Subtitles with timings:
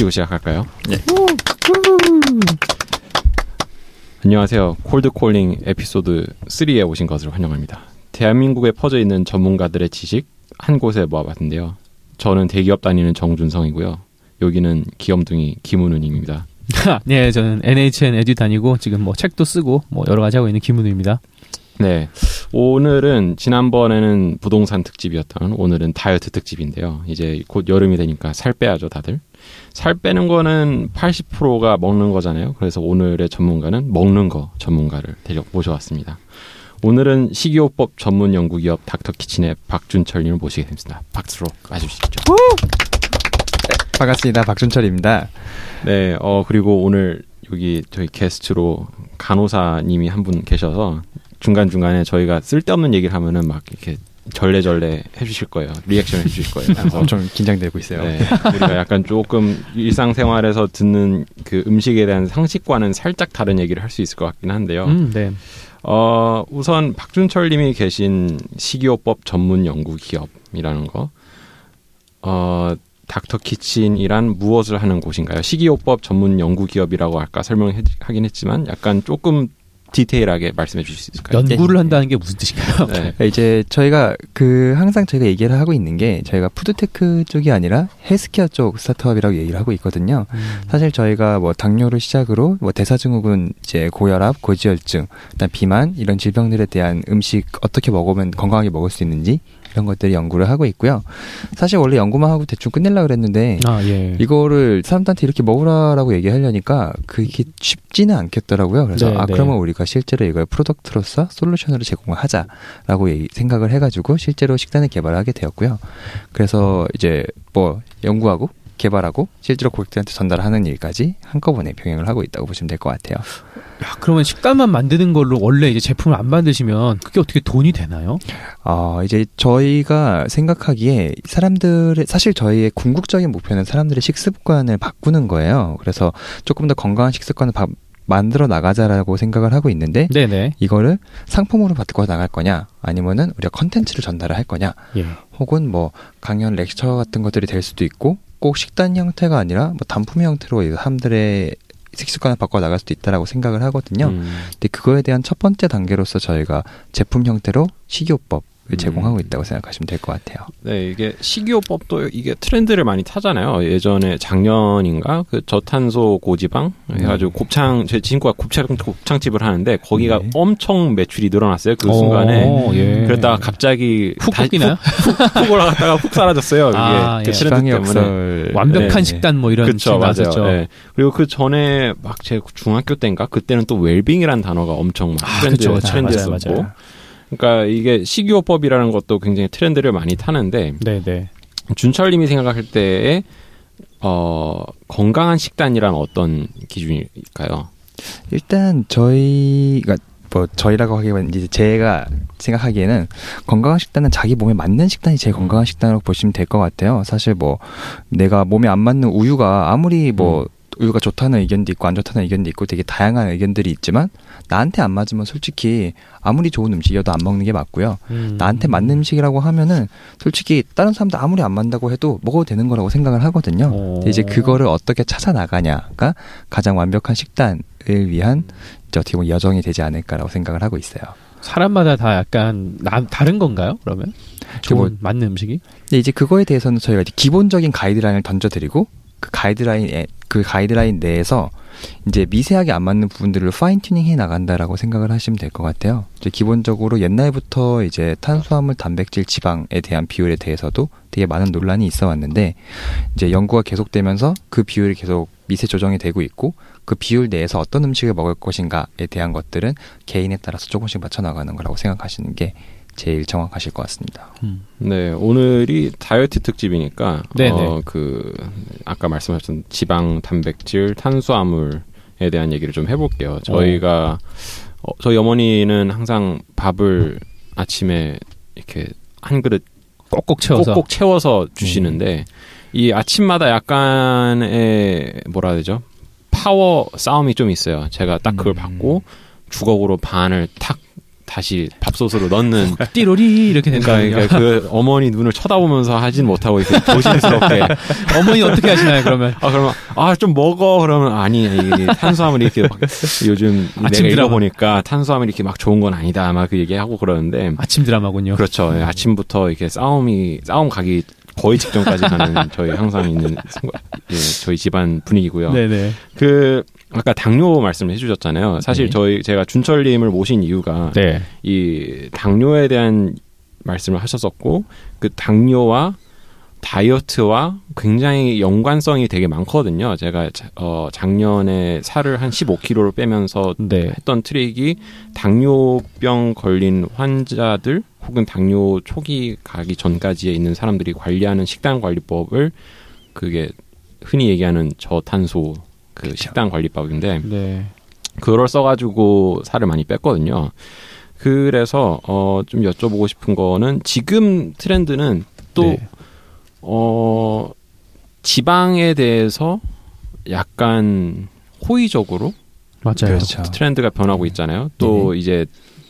[0.00, 0.66] 치고 시작할까요?
[0.88, 0.96] 네.
[4.24, 4.78] 안녕하세요.
[4.82, 7.82] 콜드콜링 에피소드 3에 오신 것을 환영합니다.
[8.12, 10.26] 대한민국에 퍼져 있는 전문가들의 지식
[10.58, 11.76] 한 곳에 모아봤는데요.
[12.16, 13.98] 저는 대기업 다니는 정준성이고요.
[14.40, 16.46] 여기는 기염둥이 김은우님입니다.
[17.04, 21.20] 네, 저는 NHN 에듀 다니고 지금 뭐 책도 쓰고 뭐 여러 가지 하고 있는 김은우입니다.
[21.78, 22.08] 네.
[22.52, 27.02] 오늘은 지난번에는 부동산 특집이었던 오늘은 다이어트 특집인데요.
[27.06, 29.20] 이제 곧 여름이 되니까 살 빼야죠, 다들.
[29.72, 32.54] 살 빼는 거는 80%가 먹는 거잖아요.
[32.58, 36.18] 그래서 오늘의 전문가는 먹는 거 전문가를 데려 모셔왔습니다.
[36.82, 41.02] 오늘은 식이요법 전문 연구기업 닥터키친의 박준철님을 모시게 됩니다.
[41.12, 42.08] 박수로 맞으시죠.
[43.68, 44.42] 네, 반갑습니다.
[44.44, 45.28] 박준철입니다.
[45.84, 48.86] 네, 어 그리고 오늘 여기 저희 게스트로
[49.18, 51.02] 간호사님이 한 분 계셔서
[51.40, 53.96] 중간 중간에 저희가 쓸데없는 얘기를 하면은 막 이렇게
[54.32, 55.72] 절레절레 해주실 거예요.
[55.86, 56.74] 리액션 해주실 거예요.
[56.78, 58.02] 그래서 엄청 긴장되고 있어요.
[58.04, 58.18] 네,
[58.50, 64.16] 우리가 약간 조금 일상생활에서 듣는 그 음식에 대한 상식과는 살짝 다른 얘기를 할 수 있을
[64.16, 64.84] 것 같긴 한데요.
[64.84, 65.32] 음, 네.
[65.82, 71.10] 어, 우선 박준철 님이 계신 식이요법 전문 연구 기업이라는 거.
[72.22, 72.74] 어,
[73.08, 75.42] 닥터 키친이란 무엇을 하는 곳인가요?
[75.42, 79.48] 식이요법 전문 연구 기업이라고 아까 설명하긴 했지만 약간 조금
[79.92, 81.44] 디테일하게 말씀해 주실 수 있을까요?
[81.48, 82.86] 연구를 한다는 게 무슨 뜻인가요?
[82.86, 83.14] 네.
[83.18, 83.26] 네.
[83.26, 88.78] 이제 저희가 그 항상 저희가 얘기를 하고 있는 게 저희가 푸드테크 쪽이 아니라 헬스케어 쪽
[88.78, 90.26] 스타트업이라고 얘기를 하고 있거든요.
[90.32, 90.60] 음.
[90.68, 97.02] 사실 저희가 뭐 당뇨를 시작으로 뭐 대사증후군, 이제 고혈압, 고지혈증, 그다음 비만 이런 질병들에 대한
[97.08, 99.40] 음식 어떻게 먹으면 건강하게 먹을 수 있는지
[99.72, 101.02] 이런 것들이 연구를 하고 있고요.
[101.54, 104.16] 사실 원래 연구만 하고 대충 끝낼라 그랬는데 아, 예.
[104.18, 108.86] 이거를 사람들한테 이렇게 먹으라라고 얘기하려니까 그게 쉽지는 않겠더라고요.
[108.86, 109.32] 그래서 네, 아 네.
[109.32, 115.78] 그러면 우리가 실제로 이걸 product로서 솔루션으로 제공을 하자라고 생각을 해가지고 실제로 식단을 개발하게 되었고요.
[116.32, 118.50] 그래서 이제 뭐 연구하고
[118.80, 123.18] 개발하고 실제로 고객들한테 전달하는 일까지 한꺼번에 병행을 하고 있다고 보시면 될 것 같아요.
[123.82, 128.18] 야, 그러면 식단만 만드는 걸로 원래 이제 제품을 안 만드시면 그게 어떻게 돈이 되나요?
[128.64, 135.76] 어, 이제 저희가 생각하기에 사람들의 사실 저희의 궁극적인 목표는 사람들의 식습관을 바꾸는 거예요.
[135.80, 136.12] 그래서
[136.44, 137.66] 조금 더 건강한 식습관을 바,
[138.06, 140.54] 만들어 나가자라고 생각을 하고 있는데 네네.
[140.58, 145.06] 이거를 상품으로 바꾸어 나갈 거냐 아니면은 우리가 컨텐츠를 전달을 할 거냐 예.
[145.38, 150.22] 혹은 뭐 강연 렉처 같은 것들이 될 수도 있고 꼭 식단 형태가 아니라 뭐 단품
[150.22, 151.54] 형태로 사람들의
[151.94, 154.08] 식습관을 바꿔 나갈 수도 있다라고 생각을 하거든요.
[154.08, 154.28] 음.
[154.52, 158.49] 근데 그거에 대한 첫 번째 단계로서 저희가 제품 형태로 식이요법 음.
[158.76, 160.46] 제공하고 있다고 생각하시면 될 것 같아요.
[160.62, 163.64] 네, 이게 식이요법도 이게 트렌드를 많이 타잖아요.
[163.64, 167.32] 예전에 작년인가 그 저탄소 고지방 해가지고 음.
[167.32, 170.30] 곱창 제 친구가 곱창 곱창집을 하는데 거기가 네.
[170.34, 171.74] 엄청 매출이 늘어났어요.
[171.76, 173.04] 그 순간에 오, 예.
[173.06, 174.74] 그러다가 갑자기 훅 꺾이나요?
[174.80, 176.68] 훅, 훅, 올라갔다가 훅 사라졌어요.
[176.70, 177.32] 이게 아, 그 예.
[177.32, 179.02] 트렌드 때문에 완벽한 네.
[179.02, 180.30] 식단 뭐 이런 그쵸 맞아요.
[180.46, 180.68] 네.
[180.94, 185.68] 그리고 그 전에 막 제 중학교 때인가 그때는 또 웰빙이라는 단어가 엄청 막 아, 트렌드
[185.68, 186.30] 아, 트렌드였었고.
[186.30, 186.72] 맞아요, 맞아요.
[187.30, 191.02] 그러니까 이게 식이요법이라는 것도 굉장히 트렌드를 많이 타는데 네네.
[191.04, 191.30] 네.
[191.76, 193.22] 준철님이 생각할 때에
[194.00, 197.68] 어, 건강한 식단이란 어떤 기준일까요?
[198.30, 199.96] 일단 저희가
[200.32, 202.06] 뭐 저희라고 하기보다는 이제 제가
[202.38, 203.06] 생각하기에는
[203.46, 207.02] 건강한 식단은 자기 몸에 맞는 식단이 제일 건강한 식단으로 보시면 될 것 같아요.
[207.04, 207.58] 사실 뭐
[208.08, 210.46] 내가 몸에 안 맞는 우유가 아무리 뭐 음.
[210.78, 214.08] 우유가 좋다는 의견도 있고 안 좋다는 의견도 있고 되게 다양한 의견들이 있지만
[214.50, 217.98] 나한테 안 맞으면 솔직히 아무리 좋은 음식이어도 안 먹는 게 맞고요.
[218.10, 218.34] 음.
[218.36, 219.86] 나한테 맞는 음식이라고 하면은
[220.18, 224.00] 솔직히 다른 사람도 아무리 안 맞는다고 해도 먹어도 되는 거라고 생각을 하거든요.
[224.06, 226.14] 이제 그거를 어떻게 찾아 나가냐가
[226.50, 228.42] 가장 완벽한 식단을 위한
[228.88, 231.04] 어떻게 보면 여정이 되지 않을까라고 생각을 하고 있어요.
[231.40, 233.78] 사람마다 다 약간 나, 다른 건가요?
[233.84, 234.12] 그러면
[234.62, 235.60] 좋은 뭐, 맞는 음식이?
[235.90, 238.88] 네, 이제 그거에 대해서는 저희가 이제 기본적인 가이드라인을 던져드리고
[239.20, 241.50] 그 가이드라인에 그 가이드라인 내에서
[242.06, 246.04] 이제 미세하게 안 맞는 부분들을 fine tuning 해 나간다라고 생각을 하시면 될 것 같아요.
[246.20, 252.54] 이제 기본적으로 옛날부터 이제 탄수화물, 단백질, 지방에 대한 비율에 대해서도 되게 많은 논란이 있어 왔는데
[253.16, 256.54] 이제 연구가 계속되면서 그 비율이 계속 미세 조정이 되고 있고
[256.84, 259.74] 그 비율 내에서 어떤 음식을 먹을 것인가에 대한 것들은
[260.06, 262.54] 개인에 따라서 조금씩 맞춰 나가는 거라고 생각하시는 게
[262.96, 264.32] 제일 정확하실 것 같습니다.
[264.42, 264.66] 음.
[264.78, 267.22] 네, 오늘이 다이어트 특집이니까
[267.52, 268.32] 어, 그
[268.84, 273.38] 아까 말씀하셨던 지방, 단백질, 탄수화물에 대한 얘기를 좀 해볼게요.
[273.44, 274.18] 저희가
[274.82, 277.18] 어, 저희 어머니는 항상 밥을
[277.56, 278.18] 아침에
[278.54, 278.88] 이렇게
[279.22, 279.64] 한 그릇
[280.10, 282.34] 꼭꼭 채워서 꼭꼭 채워서 주시는데 음.
[282.72, 285.82] 이 아침마다 약간의 뭐라 해야 되죠?
[286.30, 287.88] 파워 싸움이 좀 있어요.
[287.90, 288.56] 제가 딱 그걸 음.
[288.56, 289.02] 받고
[289.50, 290.78] 주걱으로 반을 탁
[291.30, 293.96] 다시 밥솥으로 넣는 띠로리 이렇게 된다.
[293.98, 297.60] 그러니까 그 어머니 눈을 쳐다보면서 하진 못하고 이렇게 조심스럽게
[298.18, 299.34] 어머니 어떻게 하시나요 그러면?
[299.40, 302.78] 아 그러면 아 좀 먹어 그러면 아니 이게 탄수화물이 이렇게 막
[303.26, 308.34] 요즘 내가 읽어보니까 탄수화물이 이렇게 막 좋은 건 아니다 막 그 얘기하고 그러는데 아침 드라마군요.
[308.34, 308.72] 그렇죠.
[308.76, 311.04] 예, 아침부터 이렇게 싸움이 싸움 가기
[311.40, 313.36] 거의 직전까지 가는 저희 항상 있는
[314.10, 315.52] 예, 저희 집안 분위기고요.
[315.52, 315.92] 네네.
[316.16, 318.60] 그 아까 당뇨 말씀을 해주셨잖아요.
[318.62, 318.90] 사실 네.
[318.90, 321.22] 저희 제가 준철님을 모신 이유가 네.
[321.42, 323.16] 이 당뇨에 대한
[323.64, 324.64] 말씀을 하셨었고
[324.98, 325.94] 그 당뇨와
[326.60, 329.96] 다이어트와 굉장히 연관성이 되게 많거든요.
[329.96, 333.88] 제가 어 작년에 살을 한 15kg를 빼면서 네.
[333.88, 334.76] 했던 트릭이
[335.14, 342.52] 당뇨병 걸린 환자들 혹은 당뇨 초기 가기 전까지에 있는 사람들이 관리하는 식단 관리법을
[343.14, 343.48] 그게
[344.02, 345.54] 흔히 얘기하는 저탄소
[346.00, 346.16] 그.
[346.16, 347.66] 식단 관리법인데 네.
[348.20, 350.50] 그걸 써가지고 살을 많이 뺐거든요.
[351.18, 355.24] 그래서 어 좀 여쭤보고 싶은 거는 지금 트렌드는
[355.54, 355.88] 또 네.
[356.62, 357.50] 어,
[358.22, 359.60] 지방에 대해서
[360.28, 361.28] 약간
[361.68, 362.32] 호의적으로
[362.82, 362.94] 맞아요.
[363.18, 363.42] 그렇죠.
[363.42, 364.70] 트렌드가 변하고 있잖아요.
[364.78, 365.18] 또 네.
[365.18, 365.46] 이제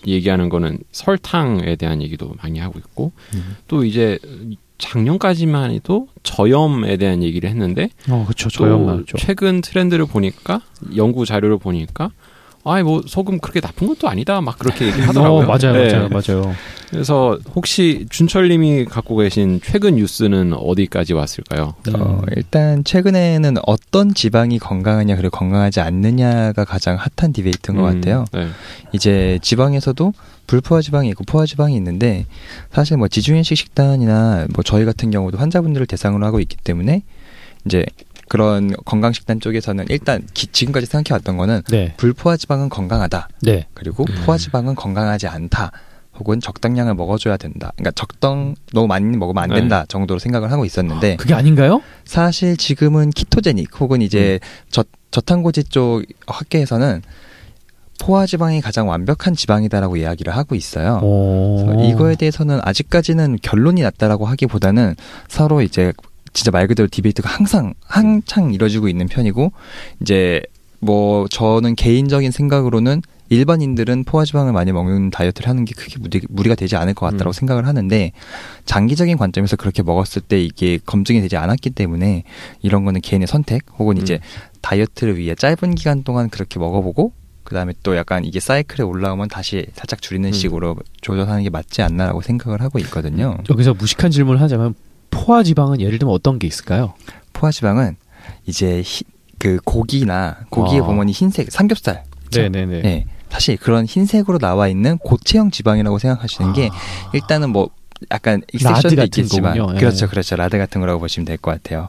[0.06, 3.56] 얘기하는 거는 설탕에 대한 얘기도 많이 하고 있고 음.
[3.68, 4.18] 또 이제
[4.80, 8.48] 작년까지만 해도 저염에 대한 얘기를 했는데 어, 그렇죠.
[8.50, 9.16] 저염 맞죠.
[9.16, 10.60] 최근 트렌드를 보니까
[10.96, 12.10] 연구 자료를 보니까
[12.62, 15.40] 아이 뭐 소금 그렇게 나쁜 것도 아니다 막 그렇게 얘기하더라고요.
[15.40, 15.92] 어, 맞아요, 네.
[15.92, 16.54] 맞아요, 맞아요.
[16.90, 21.74] 그래서 혹시 준철님이 갖고 계신 최근 뉴스는 어디까지 왔을까요?
[21.94, 28.24] 어, 일단 최근에는 어떤 지방이 건강하냐 그리고 건강하지 않느냐가 가장 핫한 디베이트인 것 음, 같아요.
[28.32, 28.48] 네.
[28.92, 30.12] 이제 지방에서도
[30.50, 32.26] 불포화 지방이 있고 포화 지방이 있는데
[32.72, 37.04] 사실 뭐 지중해식 식단이나 뭐 저희 같은 경우도 환자분들을 대상으로 하고 있기 때문에
[37.66, 37.86] 이제
[38.28, 41.94] 그런 건강 식단 쪽에서는 일단 기, 지금까지 생각해 왔던 거는 네.
[41.98, 43.28] 불포화 지방은 건강하다.
[43.42, 43.68] 네.
[43.74, 44.22] 그리고 음.
[44.24, 45.70] 포화 지방은 건강하지 않다.
[46.18, 47.72] 혹은 적당량을 먹어줘야 된다.
[47.76, 49.54] 그러니까 적당 너무 많이 먹으면 안 네.
[49.54, 49.86] 된다 네.
[49.86, 51.80] 정도로 생각을 하고 있었는데 그게 아닌가요?
[52.04, 54.66] 사실 지금은 키토제닉 혹은 이제 음.
[54.68, 57.02] 저, 저탄고지 쪽 학계에서는
[58.00, 61.00] 포화 지방이 가장 완벽한 지방이다라고 이야기를 하고 있어요.
[61.84, 64.96] 이거에 대해서는 아직까지는 결론이 났다라고 하기보다는
[65.28, 65.92] 서로 이제
[66.32, 69.52] 진짜 말 그대로 디베이트가 항상 한창 이뤄지고 있는 편이고
[70.00, 70.40] 이제
[70.80, 76.74] 뭐 저는 개인적인 생각으로는 일반인들은 포화지방을 많이 먹는 다이어트를 하는 게 크게 무리, 무리가 되지
[76.76, 77.32] 않을 것 같다고 음.
[77.32, 78.12] 생각을 하는데
[78.64, 82.24] 장기적인 관점에서 그렇게 먹었을 때 이게 검증이 되지 않았기 때문에
[82.62, 84.02] 이런 거는 개인의 선택 혹은 음.
[84.02, 84.20] 이제
[84.62, 87.12] 다이어트를 위해 짧은 기간 동안 그렇게 먹어보고
[87.44, 90.32] 그다음에 또 약간 이게 사이클에 올라오면 다시 살짝 줄이는 음.
[90.32, 93.38] 식으로 조절하는 게 맞지 않나라고 생각을 하고 있거든요.
[93.50, 94.74] 여기서 무식한 질문을 하자면
[95.10, 96.94] 포화 지방은 예를 들면 어떤 게 있을까요?
[97.32, 97.96] 포화 지방은
[98.46, 99.04] 이제 히,
[99.38, 100.84] 그 고기나 고기에 아.
[100.84, 102.04] 보면 흰색 삼겹살.
[102.34, 102.82] 네네네.
[102.82, 103.06] 네.
[103.30, 107.10] 사실 그런 흰색으로 나와 있는 고체형 지방이라고 생각하시는 게 아.
[107.14, 107.70] 일단은 뭐
[108.12, 109.78] 약간 익셉션도 있겠지만 거군요.
[109.78, 111.88] 그렇죠 그렇죠 라드 같은 거라고 보시면 될 것 같아요.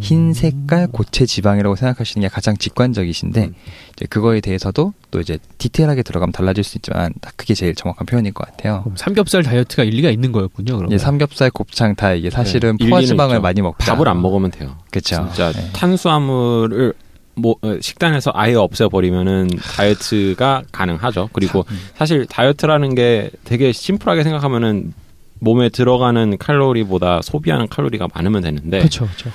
[0.00, 3.54] 흰 색깔 고체 지방이라고 생각하시는 게 가장 직관적이신데 음.
[3.94, 8.32] 이제 그거에 대해서도 또 이제 디테일하게 들어가면 달라질 수 있지만 딱 그게 제일 정확한 표현일
[8.32, 8.84] 것 같아요.
[8.96, 10.76] 삼겹살 다이어트가 일리가 있는 거였군요.
[10.76, 10.92] 그러면.
[10.92, 13.92] 예, 삼겹살, 곱창 다 이게 사실은 네, 포화지방을 많이 먹자.
[13.92, 14.76] 밥을 안 먹으면 돼요.
[14.90, 15.28] 그렇죠.
[15.28, 15.70] 진짜 네.
[15.72, 16.94] 탄수화물을
[17.34, 21.30] 뭐 어, 식단에서 아예 없애버리면은 다이어트가 가능하죠.
[21.32, 21.80] 그리고 음.
[21.96, 24.92] 사실 다이어트라는 게 되게 심플하게 생각하면은
[25.38, 28.78] 몸에 들어가는 칼로리보다 소비하는 칼로리가 많으면 되는데.
[28.78, 29.30] 그렇죠, 그렇죠.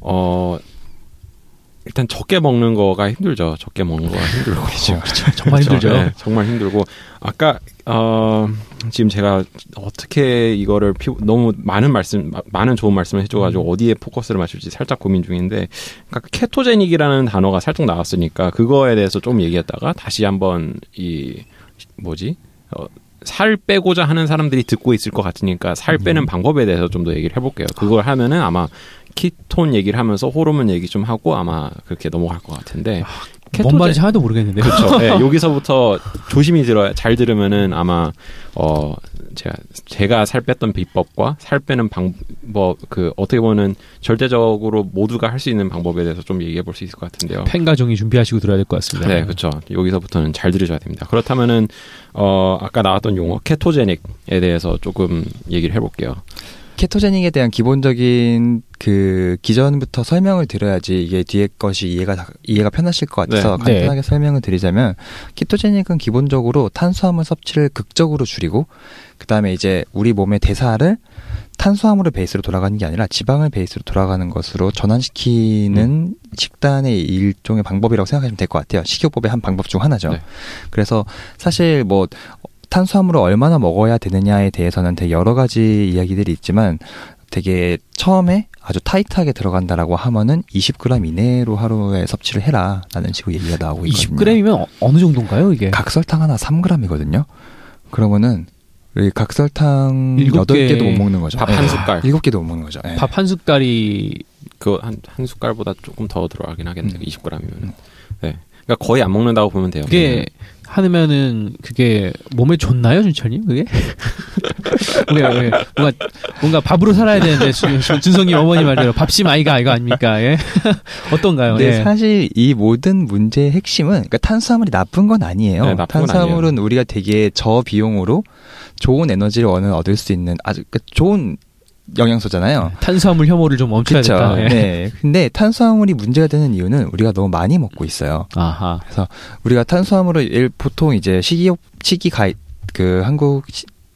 [0.00, 0.58] 어
[1.84, 3.56] 일단 적게 먹는 거가 힘들죠.
[3.58, 5.00] 적게 먹는 거가 힘들고 그렇죠.
[5.00, 5.30] 그렇죠.
[5.36, 5.88] 정말 힘들죠.
[5.92, 6.84] 네, 정말 힘들고
[7.20, 8.46] 아까 어
[8.90, 9.42] 지금 제가
[9.76, 13.70] 어떻게 이거를 피, 너무 많은 말씀 많은 좋은 말씀을 해줘가지고 음.
[13.70, 15.68] 어디에 포커스를 맞출지 살짝 고민 중인데
[16.08, 21.42] 그러니까 케토제닉이라는 단어가 살짝 나왔으니까 그거에 대해서 좀 얘기했다가 다시 한번 이
[21.96, 22.36] 뭐지
[22.70, 22.84] 어,
[23.22, 26.26] 살 빼고자 하는 사람들이 듣고 있을 것 같으니까 살 빼는 음.
[26.26, 27.66] 방법에 대해서 좀 더 얘기를 해볼게요.
[27.76, 28.68] 그걸 하면은 아마
[29.18, 33.02] 키톤 얘기를 하면서 호르몬 얘기 좀 하고 아마 그렇게 넘어갈 것 같은데.
[33.04, 33.08] 아,
[33.62, 34.60] 뭔 말인지 하나도 모르겠는데.
[34.60, 34.98] 그렇죠.
[34.98, 35.98] 네, 여기서부터
[36.30, 38.12] 조심히 들어야 잘 들으면은 아마
[38.54, 38.94] 어
[39.34, 39.54] 제가
[39.86, 45.68] 제가 살 뺐던 비법과 살 빼는 방법 그 어떻게 보면 절대적으로 모두가 할 수 있는
[45.68, 47.42] 방법에 대해서 좀 얘기해 볼 수 있을 것 같은데요.
[47.44, 49.08] 펜과 종이 준비하시고 들어야 될 것 같습니다.
[49.12, 49.50] 네, 그렇죠.
[49.70, 51.06] 여기서부터는 잘 들으셔야 됩니다.
[51.06, 51.66] 그렇다면은
[52.12, 56.14] 어 아까 나왔던 용어 케토제닉에 대해서 조금 얘기를 해볼게요.
[56.78, 63.58] 케토제닉에 대한 기본적인 그 기전부터 설명을 드려야지 이게 뒤에 것이 이해가 이해가 편하실 것 같아서
[63.64, 63.74] 네.
[63.74, 64.08] 간단하게 네.
[64.08, 64.94] 설명을 드리자면
[65.34, 68.66] 케토제닉은 기본적으로 탄수화물 섭취를 극적으로 줄이고
[69.18, 70.96] 그다음에 이제 우리 몸의 대사를
[71.58, 76.14] 탄수화물을 베이스로 돌아가는 게 아니라 지방을 베이스로 돌아가는 것으로 전환시키는 음.
[76.36, 78.84] 식단의 일종의 방법이라고 생각하시면 될 것 같아요.
[78.84, 80.10] 식이요법의 한 방법 중 하나죠.
[80.10, 80.20] 네.
[80.70, 81.04] 그래서
[81.38, 82.06] 사실 뭐
[82.70, 86.78] 탄수화물을 얼마나 먹어야 되느냐에 대해서는 되게 여러 가지 이야기들이 있지만
[87.30, 93.86] 되게 처음에 아주 타이트하게 들어간다라고 하면은 20g 이내로 하루에 섭취를 해라 라는 식으로 얘기가 나오고
[93.86, 94.16] 있거든요.
[94.16, 95.70] 20g이면 어느 정도인가요, 이게?
[95.70, 97.24] 각설탕 하나 3g이거든요.
[97.90, 98.46] 그러면은
[98.96, 101.38] 이 각설탕 8개도 못 먹는 거죠.
[101.38, 102.00] 밥 한 숟갈.
[102.02, 102.80] 7개도 못 먹는 거죠.
[102.82, 102.96] 네.
[102.96, 104.14] 밥한 숟갈이
[104.58, 106.96] 그한 한 숟갈보다 조금 더 들어가긴 하겠네요.
[106.98, 107.00] 음.
[107.04, 107.42] 20g이면.
[107.62, 107.72] 음.
[108.22, 108.36] 네.
[108.64, 109.84] 그러니까 거의 안 먹는다고 보면 돼요.
[109.84, 110.26] 그게
[110.68, 113.46] 하면은 그게 몸에 좋나요, 준철님?
[113.46, 113.64] 그게?
[115.10, 116.06] 뭔가, 뭔가
[116.40, 120.22] 뭔가 밥으로 살아야 되는데 준성님 어머니 말대로 밥심 아이가 이거 아닙니까?
[120.22, 120.36] 예?
[121.12, 121.56] 어떤가요?
[121.56, 121.82] 네, 예.
[121.82, 125.64] 사실 이 모든 문제의 핵심은 그러니까 탄수화물이 나쁜 건 아니에요.
[125.64, 126.64] 네, 나쁜 탄수화물은 아니에요.
[126.64, 128.24] 우리가 되게 저비용으로
[128.78, 131.38] 좋은 에너지를 얻을 수 있는 아주 그러니까 좋은
[131.96, 132.72] 영양소잖아요.
[132.80, 134.14] 탄수화물 혐오를 좀 멈춰야 그쵸?
[134.18, 134.34] 된다.
[134.36, 134.48] 네.
[134.48, 134.90] 네.
[135.00, 138.26] 근데 탄수화물이 문제가 되는 이유는 우리가 너무 많이 먹고 있어요.
[138.34, 138.80] 아하.
[138.84, 139.08] 그래서
[139.44, 141.50] 우리가 탄수화물을 보통 이제 식이
[141.82, 142.34] 식이 가이
[142.74, 143.44] 그 한국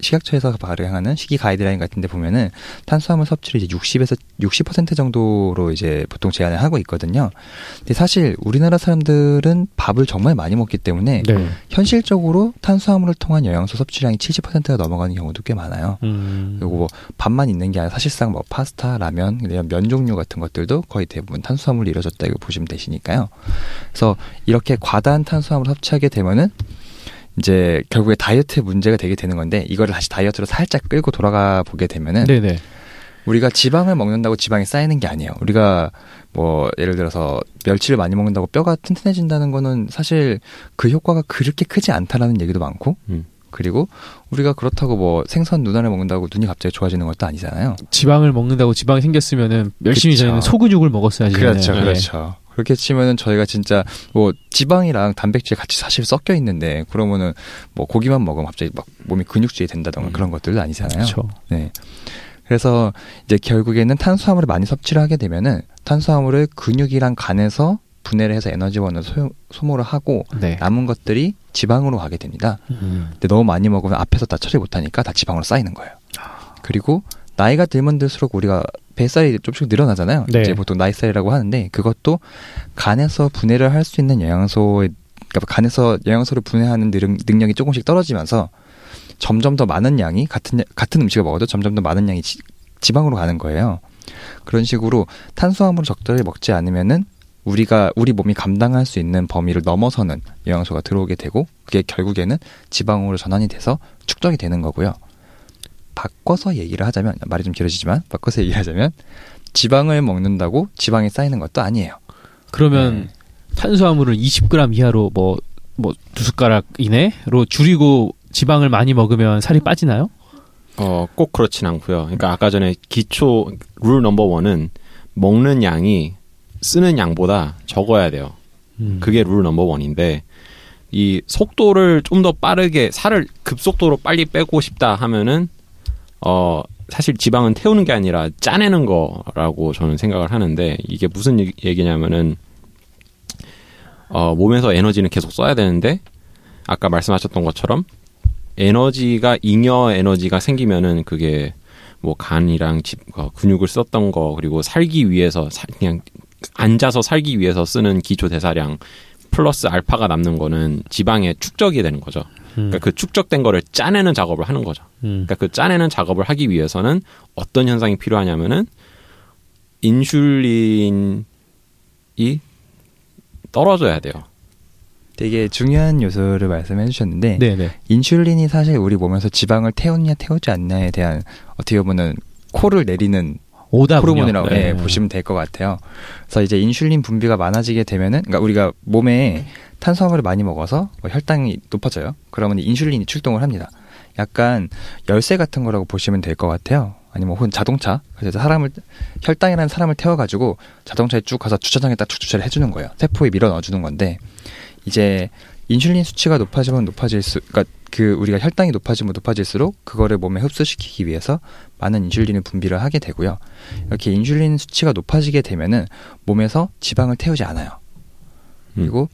[0.02, 2.50] 식약처에서 발행하는 식이 가이드라인 같은데 보면은
[2.86, 7.30] 탄수화물 섭취를 이제 60에서 60% 정도로 이제 보통 제한을 하고 있거든요.
[7.78, 11.48] 근데 사실 우리나라 사람들은 밥을 정말 많이 먹기 때문에 네.
[11.70, 15.98] 현실적으로 탄수화물을 통한 영양소 섭취량이 70%가 넘어가는 경우도 꽤 많아요.
[16.02, 16.56] 음.
[16.58, 21.06] 그리고 뭐 밥만 있는 게 아니라 사실상 뭐 파스타, 라면, 면 종류 같은 것들도 거의
[21.06, 23.28] 대부분 탄수화물이 이루어졌다 고 보시면 되시니까요.
[23.90, 24.16] 그래서
[24.46, 26.50] 이렇게 과다한 탄수화물 을 섭취하게 되면은
[27.38, 32.24] 이제 결국에 다이어트 문제가 되게 되는 건데 이거를 다시 다이어트로 살짝 끌고 돌아가 보게 되면은
[32.24, 32.58] 네네.
[33.24, 35.30] 우리가 지방을 먹는다고 지방이 쌓이는 게 아니에요.
[35.40, 35.90] 우리가
[36.32, 40.40] 뭐 예를 들어서 멸치를 많이 먹는다고 뼈가 튼튼해진다는 거는 사실
[40.76, 43.26] 그 효과가 그렇게 크지 않다라는 얘기도 많고 음.
[43.50, 43.86] 그리고
[44.30, 47.76] 우리가 그렇다고 뭐 생선 누나를 먹는다고 눈이 갑자기 좋아지는 것도 아니잖아요.
[47.90, 51.36] 지방을 먹는다고 지방이 생겼으면은 열심히 저희는 소근육을 먹었어야지.
[51.36, 52.34] 그렇죠, 그렇죠.
[52.54, 57.32] 그렇게 치면은 저희가 진짜 뭐 지방이랑 단백질 같이 사실 섞여 있는데 그러면은
[57.74, 60.12] 뭐 고기만 먹으면 갑자기 막 몸이 근육질이 된다던가 음.
[60.12, 61.04] 그런 것들도 아니잖아요.
[61.04, 61.28] 그렇죠.
[61.48, 61.72] 네.
[62.46, 62.92] 그래서
[63.24, 69.84] 이제 결국에는 탄수화물을 많이 섭취를 하게 되면은 탄수화물을 근육이랑 간에서 분해를 해서 에너지원을 소, 소모를
[69.84, 70.56] 하고 네.
[70.60, 72.58] 남은 것들이 지방으로 가게 됩니다.
[72.70, 73.08] 음.
[73.12, 75.92] 근데 너무 많이 먹으면 앞에서 다 처리 못하니까 다 지방으로 쌓이는 거예요.
[76.18, 76.54] 아.
[76.62, 77.02] 그리고
[77.36, 78.62] 나이가 들면 들수록 우리가
[78.94, 80.26] 뱃살이 조금씩 늘어나잖아요.
[80.28, 80.42] 네.
[80.42, 82.20] 이제 보통 나이살이라고 하는데 그것도
[82.74, 84.90] 간에서 분해를 할 수 있는 영양소의
[85.28, 88.50] 그러니까 간에서 영양소를 분해하는 능력, 이 조금씩 떨어지면서
[89.18, 92.38] 점점 더 많은 양이 같은 같은 음식을 먹어도 점점 더 많은 양이 지,
[92.80, 93.80] 지방으로 가는 거예요.
[94.44, 97.04] 그런 식으로 탄수화물을 적절히 먹지 않으면은
[97.44, 102.36] 우리가 우리 몸이 감당할 수 있는 범위를 넘어서는 영양소가 들어오게 되고 그게 결국에는
[102.70, 104.92] 지방으로 전환이 돼서 축적이 되는 거고요.
[106.02, 108.90] 바꿔서 얘기를 하자면 말이 좀 길어지지만 바꿔서 얘기하자면
[109.52, 111.98] 지방을 먹는다고 지방이 쌓이는 것도 아니에요.
[112.50, 113.08] 그러면 네.
[113.54, 115.38] 탄수화물을 20g 이하로 뭐
[115.76, 120.10] 뭐 두 숟가락 이내로 줄이고 지방을 많이 먹으면 살이 빠지나요?
[120.76, 122.02] 어, 꼭 그렇진 않고요.
[122.02, 124.70] 그러니까 아까 전에 기초 룰 넘버 원은
[125.14, 126.14] 먹는 양이
[126.60, 128.32] 쓰는 양보다 적어야 돼요.
[128.80, 128.98] 음.
[129.00, 130.22] 그게 룰 넘버 원인데
[130.90, 135.48] 이 속도를 좀 더 빠르게 살을 급속도로 빨리 빼고 싶다 하면은
[136.24, 142.36] 어, 사실 지방은 태우는 게 아니라 짜내는 거라고 저는 생각을 하는데 이게 무슨 얘기냐면은
[144.08, 146.00] 어, 몸에서 에너지는 계속 써야 되는데
[146.66, 147.84] 아까 말씀하셨던 것처럼
[148.58, 151.54] 에너지가 잉여 에너지가 생기면은 그게
[152.00, 156.00] 뭐 간이랑 집, 어, 근육을 썼던 거 그리고 살기 위해서 사, 그냥
[156.54, 158.78] 앉아서 살기 위해서 쓰는 기초 대사량
[159.30, 162.22] 플러스 알파가 남는 거는 지방에 축적이 되는 거죠.
[162.52, 162.70] 음.
[162.70, 164.84] 그러니까 그 축적된 거를 짜내는 작업을 하는 거죠.
[165.04, 165.24] 음.
[165.26, 167.02] 그러니까 그 짜내는 작업을 하기 위해서는
[167.34, 168.66] 어떤 현상이 필요하냐면은
[169.82, 171.24] 인슐린이
[173.50, 174.12] 떨어져야 돼요.
[175.16, 177.56] 되게 중요한 요소를 말씀해 주셨는데 네네.
[177.56, 177.70] 네.
[177.88, 181.22] 인슐린이 사실 우리 몸에서 지방을 태우냐 태우지 않냐에 대한
[181.54, 182.14] 어떻게 보면은
[182.52, 183.38] 코를 내리는.
[183.74, 184.74] 호르몬이라고 네.
[184.74, 185.78] 네, 보시면 될 것 같아요.
[186.26, 189.46] 그래서 이제 인슐린 분비가 많아지게 되면은 그러니까 우리가 몸에
[189.82, 192.14] 탄수화물을 많이 먹어서 뭐 혈당이 높아져요.
[192.30, 193.68] 그러면 인슐린이 출동을 합니다.
[194.18, 194.68] 약간
[195.08, 196.94] 열쇠 같은 거라고 보시면 될 것 같아요.
[197.10, 198.00] 아니면 혹은 자동차.
[198.16, 198.70] 그래서 사람을
[199.22, 202.90] 혈당이라는 사람을 태워가지고 자동차에 쭉 가서 주차장에 딱 주차를 해주는 거예요.
[202.96, 204.18] 세포에 밀어 넣어주는 건데
[204.86, 205.28] 이제
[205.68, 211.40] 인슐린 수치가 높아지면 높아질 수, 그러니까 그 우리가 혈당이 높아지면 높아질수록 그거를 몸에 흡수시키기 위해서
[211.78, 213.38] 많은 인슐린을 분비를 하게 되고요.
[213.88, 215.86] 이렇게 인슐린 수치가 높아지게 되면은
[216.24, 217.68] 몸에서 지방을 태우지 않아요.
[218.74, 219.08] 그리고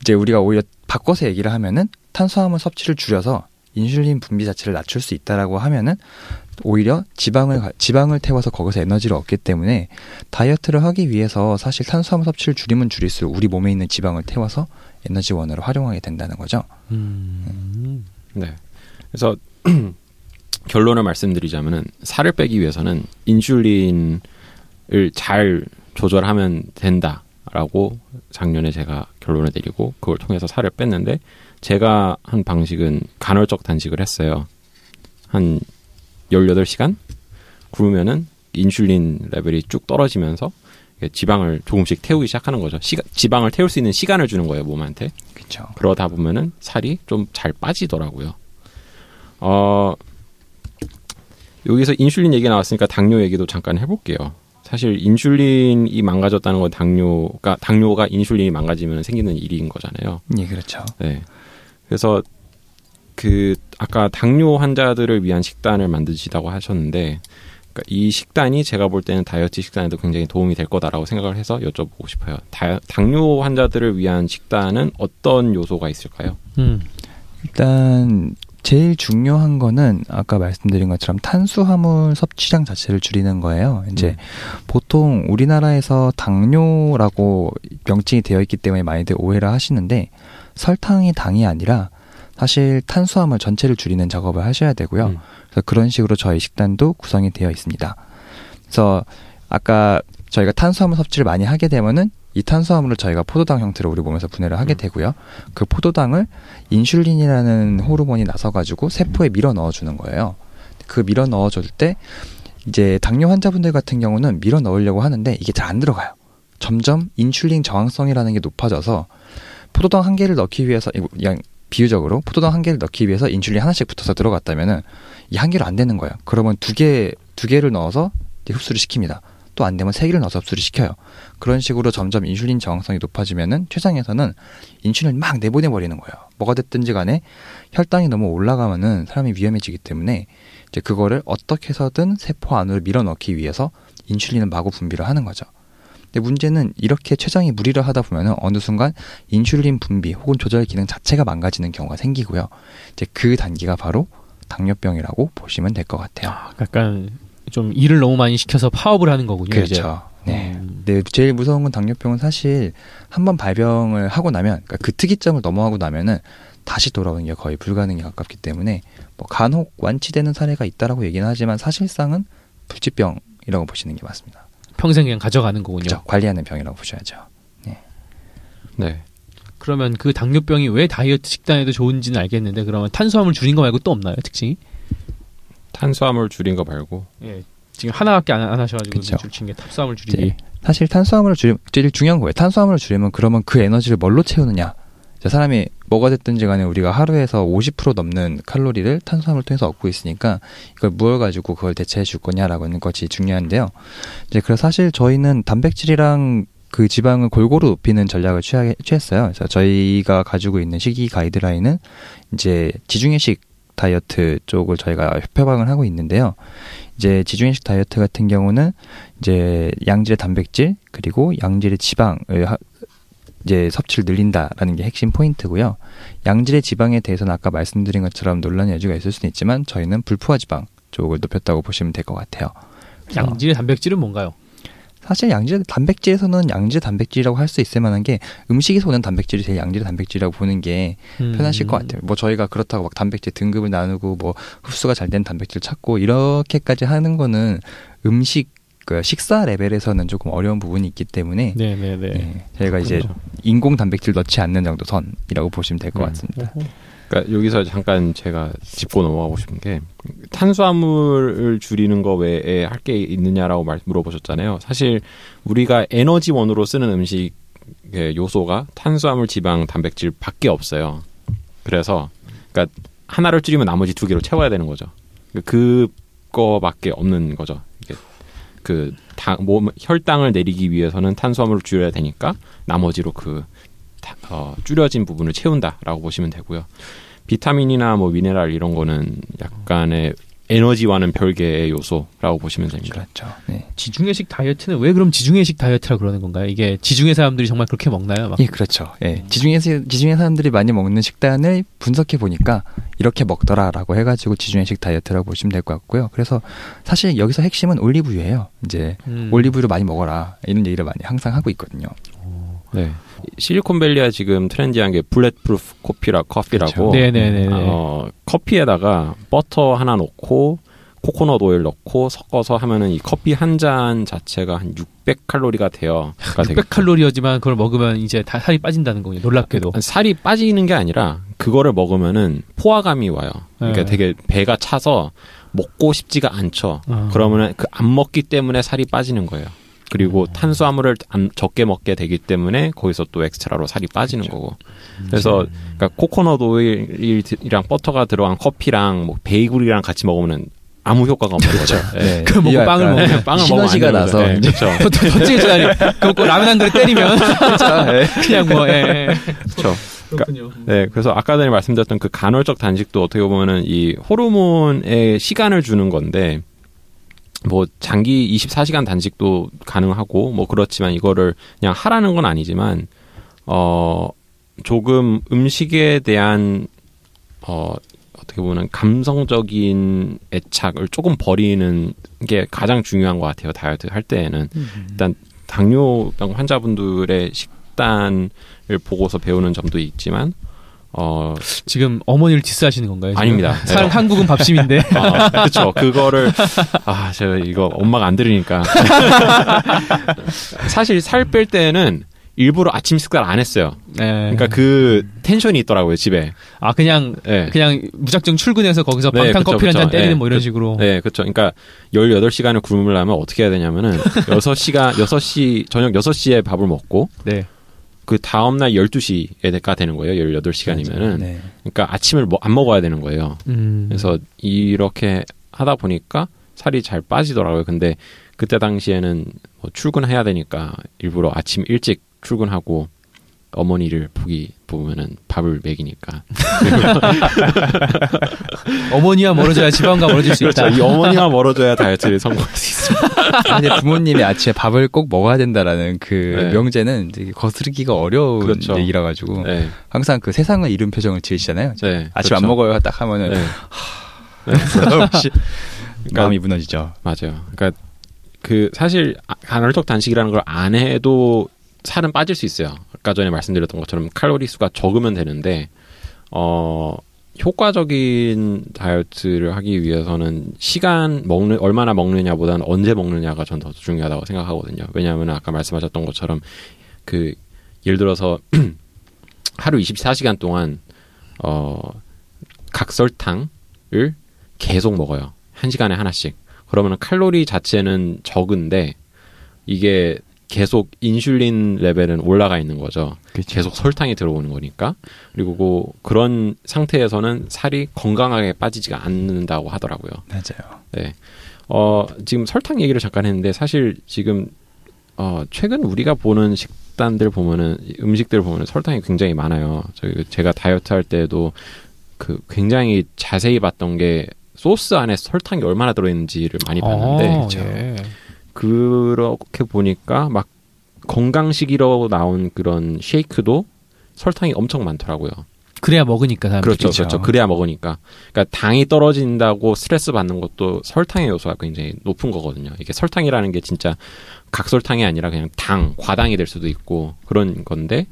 [0.00, 5.58] 이제 우리가 오히려 바꿔서 얘기를 하면은 탄수화물 섭취를 줄여서 인슐린 분비 자체를 낮출 수 있다라고
[5.58, 5.94] 하면은
[6.62, 9.88] 오히려 지방을 지방을 태워서 거기서 에너지를 얻기 때문에
[10.30, 14.66] 다이어트를 하기 위해서 사실 탄수화물 섭취를 줄이면 줄일수록 우리 몸에 있는 지방을 태워서
[15.08, 16.64] 에너지원으로 활용하게 된다는 거죠.
[16.90, 18.04] 음.
[18.34, 18.54] 네.
[19.10, 19.36] 그래서
[20.68, 24.20] 결론을 말씀드리자면은 살을 빼기 위해서는 인슐린을
[25.14, 25.64] 잘
[25.94, 27.22] 조절하면 된다
[27.52, 27.98] 라고
[28.30, 31.18] 작년에 제가 결론을 내리고 그걸 통해서 살을 뺐는데
[31.60, 34.46] 제가 한 방식은 간헐적 단식을 했어요.
[35.26, 35.60] 한
[36.30, 36.96] 18시간
[37.70, 40.52] 굶으면은 인슐린 레벨이 쭉 떨어지면서
[41.12, 42.78] 지방을 조금씩 태우기 시작하는 거죠.
[42.80, 45.10] 시가, 지방을 태울 수 있는 시간을 주는 거예요, 몸한테.
[45.34, 45.66] 그렇죠.
[45.76, 48.34] 그러다 보면은 살이 좀 잘 빠지더라고요.
[49.40, 49.94] 어,
[51.66, 54.34] 여기서 인슐린 얘기 나왔으니까 당뇨 얘기도 잠깐 해 볼게요.
[54.70, 60.20] 사실 인슐린이 망가졌다는 건 당뇨가 당뇨가 인슐린이 망가지면 생기는 일인 거잖아요.
[60.38, 60.84] 예, 그렇죠.
[60.98, 61.22] 네.
[61.88, 62.22] 그래서
[63.16, 67.18] 그 아까 당뇨 환자들을 위한 식단을 만드시다고 하셨는데
[67.72, 72.08] 그러니까 이 식단이 제가 볼 때는 다이어트 식단에도 굉장히 도움이 될 거다라고 생각을 해서 여쭤보고
[72.08, 72.36] 싶어요.
[72.50, 76.36] 다, 당뇨 환자들을 위한 식단은 어떤 요소가 있을까요?
[76.58, 76.80] 음.
[77.42, 83.84] 일단 제일 중요한 거는 아까 말씀드린 것처럼 탄수화물 섭취량 자체를 줄이는 거예요.
[83.90, 84.16] 이제 음.
[84.66, 87.52] 보통 우리나라에서 당뇨라고
[87.86, 90.10] 명칭이 되어 있기 때문에 많이들 오해를 하시는데
[90.54, 91.90] 설탕이 당이 아니라
[92.36, 95.06] 사실 탄수화물 전체를 줄이는 작업을 하셔야 되고요.
[95.06, 95.18] 음.
[95.48, 97.96] 그래서 그런 식으로 저희 식단도 구성이 되어 있습니다.
[98.64, 99.04] 그래서
[99.48, 100.00] 아까
[100.30, 104.74] 저희가 탄수화물 섭취를 많이 하게 되면은 이 탄수화물을 저희가 포도당 형태로 우리 몸에서 분해를 하게
[104.74, 104.76] 음.
[104.76, 105.14] 되고요.
[105.54, 106.26] 그 포도당을
[106.70, 110.36] 인슐린이라는 호르몬이 나서 가지고 세포에 밀어 넣어 주는 거예요.
[110.86, 111.96] 그 밀어 넣어 줄 때
[112.66, 116.14] 이제 당뇨 환자분들 같은 경우는 밀어 넣으려고 하는데 이게 잘 안 들어가요.
[116.58, 119.06] 점점 인슐린 저항성이라는 게 높아져서
[119.72, 121.38] 포도당 한 개를 넣기 위해서 그냥
[121.70, 124.82] 비유적으로 포도당 한 개를 넣기 위해서 인슐린 하나씩 붙어서 들어갔다면은
[125.30, 126.12] 이 한 개로 안 되는 거예요.
[126.24, 128.10] 그러면 두 개, 두 개를 넣어서
[128.48, 129.20] 흡수를 시킵니다.
[129.54, 130.90] 또 안 되면 세 개를 넣어서 흡수를 시켜요.
[131.40, 134.32] 그런 식으로 점점 인슐린 저항성이 높아지면은 췌장에서는
[134.82, 136.28] 인슐린을 막 내보내 버리는 거예요.
[136.38, 137.22] 뭐가 됐든지 간에
[137.72, 140.26] 혈당이 너무 올라가면은 사람이 위험해지기 때문에
[140.68, 143.70] 이제 그거를 어떻게 해서든 세포 안으로 밀어넣기 위해서
[144.06, 145.44] 인슐린을 마구 분비를 하는 거죠.
[146.04, 148.92] 근데 문제는 이렇게 췌장이 무리를 하다 보면은 어느 순간
[149.28, 152.48] 인슐린 분비 혹은 조절 기능 자체가 망가지는 경우가 생기고요.
[152.92, 154.06] 이제 그 단계가 바로
[154.48, 156.30] 당뇨병이라고 보시면 될 것 같아요.
[156.32, 157.10] 아, 약간
[157.50, 159.50] 좀 일을 너무 많이 시켜서 파업을 하는 거군요.
[159.50, 160.02] 그렇죠.
[160.24, 160.52] 네.
[160.54, 160.82] 음.
[160.84, 161.02] 네.
[161.12, 162.72] 제일 무서운 건 당뇨병은 사실
[163.08, 166.18] 한 번 발병을 하고 나면 그러니까 그 특이점을 넘어가고 나면은
[166.64, 168.82] 다시 돌아오는 게 거의 불가능에 가깝기 때문에
[169.16, 172.24] 뭐 간혹 완치되는 사례가 있다라고 얘기는 하지만 사실상은
[172.68, 174.46] 불치병이라고 보시는 게 맞습니다.
[174.76, 175.84] 평생 그냥 가져가는 거군요.
[175.84, 176.04] 그렇죠.
[176.04, 177.16] 관리하는 병이라고 보셔야죠.
[177.66, 177.78] 네.
[178.76, 179.02] 네.
[179.58, 184.16] 그러면 그 당뇨병이 왜 다이어트 식단에도 좋은지는 알겠는데 그러면 탄수화물 줄인 거 말고 또 없나요
[184.22, 184.56] 특징이?
[185.72, 187.04] 탄수화물 줄인 거 말고.
[187.24, 187.42] 예.
[187.80, 190.22] 지금 하나밖에 안, 안 하셔가지고 줄인 게 탄수화물 줄이기.
[190.22, 190.36] 네.
[190.62, 192.32] 사실 탄수화물을 줄이 제일 중요한 거예요.
[192.32, 194.74] 탄수화물을 줄이면 그러면 그 에너지를 뭘로 채우느냐?
[195.26, 200.40] 사람이 뭐가 됐든지 간에 우리가 하루에서 50% 넘는 칼로리를 탄수화물 을 통해서 얻고 있으니까
[200.76, 203.68] 이걸 무엇 가지고 그걸 대체해 줄 거냐라고 하는 것이 중요한데요.
[204.28, 209.22] 이제 그래서 사실 저희는 단백질이랑 그 지방을 골고루 높이는 전략을 취하, 취했어요.
[209.22, 211.78] 그래서 저희가 가지고 있는 식이 가이드라인은
[212.32, 213.40] 이제 지중해식
[213.76, 216.34] 다이어트 쪽을 저희가 협회방을 하고 있는데요.
[216.96, 218.72] 이제 지중해식 다이어트 같은 경우는
[219.18, 222.56] 이제 양질의 단백질 그리고 양질의 지방을 하,
[223.44, 225.76] 이제 섭취를 늘린다라는 게 핵심 포인트고요.
[226.26, 231.18] 양질의 지방에 대해서는 아까 말씀드린 것처럼 논란의 여지가 있을 수는 있지만 저희는 불포화 지방 쪽을
[231.22, 232.48] 높였다고 보시면 될 것 같아요.
[233.16, 234.34] 양질의 단백질은 뭔가요?
[235.10, 239.82] 사실 양질 단백질에서는 양질 단백질이라고 할 수 있을 만한 게 음식에서 오는 단백질이 제일 양질
[239.82, 241.32] 단백질이라고 보는 게 음.
[241.36, 242.00] 편하실 것 같아요.
[242.04, 247.16] 뭐 저희가 그렇다고 막 단백질 등급을 나누고 뭐 흡수가 잘 된 단백질 찾고 이렇게까지 하는
[247.16, 247.58] 거는
[248.06, 248.50] 음식
[248.86, 251.96] 그 식사 레벨에서는 조금 어려운 부분이 있기 때문에 네네네.
[251.96, 252.18] 네, 네.
[252.18, 253.02] 네, 저희가 이제
[253.42, 256.06] 인공 단백질 넣지 않는 정도 선이라고 보시면 될것 음.
[256.06, 256.52] 같습니다.
[257.10, 259.80] 그러니까 여기서 잠깐 제가 짚고 넘어가고 싶은 게
[260.30, 264.60] 탄수화물을 줄이는 거 외에 할 게 있느냐라고 말, 물어보셨잖아요.
[264.62, 265.00] 사실
[265.44, 271.02] 우리가 에너지원으로 쓰는 음식의 요소가 탄수화물, 지방, 단백질밖에 없어요.
[271.64, 272.08] 그래서
[272.52, 272.72] 그러니까
[273.08, 274.86] 하나를 줄이면 나머지 두 개로 채워야 되는 거죠.
[275.44, 277.60] 그거밖에 없는 거죠.
[278.62, 282.34] 그 당, 몸 혈당을 내리기 위해서는 탄수화물을 줄여야 되니까
[282.66, 283.42] 나머지로 그
[284.30, 286.64] 어, 줄여진 부분을 채운다라고 보시면 되고요.
[287.26, 290.14] 비타민이나 뭐 미네랄 이런 거는 약간의
[290.52, 293.06] 에너지와는 별개의 요소라고 보시면 됩니다.
[293.14, 293.32] 그렇죠.
[293.46, 293.68] 네.
[293.76, 296.46] 지중해식 다이어트는 왜 그럼 지중해식 다이어트라 그러는 건가요?
[296.46, 298.30] 이게 지중해 사람들이 정말 그렇게 먹나요?
[298.30, 298.40] 막?
[298.40, 298.92] 예, 그렇죠.
[299.04, 299.24] 예.
[299.28, 302.64] 지중해 지중해 사람들이 많이 먹는 식단을 분석해 보니까
[302.98, 306.08] 이렇게 먹더라라고 해가지고 지중해식 다이어트라고 보시면 될 것 같고요.
[306.12, 306.42] 그래서
[306.82, 308.48] 사실 여기서 핵심은 올리브유예요.
[308.64, 309.28] 이제 음.
[309.32, 311.86] 올리브유를 많이 먹어라 이런 얘기를 많이 항상 하고 있거든요.
[312.72, 312.90] 네.
[313.38, 316.72] 실리콘밸리가 지금 trendy한 게 bulletproof 커피라 커피라고.
[316.72, 316.90] 그렇죠.
[316.92, 317.48] 네네네.
[317.52, 320.58] 어, 커피에다가 버터 하나 넣고
[321.02, 326.12] 코코넛 오일 넣고 섞어서 하면은 이 커피 한 잔 자체가 한 600칼로리가 돼요.
[326.20, 329.20] 600칼로리였지만 그걸 먹으면 이제 다 살이 빠진다는 거군요.
[329.22, 329.72] 놀랍게도.
[329.80, 333.30] 살이 빠지는 게 아니라 그거를 먹으면은 포만감이 와요.
[333.58, 333.90] 그러니까 네.
[333.90, 335.10] 되게 배가 차서
[335.52, 336.82] 먹고 싶지가 않죠.
[336.86, 337.08] 어.
[337.12, 339.46] 그러면은 그 안 먹기 때문에 살이 빠지는 거예요.
[339.90, 340.26] 그리고 어.
[340.32, 344.40] 탄수화물을 안, 적게 먹게 되기 때문에 거기서 또 extra로 살이 빠지는 그렇죠.
[344.40, 344.56] 거고.
[345.08, 350.46] 그래서 그러니까 코코넛 오일이랑 버터가 들어간 커피랑 뭐 베이글이랑 같이 먹으면
[350.82, 351.76] 아무 효과가 없는 거죠.
[351.94, 352.24] 네.
[352.24, 354.66] 그 먹고 빵을 먹으면 빵을 시너지가 나서 네, 그렇죠.
[354.78, 355.66] 덧지 주다니.
[356.00, 357.84] 그거 라면 한 그릇 때리면 그렇죠.
[357.84, 358.06] 네.
[358.22, 359.08] 그냥 뭐 예.
[359.56, 359.74] 그렇죠.
[360.08, 365.88] 그러니까, 네, 그래서 아까 전에 말씀드렸던 그 간헐적 단식도 어떻게 보면은 이 호르몬의 시간을 주는
[365.88, 366.40] 건데
[367.48, 372.86] 뭐 장기 24시간 단식도 가능하고 뭐 그렇지만 이거를 그냥 하라는 건 아니지만
[373.46, 374.08] 어
[374.62, 376.66] 조금 음식에 대한
[377.40, 377.74] 어
[378.12, 381.94] 어떻게 보면 감성적인 애착을 조금 버리는
[382.28, 383.52] 게 가장 중요한 것 같아요.
[383.52, 384.48] 다이어트 할 때에는
[384.90, 385.14] 일단
[385.46, 388.30] 당뇨병 환자분들의 식단을
[388.84, 390.34] 보고서 배우는 점도 있지만
[390.92, 391.34] 어
[391.66, 393.12] 지금 어머니를 디스하시는 건가요?
[393.12, 393.22] 지금?
[393.22, 393.54] 아닙니다.
[393.64, 393.88] 살, 네.
[393.88, 394.80] 한국은 밥심인데.
[394.94, 395.72] 아, 그렇죠.
[395.72, 396.32] 그거를
[396.84, 398.62] 아 제가 이거 엄마가 안 들으니까
[400.68, 402.04] 사실 살 뺄 때는
[402.36, 403.72] 일부러 아침 식사를 안 했어요.
[403.96, 404.06] 네.
[404.32, 406.32] 그러니까 그 텐션이 있더라고요 집에.
[406.58, 407.48] 아 그냥 네.
[407.52, 410.76] 그냥 무작정 출근해서 거기서 네, 방탄 커피 한 잔 때리는 뭐 이런 그, 식으로.
[410.78, 411.22] 네, 그렇죠.
[411.22, 411.52] 그러니까
[411.94, 417.46] 18시간을 굶으려면 어떻게 해야 되냐면은 6시간 6시 저녁 6시에 밥을 먹고 네.
[418.10, 420.20] 그 다음 날 12시에가 되는 거예요.
[420.40, 421.20] 18시간이면은.
[421.20, 421.40] 네.
[421.62, 423.38] 그러니까 아침을 뭐 안 먹어야 되는 거예요.
[423.46, 423.86] 음.
[423.88, 427.62] 그래서 이렇게 하다 보니까 살이 잘 빠지더라고요.
[427.62, 427.94] 근데
[428.36, 429.26] 그때 당시에는
[429.60, 432.88] 뭐 출근해야 되니까 일부러 아침 일찍 출근하고
[433.52, 436.22] 어머니를 보기 보면은 밥을 먹이니까
[438.92, 440.62] 어머니와 멀어져야 집안과 멀어질 수 있다.
[440.64, 440.78] 그렇죠.
[440.78, 443.54] 이 어머니와 멀어져야 다이어트를 성공할 수 있습니다.
[443.54, 446.52] 아니 부모님이 아침에 밥을 꼭 먹어야 된다라는 그 네.
[446.52, 448.78] 명제는 되게 거스르기가 어려운 그렇죠.
[448.78, 449.68] 얘기라 가지고 네.
[449.88, 451.74] 항상 그 세상을 잃은 표정을 지으시잖아요.
[451.82, 452.10] 네.
[452.14, 452.36] 아침 그렇죠.
[452.36, 453.36] 안 먹어요 딱 하면은 네.
[453.36, 454.52] 하...
[454.52, 454.52] 네.
[456.04, 456.92] 그러니까, 마음이 무너지죠.
[457.02, 457.40] 맞아요.
[457.54, 457.72] 그러니까
[458.42, 461.48] 그 사실 간헐적 단식이라는 걸 안 해도
[461.84, 462.74] 살은 빠질 수 있어요.
[462.94, 465.68] 아까 전에 말씀드렸던 것처럼 칼로리 수가 적으면 되는데
[466.30, 466.96] 어
[467.42, 474.84] 효과적인 다이어트를 하기 위해서는 시간 먹는 얼마나 먹느냐보다는 언제 먹느냐가 전 더 중요하다고 생각하거든요.
[474.94, 476.40] 왜냐하면 아까 말씀하셨던 것처럼
[477.04, 477.34] 그
[477.86, 478.38] 예를 들어서
[479.56, 480.80] 하루 24시간 동안
[481.42, 481.80] 어
[482.72, 484.14] 각설탕을
[484.58, 485.32] 계속 먹어요.
[485.52, 486.36] 한 시간에 하나씩.
[486.68, 488.94] 그러면 칼로리 자체는 적은데
[489.66, 490.18] 이게
[490.50, 493.16] 계속 인슐린 레벨은 올라가 있는 거죠.
[493.32, 493.54] 그쵸.
[493.54, 494.96] 계속 설탕이 들어오는 거니까.
[495.32, 500.10] 그리고 그, 그런 상태에서는 살이 건강하게 빠지지가 않는다고 하더라고요.
[500.28, 500.80] 맞아요.
[500.92, 501.14] 네.
[501.68, 504.48] 어, 지금 설탕 얘기를 잠깐 했는데 사실 지금
[505.16, 509.84] 어, 최근 우리가 보는 식단들 보면은 음식들 보면은 설탕이 굉장히 많아요.
[509.94, 511.52] 저희 제가 다이어트 할 때도
[512.18, 517.96] 그 굉장히 자세히 봤던 게 소스 안에 설탕이 얼마나 들어있는지를 많이 봤는데 아, 예.
[518.52, 520.46] 그렇게 보니까 막
[521.06, 523.64] 건강식이라고 나온 그런 쉐이크도
[524.14, 525.30] 설탕이 엄청 많더라고요.
[525.80, 526.76] 그래야 먹으니까 사람들이.
[526.76, 527.22] 그렇죠, 그렇죠.
[527.22, 527.98] 그래야 먹으니까.
[528.32, 532.70] 그러니까 당이 떨어진다고 스트레스 받는 것도 설탕의 요소가 굉장히 높은 거거든요.
[532.78, 533.96] 이게 설탕이라는 게 진짜
[534.50, 538.06] 각설탕이 아니라 그냥 당, 과당이 될 수도 있고 그런 건데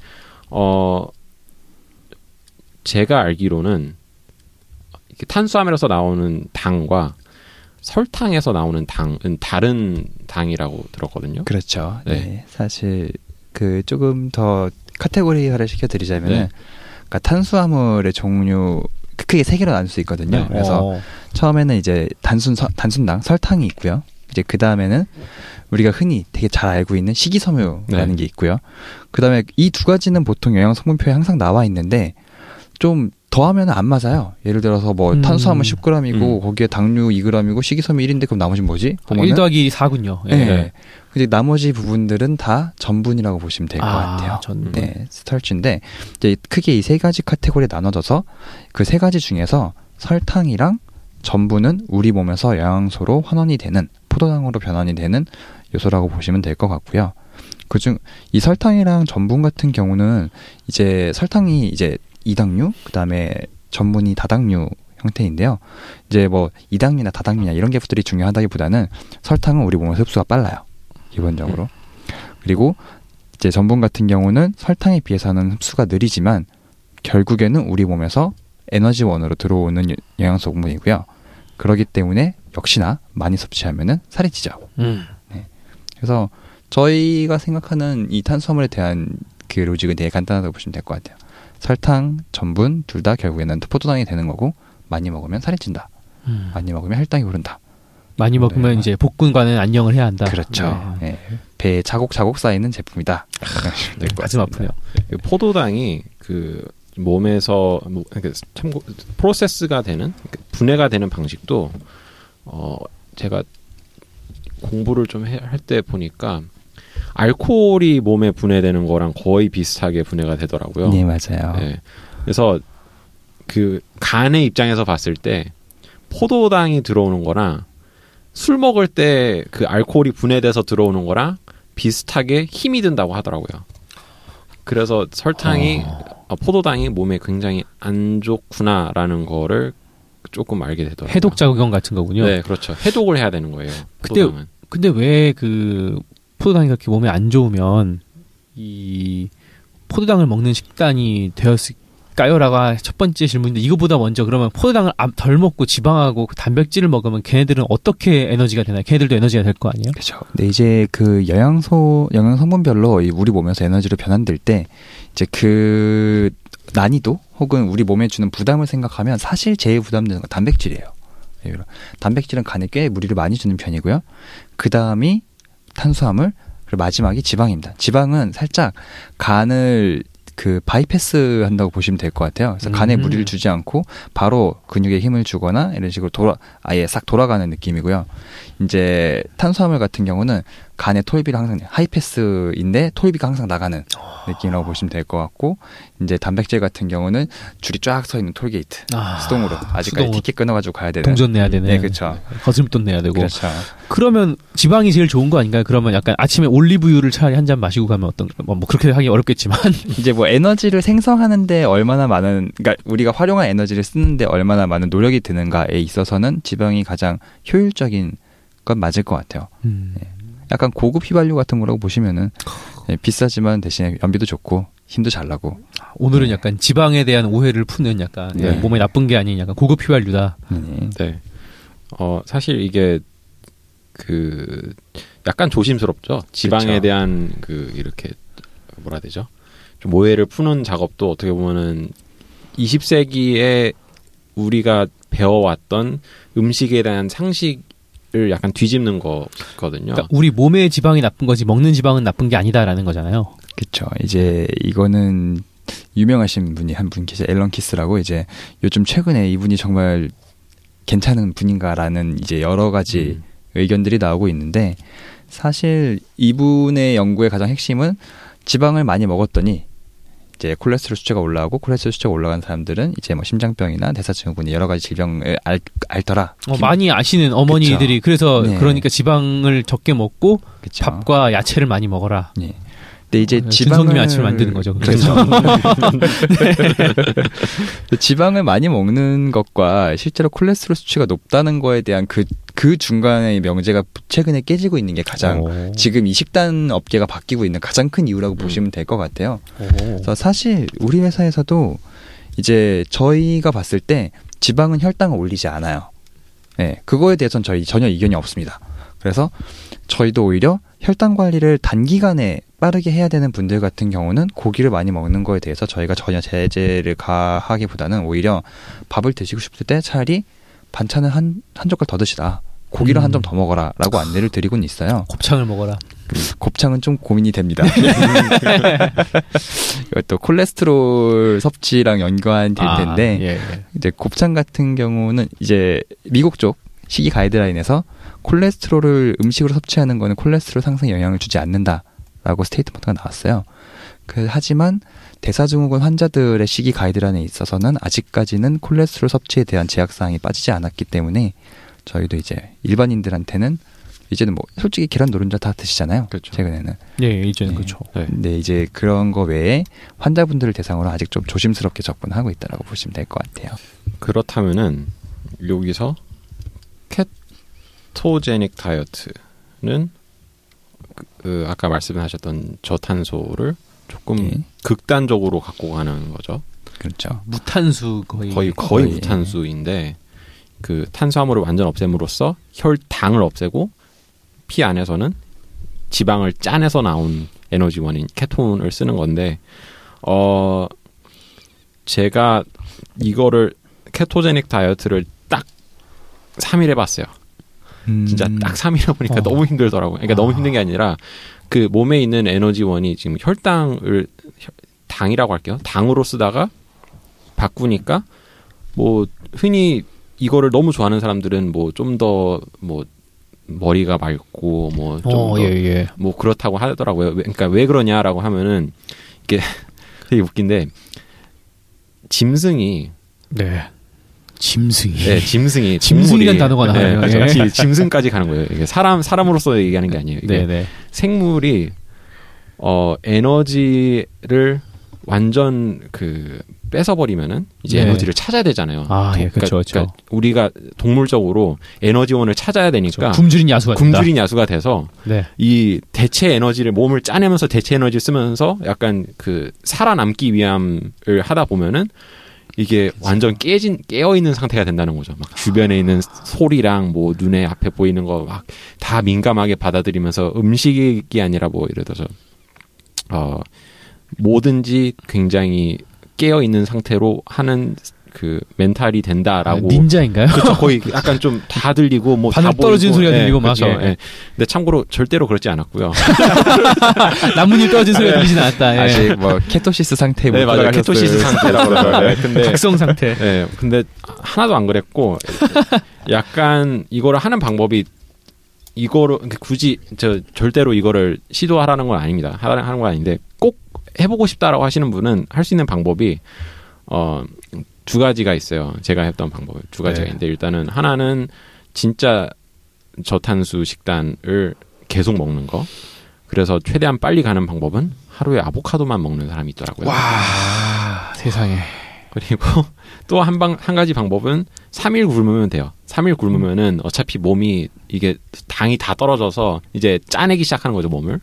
[0.51, 1.09] 어
[2.85, 3.97] 제가 알기로는
[5.27, 7.17] 탄수화물에서 나오는 당과
[7.81, 11.45] 설탕에서 나오는 당은 다른 당이라고 들었거든요.
[11.45, 12.01] 그렇죠.
[12.05, 12.15] 네.
[12.15, 12.45] 네.
[12.49, 13.13] 사실
[13.53, 16.49] 그 조금 더 카테고리화를 시켜드리자면, 네.
[17.09, 18.83] 그러니까 탄수화물의 종류
[19.17, 20.39] 크게 세 개로 나눌 수 있거든요.
[20.39, 20.47] 네.
[20.49, 20.95] 그래서 오.
[20.95, 21.01] 어.
[21.33, 24.03] 처음에는 이제 단순 서, 단순당 설탕이 있고요.
[24.31, 25.05] 이제 그 다음에는
[25.71, 28.17] 우리가 흔히 되게 잘 알고 있는 식이섬유라는 네.
[28.17, 28.59] 게 있고요.
[29.11, 32.15] 그 다음에 이 두 가지는 보통 영양 성분표에 항상 나와 있는데
[32.79, 34.33] 좀 더하면 안 맞아요.
[34.47, 35.21] 예를 들어서 뭐 음.
[35.23, 36.41] 탄수화물 10g이고 음.
[36.41, 38.97] 거기에 당류 2g이고 식이섬유 1인데 그럼 나머지 뭐지?
[39.07, 40.21] 아, 1 더하기 4군요.
[40.31, 40.35] 예.
[40.35, 40.73] 네.
[41.13, 44.41] 근데 나머지 부분들은 다 전분이라고 보시면 될것 아, 같아요.
[44.43, 44.73] 전분.
[44.73, 45.81] 네, 스타치인데
[46.17, 48.25] 이제 크게 이 세 가지 카테고리에 나눠져서
[48.73, 50.79] 그 세 가지 중에서 설탕이랑
[51.23, 55.27] 전분은 우리 몸에서 영양소로 환원이 되는 포도당으로 변환이 되는
[55.75, 57.13] 요소라고 보시면 될 것 같고요.
[57.69, 57.99] 그중
[58.33, 60.31] 이 설탕이랑 전분 같은 경우는
[60.69, 63.33] 이제 설탕이 이제 이당류, 그다음에
[63.71, 65.59] 전문이 다당류 형태인데요.
[66.09, 68.87] 이제 뭐 이당류나 다당류냐 이런 게들이 중요하다기보다는
[69.23, 70.65] 설탕은 우리 몸에 흡수가 빨라요.
[71.11, 71.69] 기본적으로.
[72.43, 72.75] 그리고
[73.35, 76.47] 이제 전분 같은 경우는 설탕에 비해서는 흡수가 느리지만
[77.03, 78.33] 결국에는 우리 몸에서
[78.73, 79.85] 에너지원으로 들어오는
[80.19, 81.05] 영양소 분이고요.
[81.57, 84.51] 그러기 때문에 역시나 많이 섭취하면은 살이 찌죠.
[84.79, 85.05] 음.
[85.33, 85.47] 네.
[85.97, 86.29] 그래서
[86.71, 89.09] 저희가 생각하는 이 탄수화물에 대한
[89.49, 91.17] 그 로직은 되게 간단하다고 보시면 될 것 같아요.
[91.61, 94.55] 설탕, 전분 둘 다 결국에는 포도당이 되는 거고
[94.89, 95.89] 많이 먹으면 살이 찐다.
[96.27, 96.51] 음.
[96.55, 97.59] 많이 먹으면 혈당이 오른다.
[98.17, 98.81] 많이 먹으면 네.
[98.81, 100.25] 이제 복근과는 안녕을 해야 한다.
[100.27, 100.97] 그렇죠.
[101.01, 101.13] 네.
[101.31, 101.39] 네.
[101.59, 103.27] 배에 차곡차곡 쌓이는 제품이다.
[104.01, 104.71] 네, 가슴 아프네요.
[105.11, 106.67] 그 포도당이 그
[106.97, 108.83] 몸에서 뭐, 그러니까 참고
[109.19, 111.71] 프로세스가 되는 그러니까 분해가 되는 방식도
[112.47, 112.77] 어
[113.15, 113.43] 제가
[114.63, 116.43] 공부를 좀 할 때 보니까
[117.19, 120.91] 알코올이 몸에 분해되는 거랑 거의 비슷하게 분해가 되더라고요.
[120.91, 121.57] 네, 맞아요.
[121.59, 121.81] 네.
[122.23, 122.61] 그래서
[123.49, 125.47] 그 간의 입장에서 봤을 때
[126.11, 127.65] 포도당이 들어오는 거랑
[128.33, 131.39] 술 먹을 때 그 알코올이 분해돼서 들어오는 거랑
[131.75, 133.65] 비슷하게 힘이 든다고 하더라고요.
[134.63, 136.25] 그래서 설탕이 어...
[136.29, 139.73] 아, 포도당이 몸에 굉장히 안 좋구나라는 거를
[140.31, 141.15] 조금 알게 되더라고요.
[141.17, 142.27] 해독 작용 같은 거군요.
[142.27, 142.75] 네, 그렇죠.
[142.87, 143.73] 해독을 해야 되는 거예요.
[144.03, 144.47] 포도당은.
[144.69, 145.99] 근데 근데 왜 그
[146.39, 148.01] 포도당이 그렇게 몸에 안 좋으면
[148.55, 149.29] 이
[149.89, 151.75] 포도당을 먹는 식단이 되었을
[152.15, 157.65] 까요라가 첫 번째 질문인데 이거보다 먼저 그러면 포도당을 덜 먹고 지방하고 그 단백질을 먹으면 걔네들은
[157.69, 158.83] 어떻게 에너지가 되나요?
[158.85, 159.93] 걔네들도 에너지가 될 거 아니에요?
[159.93, 160.19] 그렇죠.
[160.33, 164.67] 근데 이제 그 영양소 영양 성분별로 우리 몸에서 에너지로 변환될 때
[165.13, 166.31] 이제 그
[166.75, 170.83] 난이도 혹은 우리 몸에 주는 부담을 생각하면 사실 제일 부담되는 건 단백질이에요.
[172.01, 174.03] 단백질은 간에 꽤 무리를 많이 주는 편이고요.
[174.57, 175.23] 그 다음이
[175.79, 176.33] 탄수화물,
[176.67, 177.73] 그리고 마지막이 지방입니다.
[177.79, 178.75] 지방은 살짝
[179.17, 180.03] 간을
[180.35, 182.51] 그 바이패스 한다고 보시면 될 것 같아요.
[182.59, 183.01] 그래서 간에 음.
[183.01, 183.83] 무리를 주지 않고
[184.15, 188.07] 바로 근육에 힘을 주거나 이런 식으로 돌아 아예 싹 돌아가는 느낌이고요.
[188.61, 190.43] 이제 탄수화물 같은 경우는
[190.77, 193.85] 간의 톨비가 항상 하이패스인데 톨비가 항상 나가는
[194.29, 195.59] 느낌이라고 보시면 될 것 같고
[196.03, 197.27] 이제 단백질 같은 경우는
[197.61, 200.13] 줄이 쫙 서 있는 톨게이트 아, 수동으로 아직까지 수동으로.
[200.13, 201.67] 티켓 끊어가지고 가야 되는 동전 내야 되네.
[201.69, 202.19] 네, 그렇죠.
[202.43, 203.15] 거스름돈 내야 되고.
[203.15, 203.49] 그렇죠.
[203.89, 205.63] 그러면 지방이 제일 좋은 거 아닌가요?
[205.65, 209.59] 그러면 약간 아침에 올리브유를 차라리 한 잔 마시고 가면 어떤 뭐, 뭐 그렇게 하기 어렵겠지만
[209.99, 215.69] 이제 뭐 에너지를 생성하는데 얼마나 많은 그러니까 우리가 활용한 에너지를 쓰는데 얼마나 많은 노력이 드는가에
[215.81, 217.19] 있어서는 지방이 가장
[217.51, 218.13] 효율적인
[218.69, 219.49] 건 맞을 것 같아요.
[219.65, 219.95] 음.
[219.99, 220.07] 네.
[220.53, 222.31] 약간 고급 휘발유 같은 거라고 보시면은
[222.87, 225.59] 네, 비싸지만 대신에 연비도 좋고 힘도 잘 나고.
[225.97, 226.33] 오늘은 네.
[226.35, 228.53] 약간 지방에 대한 오해를 푸는 약간 네.
[228.53, 230.37] 몸에 나쁜 게 아닌 약간 고급 휘발유다.
[230.51, 230.91] 네.
[230.99, 231.21] 네.
[231.99, 233.01] 어 사실 이게
[233.95, 234.75] 그
[235.27, 236.23] 약간 조심스럽죠.
[236.33, 236.81] 지방에 그쵸.
[236.81, 238.11] 대한 그 이렇게
[238.77, 239.29] 뭐라 해야 되죠?
[239.81, 241.91] 좀 오해를 푸는 작업도 어떻게 보면은
[242.59, 243.73] 20세기에
[244.35, 246.01] 우리가 배워왔던
[246.37, 247.63] 음식에 대한 상식
[248.15, 249.93] 을 약간 뒤집는 거거든요.
[249.93, 253.35] 그러니까 우리 몸의 지방이 나쁜 거지 먹는 지방은 나쁜 게 아니다라는 거잖아요.
[253.55, 253.87] 그렇죠.
[254.03, 255.41] 이제 이거는
[255.97, 257.27] 유명하신 분이 한 분 계세요.
[257.29, 258.25] 앤셀 키스라고 이제
[258.65, 260.11] 요즘 최근에 이분이 정말
[260.87, 263.23] 괜찮은 분인가라는 이제 여러 가지 음.
[263.55, 264.77] 의견들이 나오고 있는데
[265.29, 267.97] 사실 이분의 연구의 가장 핵심은
[268.47, 269.65] 지방을 많이 먹었더니
[270.39, 275.39] 이제 콜레스테롤 수치가 올라가고 콜레스테롤 수치가 올라간 사람들은 이제 뭐 심장병이나 대사증후군 여러 가지 질병을
[275.45, 276.35] 알, 알더라.
[276.49, 278.01] 어, 많이 아시는 어머니들이.
[278.01, 278.57] 그래서 네.
[278.57, 280.85] 그러니까 지방을 적게 먹고 그쵸.
[280.85, 282.33] 밥과 야채를 많이 먹어라.
[282.37, 282.55] 네.
[283.11, 284.75] 근데 이제 네, 지방을 아침을 만드는 거죠.
[284.75, 285.15] 그래서
[287.91, 287.97] 네.
[287.99, 292.25] 지방을 많이 먹는 것과 실제로 콜레스테롤 수치가 높다는 거에 대한 그
[292.59, 295.73] 그그 중간의 명제가 최근에 깨지고 있는 게 가장 오.
[295.77, 298.37] 지금 이 식단 업계가 바뀌고 있는 가장 큰 이유라고 음.
[298.37, 299.39] 보시면 될 것 같아요.
[299.61, 299.67] 오.
[299.77, 301.79] 그래서 사실 우리 회사에서도
[302.37, 305.91] 이제 저희가 봤을 때 지방은 혈당을 올리지 않아요.
[306.57, 308.59] 네, 그거에 대해서는 저희 전혀 이견이 없습니다.
[308.99, 309.31] 그래서
[309.87, 315.39] 저희도 오히려 혈당 관리를 단기간에 빠르게 해야 되는 분들 같은 경우는 고기를 많이 먹는 거에
[315.39, 318.43] 대해서 저희가 전혀 제재를 가하기보다는 오히려
[318.89, 320.25] 밥을 드시고 싶을 때 차라리
[320.73, 322.41] 반찬을 한, 한 젓갈 더 드시라.
[322.71, 323.05] 고기를 음.
[323.05, 323.73] 한점 더 먹어라.
[323.79, 325.07] 라고 안내를 드리곤 있어요.
[325.09, 325.79] 곱창을 먹어라.
[326.39, 327.65] 곱창은 좀 고민이 됩니다.
[329.93, 333.65] 이것도 콜레스테롤 섭취랑 연관될 아, 텐데, 아, 예, 예.
[333.77, 337.85] 이제 곱창 같은 경우는 이제 미국 쪽 식이 가이드라인에서
[338.23, 343.45] 콜레스테롤을 음식으로 섭취하는 거는 콜레스테롤 상승에 영향을 주지 않는다라고 스테이트먼트가 나왔어요.
[344.07, 344.81] 그 하지만
[345.21, 351.33] 대사증후군 환자들의 식이 가이드라인에 있어서는 아직까지는 콜레스테롤 섭취에 대한 제약 사항이 빠지지 않았기 때문에
[351.85, 353.59] 저희도 이제 일반인들한테는
[354.11, 356.07] 이제는 뭐 솔직히 계란 노른자 다 드시잖아요.
[356.09, 356.33] 그렇죠.
[356.33, 356.75] 최근에는.
[357.03, 357.57] 예, 이제는 네.
[357.57, 357.79] 그렇죠.
[357.95, 358.07] 네.
[358.07, 359.65] 근데 이제 그런 거 외에
[359.99, 363.55] 환자분들을 대상으로 아직 좀 조심스럽게 접근하고 있다라고 보시면 될 것 같아요.
[363.99, 364.87] 그렇다면은
[365.47, 365.95] 여기서
[367.93, 369.91] 케토제닉 다이어트는
[371.19, 373.57] 그 아까 말씀하셨던 저탄소를
[373.89, 374.33] 조금 예.
[374.63, 376.43] 극단적으로 갖고 가는 거죠.
[376.79, 377.21] 그렇죠.
[377.25, 379.97] 무탄수 거의 거의 거의, 거의 무탄수인데
[380.61, 383.71] 그 탄수화물을 완전 없앰으로써 혈당을 없애고
[384.47, 385.13] 피 안에서는
[385.91, 389.39] 지방을 짜내서 나온 에너지원인 케톤을 쓰는 건데
[390.03, 390.67] 어
[391.85, 392.45] 제가
[393.01, 393.55] 이거를
[393.93, 395.45] 케토제닉 다이어트를 딱
[396.37, 397.07] 3일 해봤어요.
[397.89, 398.07] 음.
[398.07, 399.23] 진짜 딱 3일 해보니까 어.
[399.23, 399.99] 너무 힘들더라고요.
[399.99, 400.17] 그러니까 아.
[400.17, 400.97] 너무 힘든 게 아니라
[401.49, 404.07] 그 몸에 있는 에너지원이 지금 혈당을
[404.87, 405.59] 당이라고 할게요.
[405.63, 406.51] 당으로 쓰다가
[407.37, 408.05] 바꾸니까
[408.75, 409.83] 뭐 흔히
[410.19, 412.85] 이거를 너무 좋아하는 사람들은 뭐 좀 더뭐
[413.47, 415.87] 머리가 맑고 뭐 좀더 어, 예, 예.
[415.97, 417.15] 뭐 그렇다고 하더라고요.
[417.15, 418.73] 그러니까 왜 그러냐라고 하면은
[419.25, 419.41] 이게
[420.09, 420.67] 되게 웃긴데
[422.09, 422.91] 짐승이
[423.31, 423.63] 네.
[424.39, 424.95] 짐승이.
[424.95, 425.79] 네, 짐승이.
[425.81, 427.01] 짐승이란 단어가 나와요.
[427.01, 427.49] 네, 예.
[427.49, 428.47] 짐승까지 가는 거예요.
[428.53, 430.21] 이게 사람, 사람으로서 얘기하는 게 아니에요.
[430.23, 430.67] 이게 네 네.
[430.91, 431.71] 생물이,
[432.59, 434.61] 어, 에너지를
[435.07, 436.39] 완전 그,
[436.71, 437.89] 뺏어버리면은 이제 네.
[437.89, 438.87] 에너지를 찾아야 되잖아요.
[438.89, 444.23] 아, 예, 그렇죠, 그러니까, 그러니까 우리가 동물적으로 에너지원을 찾아야 되니까 굶주린 야수가 굶주린 된다.
[444.23, 445.25] 야수가 돼서 네.
[445.39, 451.89] 이 대체 에너지를 몸을 짜내면서 대체 에너지 쓰면서 약간 그 살아남기 위함을 하다 보면은
[452.59, 452.91] 이게.
[453.01, 455.15] 완전 깨진 깨어 있는 상태가 된다는 거죠.
[455.19, 458.45] 막 주변에 있는 소리랑 뭐 눈에 앞에 보이는 거 막
[458.81, 462.05] 다 민감하게 받아들이면서 음식이 아니라 뭐 예를 들어서
[463.11, 463.41] 어
[464.19, 465.79] 뭐든지 굉장히
[466.17, 467.77] 깨어 있는 상태로 하는
[468.19, 470.27] 그 멘탈이 된다라고 아, 닌자인가요?
[470.27, 470.55] 그렇죠.
[470.55, 473.55] 거의 약간 좀 다 들리고 뭐다 떨어진 소리가 네, 들리고 막.
[473.55, 473.79] 그렇죠.
[473.79, 473.97] 네.
[474.35, 475.93] 근데 참고로 절대로 그렇지 않았고요.
[477.37, 478.19] 나뭇잎 떨어진 소리가 네.
[478.19, 478.75] 들리진 않았다.
[478.77, 478.79] 예.
[478.81, 480.71] 아직 뭐 ketosis 상태 네, 맞아요.
[480.73, 482.01] ketosis 상태라고 그러죠.
[482.01, 483.15] 네, 근데 각성 상태.
[483.15, 485.19] 네, 근데 하나도 안 그랬고
[486.11, 487.85] 약간 이거를 하는 방법이
[488.75, 492.37] 이거를 굳이 저 절대로 이거를 시도하라는 건 아닙니다.
[492.41, 493.59] 하라는 건 아닌데 꼭
[494.01, 496.19] 해보고 싶다라고 하시는 분은 할 수 있는 방법이
[496.87, 497.23] 어.
[497.89, 498.75] 두 가지가 있어요.
[498.83, 500.09] 제가 했던 방법 두 가지가 네.
[500.11, 501.27] 있는데 일단은 하나는
[501.73, 502.29] 진짜
[503.03, 504.55] 저탄수 식단을
[504.89, 505.65] 계속 먹는 거.
[506.27, 509.89] 그래서 최대한 빨리 가는 방법은 하루에 아보카도만 먹는 사람이 있더라고요.
[509.89, 509.95] 와,
[511.17, 511.57] 세상에.
[512.11, 512.45] 그리고
[513.09, 515.73] 또 한 방, 한 가지 방법은 3일 굶으면 돼요.
[515.87, 518.17] 3일 굶으면은 어차피 몸이 이게
[518.49, 521.21] 당이 다 떨어져서 이제 짜내기 시작하는 거죠, 몸을.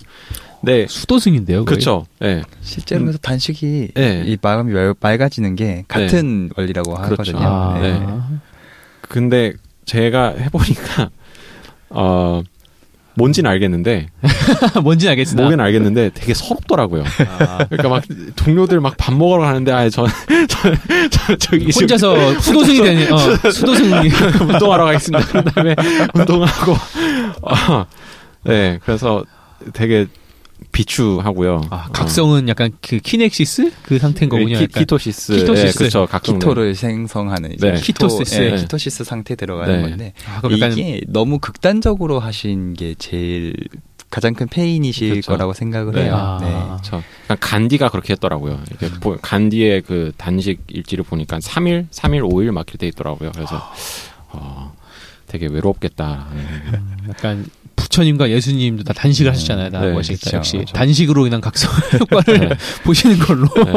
[0.65, 0.87] 네.
[0.87, 1.63] 수도승인데요.
[1.65, 2.05] 그렇죠.
[2.19, 2.41] 네.
[2.61, 4.23] 실제로 그래서 단식이 네.
[4.25, 6.53] 이 마음이 맑 아지는 게 같은 네.
[6.57, 7.13] 원리라고 그렇죠.
[7.13, 7.39] 하거든요.
[7.39, 8.05] 아, 네.
[9.01, 9.53] 근데
[9.85, 11.09] 제가 해보니까
[11.91, 12.41] 어
[13.17, 14.07] 뭔지는 알겠는데
[14.83, 17.03] 뭔지는 알겠으나 뭐긴 알겠는데 되게 서럽더라고요.
[17.39, 17.65] 아.
[17.69, 18.03] 그러니까 막
[18.35, 20.05] 동료들 막 밥 먹으러 가는데 아예 저,
[20.49, 20.73] 저,
[21.09, 23.91] 저 저기 혼자서 수도승이 되는 어, 수도승
[24.49, 25.25] 운동하러 가겠습니다.
[25.43, 25.75] 그다음에
[26.13, 26.73] 운동하고
[27.43, 27.85] 어,
[28.43, 29.23] 네 그래서
[29.73, 30.07] 되게
[30.71, 31.61] 비추하고요.
[31.69, 32.47] 아, 각성은 어.
[32.49, 34.57] 약간 그 kinesis 그 상태인 거군요.
[34.57, 35.33] 키, ketosis.
[35.37, 35.65] ketosis.
[35.65, 36.07] 네, 그렇죠.
[36.21, 37.79] keto를 생성하는 이제 네.
[37.79, 38.39] ketosis.
[38.39, 38.55] 네.
[38.57, 39.89] ketosis 상태 들어가는 네.
[39.89, 43.53] 건데 아, 이게 너무 극단적으로 하신 게 제일
[44.09, 45.31] 가장 큰 pain이실 그렇죠.
[45.31, 46.03] 거라고 생각을 네.
[46.03, 46.15] 해요.
[46.15, 46.37] 아.
[46.41, 46.49] 네.
[46.51, 47.03] 그렇죠.
[47.39, 48.61] 간디가 그렇게 했더라고요.
[48.73, 49.17] 이게 음.
[49.21, 53.31] 간디의 그 단식 일지를 보니까 3일, 3일, 5일 막 이렇게 돼 있더라고요.
[53.33, 53.61] 그래서
[54.29, 54.73] 어,
[55.27, 56.27] 되게 외롭겠다.
[56.31, 59.69] 음, 약간 부처님과 예수님도 다 단식을 음, 하셨잖아요.
[59.69, 60.35] 다 네, 멋있다.
[60.37, 60.73] 역시 그렇죠.
[60.73, 62.55] 단식으로 인한 각성 효과를 네.
[62.83, 63.47] 보시는 걸로.
[63.55, 63.73] 네.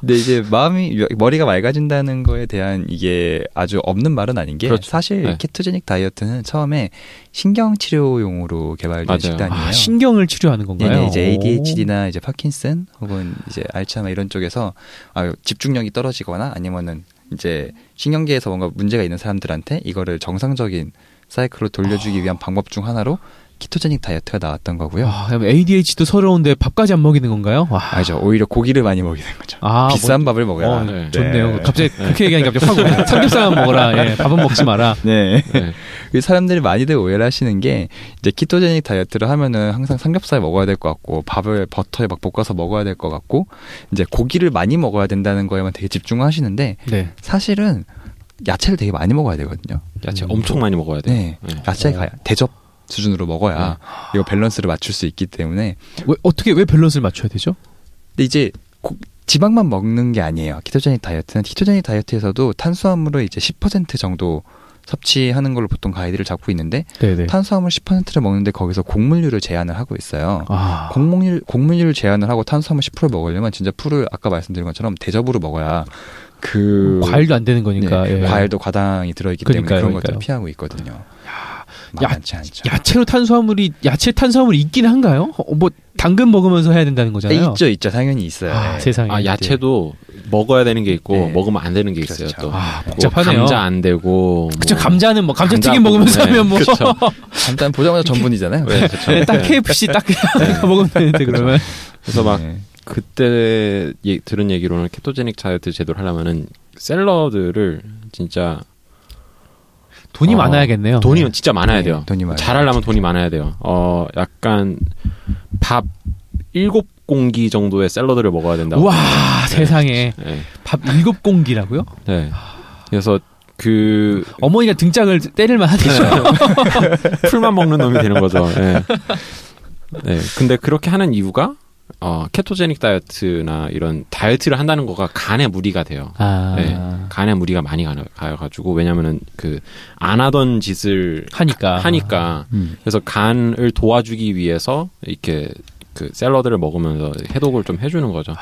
[0.00, 4.90] 근데 이제 마음이 머리가 맑아진다는 거에 대한 이게 아주 없는 말은 아닌 게 그렇죠.
[4.90, 5.36] 사실 네.
[5.38, 6.90] 케토제닉 다이어트는 처음에
[7.32, 9.18] 신경 치료용으로 개발된 맞아요.
[9.20, 9.62] 식단이에요.
[9.68, 10.90] 아, 신경을 치료하는 건가요?
[11.00, 14.74] 네, 이제 ADHD나 이제 파킨슨 혹은 이제 알츠하이머 이런 쪽에서
[15.14, 20.92] 아, 집중력이 떨어지거나 아니면은 이제 신경계에서 뭔가 문제가 있는 사람들한테 이거를 정상적인
[21.32, 22.22] 사이클로 돌려주기 아.
[22.24, 23.18] 위한 방법 중 하나로
[23.58, 25.06] 키토제닉 다이어트가 나왔던 거고요.
[25.06, 27.68] 아, ADH도 서러운데 밥까지 안 먹이는 건가요?
[27.70, 27.80] 와.
[27.92, 28.18] 아니죠.
[28.20, 29.56] 오히려 고기를 많이 먹이는 거죠.
[29.60, 30.66] 아, 비싼 뭐, 밥을 먹어야.
[30.68, 31.10] 어, 네.
[31.12, 31.50] 좋네요.
[31.52, 31.60] 네.
[31.62, 34.04] 갑자기 그렇게 얘기하니까 갑자기 확 삼겹살만 먹어라.
[34.10, 34.96] 예, 밥은 먹지 마라.
[35.02, 35.42] 네.
[35.52, 35.72] 네.
[36.10, 37.86] 그 사람들이 많이들 오해를 하시는 게
[38.18, 42.82] 이제 ketogenic 다이어트를 하면은 항상 삼겹살 먹어야 될 것 같고 밥을 버터에 막 볶아서 먹어야
[42.82, 43.46] 될 것 같고
[43.92, 47.10] 이제 고기를 많이 먹어야 된다는 거에만 되게 집중하시는데 네.
[47.20, 47.84] 사실은
[48.46, 49.80] 야채를 되게 많이 먹어야 되거든요.
[50.06, 50.30] 야채 음.
[50.30, 51.14] 엄청 많이 먹어야 돼요.
[51.14, 51.38] 네.
[51.40, 51.62] 네.
[51.66, 52.08] 야채가 어.
[52.24, 52.50] 대접
[52.86, 53.74] 수준으로 먹어야 네.
[54.14, 55.76] 이거 밸런스를 맞출 수 있기 때문에
[56.06, 57.54] 왜 어떻게 왜 밸런스를 맞춰야 되죠?
[58.10, 60.60] 근데 이제 고, 지방만 먹는 게 아니에요.
[60.64, 64.42] ketogenic 다이어트는 ketogenic 다이어트에서도 탄수화물을 이제 10% 정도
[64.84, 67.26] 섭취하는 걸로 보통 가이드를 잡고 있는데 네네.
[67.26, 70.44] 탄수화물 10%를 먹는데 거기서 곡물류를 제한을 하고 있어요.
[70.48, 70.90] 아.
[70.92, 75.84] 곡물류 곡물류를 제한을 하고 탄수화물 10% 먹으려면 진짜 풀을 아까 말씀드린 것처럼 대접으로 먹어야
[76.42, 78.26] 그 과일도 안 되는 거니까 네, 예.
[78.26, 80.14] 과일도 과당이 들어있기 그러니까요, 때문에 그런 그러니까요.
[80.14, 81.00] 것들 피하고 있거든요.
[81.92, 82.62] 많지 않죠.
[82.66, 85.32] 야채로 탄수화물이 야채 탄수화물이 있긴 한가요?
[85.36, 87.50] 어, 뭐 당근 먹으면서 해야 된다는 거잖아요.
[87.50, 87.90] 있죠, 있죠.
[87.90, 88.52] 당연히 있어요.
[88.52, 88.80] 아, 네.
[88.80, 89.10] 세상에.
[89.12, 89.94] 아 야채도
[90.30, 91.30] 먹어야 되는 게 있고 네.
[91.32, 92.28] 먹으면 안 되는 게 있어요.
[92.28, 92.40] 그렇죠.
[92.40, 93.32] 또 아, 복잡하네요.
[93.32, 94.50] 뭐 감자 안 되고.
[94.58, 96.58] 그쵸 뭐 감자는 뭐 감자 튀김 먹으면서 네, 하면 뭐.
[96.58, 96.72] 그쵸.
[97.46, 98.64] 감자는 보자마자 전분이잖아요.
[98.64, 99.24] 네, 그쵸.
[99.26, 100.02] 딱 KFC 딱
[100.62, 101.58] 먹으면 되는데 그러면.
[102.02, 102.40] 그래서 막
[102.84, 108.60] 그때 예, 들은 얘기로는 케토제닉 다이어트 제도를 하려면은 샐러드를 진짜
[110.12, 111.00] 돈이 어, 많아야겠네요.
[111.00, 112.02] 돈이 진짜 많아야 돼요.
[112.06, 112.36] 돈이 많아요.
[112.36, 113.54] 잘하려면 돈이 많아야 돼요.
[113.60, 114.78] 어, 약간
[115.60, 115.84] 밥
[116.52, 118.84] 일곱 공기 정도의 샐러드를 먹어야 된다고.
[118.84, 118.94] 와
[119.48, 120.40] 세상에 네.
[120.64, 121.84] 밥 일곱 공기라고요?
[122.06, 122.30] 네.
[122.90, 123.20] 그래서
[123.56, 126.02] 그 어머니가 등짝을 때릴만 하겠죠.
[127.28, 128.46] 풀만 먹는 놈이 되는 거죠.
[128.54, 128.82] 네.
[130.04, 130.18] 네.
[130.36, 131.54] 근데 그렇게 하는 이유가
[132.00, 136.12] 어, 케토제닉 다이어트나 이런 다이어트를 한다는 거가 간에 무리가 돼요.
[136.18, 136.54] 아.
[136.56, 136.78] 네.
[137.08, 139.60] 간에 무리가 많이 가, 가가지고 왜냐면은 그
[139.96, 142.76] 안 하던 짓을 하니까 하니까 음.
[142.82, 145.48] 그래서 간을 도와주기 위해서 이렇게
[145.94, 148.34] 그 샐러드를 먹으면서 해독을 좀 해주는 거죠.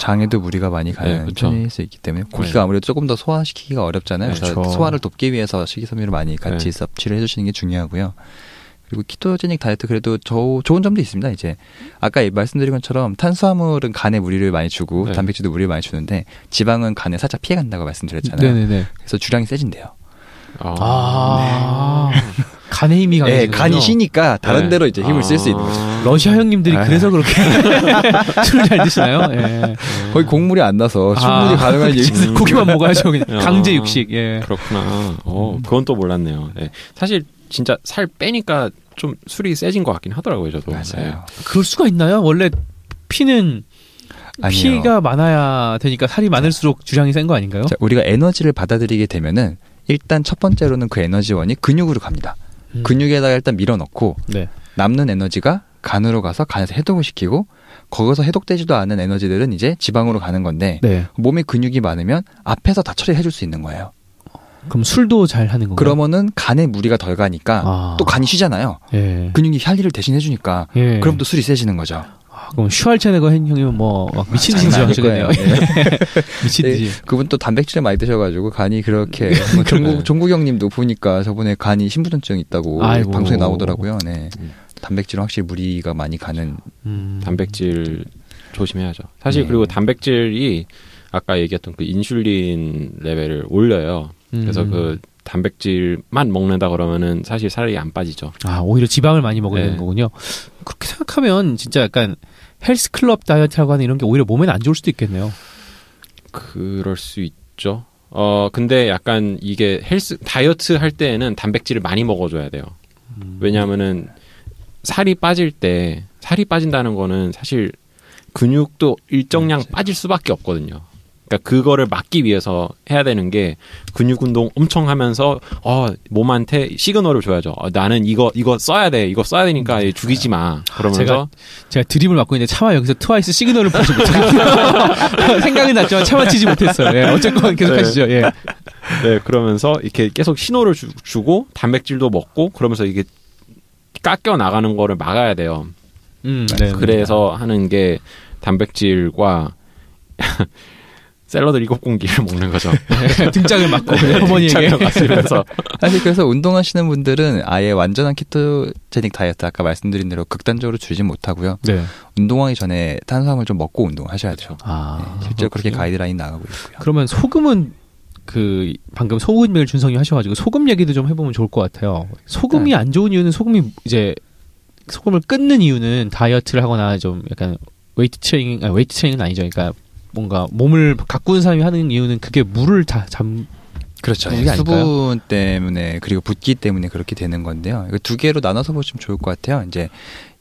[0.00, 1.50] 장에도 무리가 많이 가는 네, 그쵸.
[1.50, 4.32] 편일 수 있기 때문에 고기가 아무래도 조금 더 소화시키기가 어렵잖아요.
[4.32, 4.70] 그래서 그렇죠.
[4.70, 6.72] 소화를 돕기 위해서 식이섬유를 많이 같이 네.
[6.72, 8.14] 섭취를 해주시는 게 중요하고요.
[8.88, 11.30] 그리고 키토제닉 다이어트 그래도 저 좋은 점도 있습니다.
[11.30, 11.56] 이제
[12.00, 15.12] 아까 말씀드린 것처럼 탄수화물은 간에 무리를 많이 주고 네.
[15.12, 18.54] 단백질도 무리를 많이 주는데 지방은 간에 살짝 피해 간다고 말씀드렸잖아요.
[18.54, 18.86] 네네네.
[18.96, 19.84] 그래서 주량이 세진대요.
[20.60, 22.10] 아.
[22.70, 24.68] 간의 힘이 강해지는 네, 간이 쉬니까 다른 네.
[24.70, 25.80] 데로 이제 힘을 쓸수 있는 거죠.
[25.80, 26.02] 아.
[26.04, 26.84] 러시아 형님들이 아.
[26.84, 27.30] 그래서 그렇게
[28.44, 29.22] 술을 잘 드시나요?
[29.32, 29.74] 예.
[30.12, 32.12] 거의 곡물이 안 나서 충분히 아, 가능한 그치.
[32.12, 32.34] 얘기.
[32.34, 33.10] 고기만 먹어야죠.
[33.10, 33.38] 그냥 아.
[33.38, 34.10] 강제 육식.
[34.12, 34.40] 예.
[34.44, 35.16] 그렇구나.
[35.24, 36.50] 어, 그건 또 몰랐네요.
[36.54, 36.70] 네.
[36.94, 40.72] 사실 진짜 살 빼니까 좀 술이 세진 것 같긴 하더라고요, 저도.
[40.72, 40.78] 네.
[40.94, 41.24] 맞아요.
[41.46, 42.22] 그럴 수가 있나요?
[42.22, 42.50] 원래
[43.08, 43.64] 피는
[44.40, 44.58] 아니요.
[44.60, 47.64] 피가 많아야 되니까 살이 많을수록 주량이 센 거 아닌가요?
[47.64, 49.56] 자, 우리가 에너지를 받아들이게 되면은
[49.88, 52.36] 일단 첫 번째로는 그 에너지원이 근육으로 갑니다.
[52.74, 52.82] 음.
[52.82, 54.48] 근육에다가 일단 밀어넣고 네.
[54.76, 57.46] 남는 에너지가 간으로 가서 간에서 해독을 시키고
[57.90, 61.06] 거기서 해독되지도 않은 에너지들은 이제 지방으로 가는 건데 네.
[61.16, 63.92] 몸에 근육이 많으면 앞에서 다 처리해 줄 수 있는 거예요.
[64.68, 65.76] 그럼 술도 잘 하는 건가요?
[65.76, 67.96] 그러면은 간에 무리가 덜 가니까 아.
[67.98, 68.78] 또 간이 쉬잖아요.
[68.94, 69.30] 예.
[69.32, 71.00] 근육이 할 일을 대신 해주니까 예.
[71.00, 72.04] 그럼 또 술이 세지는 거죠.
[72.30, 75.26] 아, 그럼 슈왈체네거 형이면 뭐막 미친 듯이 좋아하시겠네요.
[75.26, 75.48] 거예요.
[76.44, 76.84] 미친 듯이.
[76.84, 79.64] 네, 그분 또 단백질을 많이 드셔가지고 간이 그렇게 뭐 네.
[79.64, 83.10] 종국 종국 형님도 보니까 저번에 간이 신부전증 있다고 아이고.
[83.10, 83.98] 방송에 나오더라고요.
[84.04, 84.52] 네, 음.
[84.80, 86.56] 단백질은 확실히 무리가 많이 가는
[86.86, 87.20] 음.
[87.24, 88.04] 단백질
[88.52, 89.02] 조심해야죠.
[89.20, 89.48] 사실 네.
[89.48, 90.66] 그리고 단백질이
[91.10, 94.10] 아까 얘기했던 그 인슐린 레벨을 올려요.
[94.30, 94.70] 그래서 음.
[94.70, 98.32] 그 단백질만 먹는다 그러면은 사실 살이 안 빠지죠.
[98.44, 99.66] 아 오히려 지방을 많이 먹어야 네.
[99.66, 100.10] 되는 거군요.
[100.64, 102.16] 그렇게 생각하면 진짜 약간
[102.66, 105.32] 헬스 클럽 다이어트라고 하는 이런 게 오히려 몸에는 안 좋을 수도 있겠네요.
[106.32, 107.84] 그럴 수 있죠.
[108.10, 112.62] 어 근데 약간 이게 헬스 다이어트 할 때에는 단백질을 많이 먹어줘야 돼요.
[113.40, 114.08] 왜냐하면은
[114.82, 117.72] 살이 빠질 때 살이 빠진다는 거는 사실
[118.32, 120.80] 근육도 일정량 빠질 수밖에 없거든요.
[121.28, 123.56] 그러니까 그거를 막기 위해서 해야 되는 게
[123.92, 127.54] 근육 운동 엄청 하면서 어 몸한테 시그널을 줘야죠.
[127.56, 129.06] 어, 나는 이거 이거 써야 돼.
[129.08, 130.62] 이거 써야 되니까 죽이지 마.
[130.74, 131.28] 그러면서 제가
[131.68, 135.40] 제가 드립을 맡고 있는데 차마 여기서 트와이스 시그널을 보지 못했어요.
[135.42, 136.96] 생각은 났지만 차마 치지 못했어요.
[136.98, 137.78] 예, 어쨌건 계속 네.
[137.78, 138.02] 하시죠.
[138.10, 138.22] 예.
[139.02, 143.04] 네, 그러면서 이렇게 계속 신호를 주, 고 단백질도 먹고 그러면서 이게
[144.02, 145.66] 깎여 나가는 거를 막아야 돼요.
[146.24, 147.98] 음, 네, 그래서 하는 게
[148.40, 149.52] 단백질과
[151.28, 152.72] 샐러드 일곱 공기를 먹는 거죠.
[153.18, 155.44] 네, 등짝을 맞고 어머니에게 등짝을 맞으면서
[155.78, 161.58] 사실 그래서 운동하시는 분들은 아예 완전한 키토제닉 다이어트 아까 말씀드린 대로 극단적으로 줄이진 못하고요.
[161.64, 161.82] 네.
[162.18, 164.56] 운동하기 전에 탄수화물 좀 먹고 운동하셔야죠.
[164.62, 165.70] 아, 네, 실제로 그렇게.
[165.70, 166.78] 가이드라인 나가고 있고요.
[166.80, 167.74] 그러면 소금은
[168.24, 172.08] 그 방금 소금 얘기를 준성이 하셔가지고 소금 얘기도 좀 해보면 좋을 것 같아요.
[172.24, 174.14] 소금이 안 좋은 이유는 소금이 이제
[174.88, 177.58] 소금을 끊는 이유는 다이어트를 하거나 좀 약간
[177.96, 179.46] 웨이트 트레이닝, 아, 웨이트 트레이닝은 아니죠.
[179.48, 179.78] 그러니까
[180.12, 183.46] 뭔가 몸을 가꾸는 사람이 하는 이유는 그게 물을 다 잠.
[184.00, 184.30] 그렇죠.
[184.30, 184.56] 아닐까요?
[184.56, 187.84] 수분 때문에 그리고 붓기 때문에 그렇게 되는 건데요.
[187.88, 189.64] 이거 두 개로 나눠서 보시면 좋을 것 같아요.
[189.66, 189.88] 이제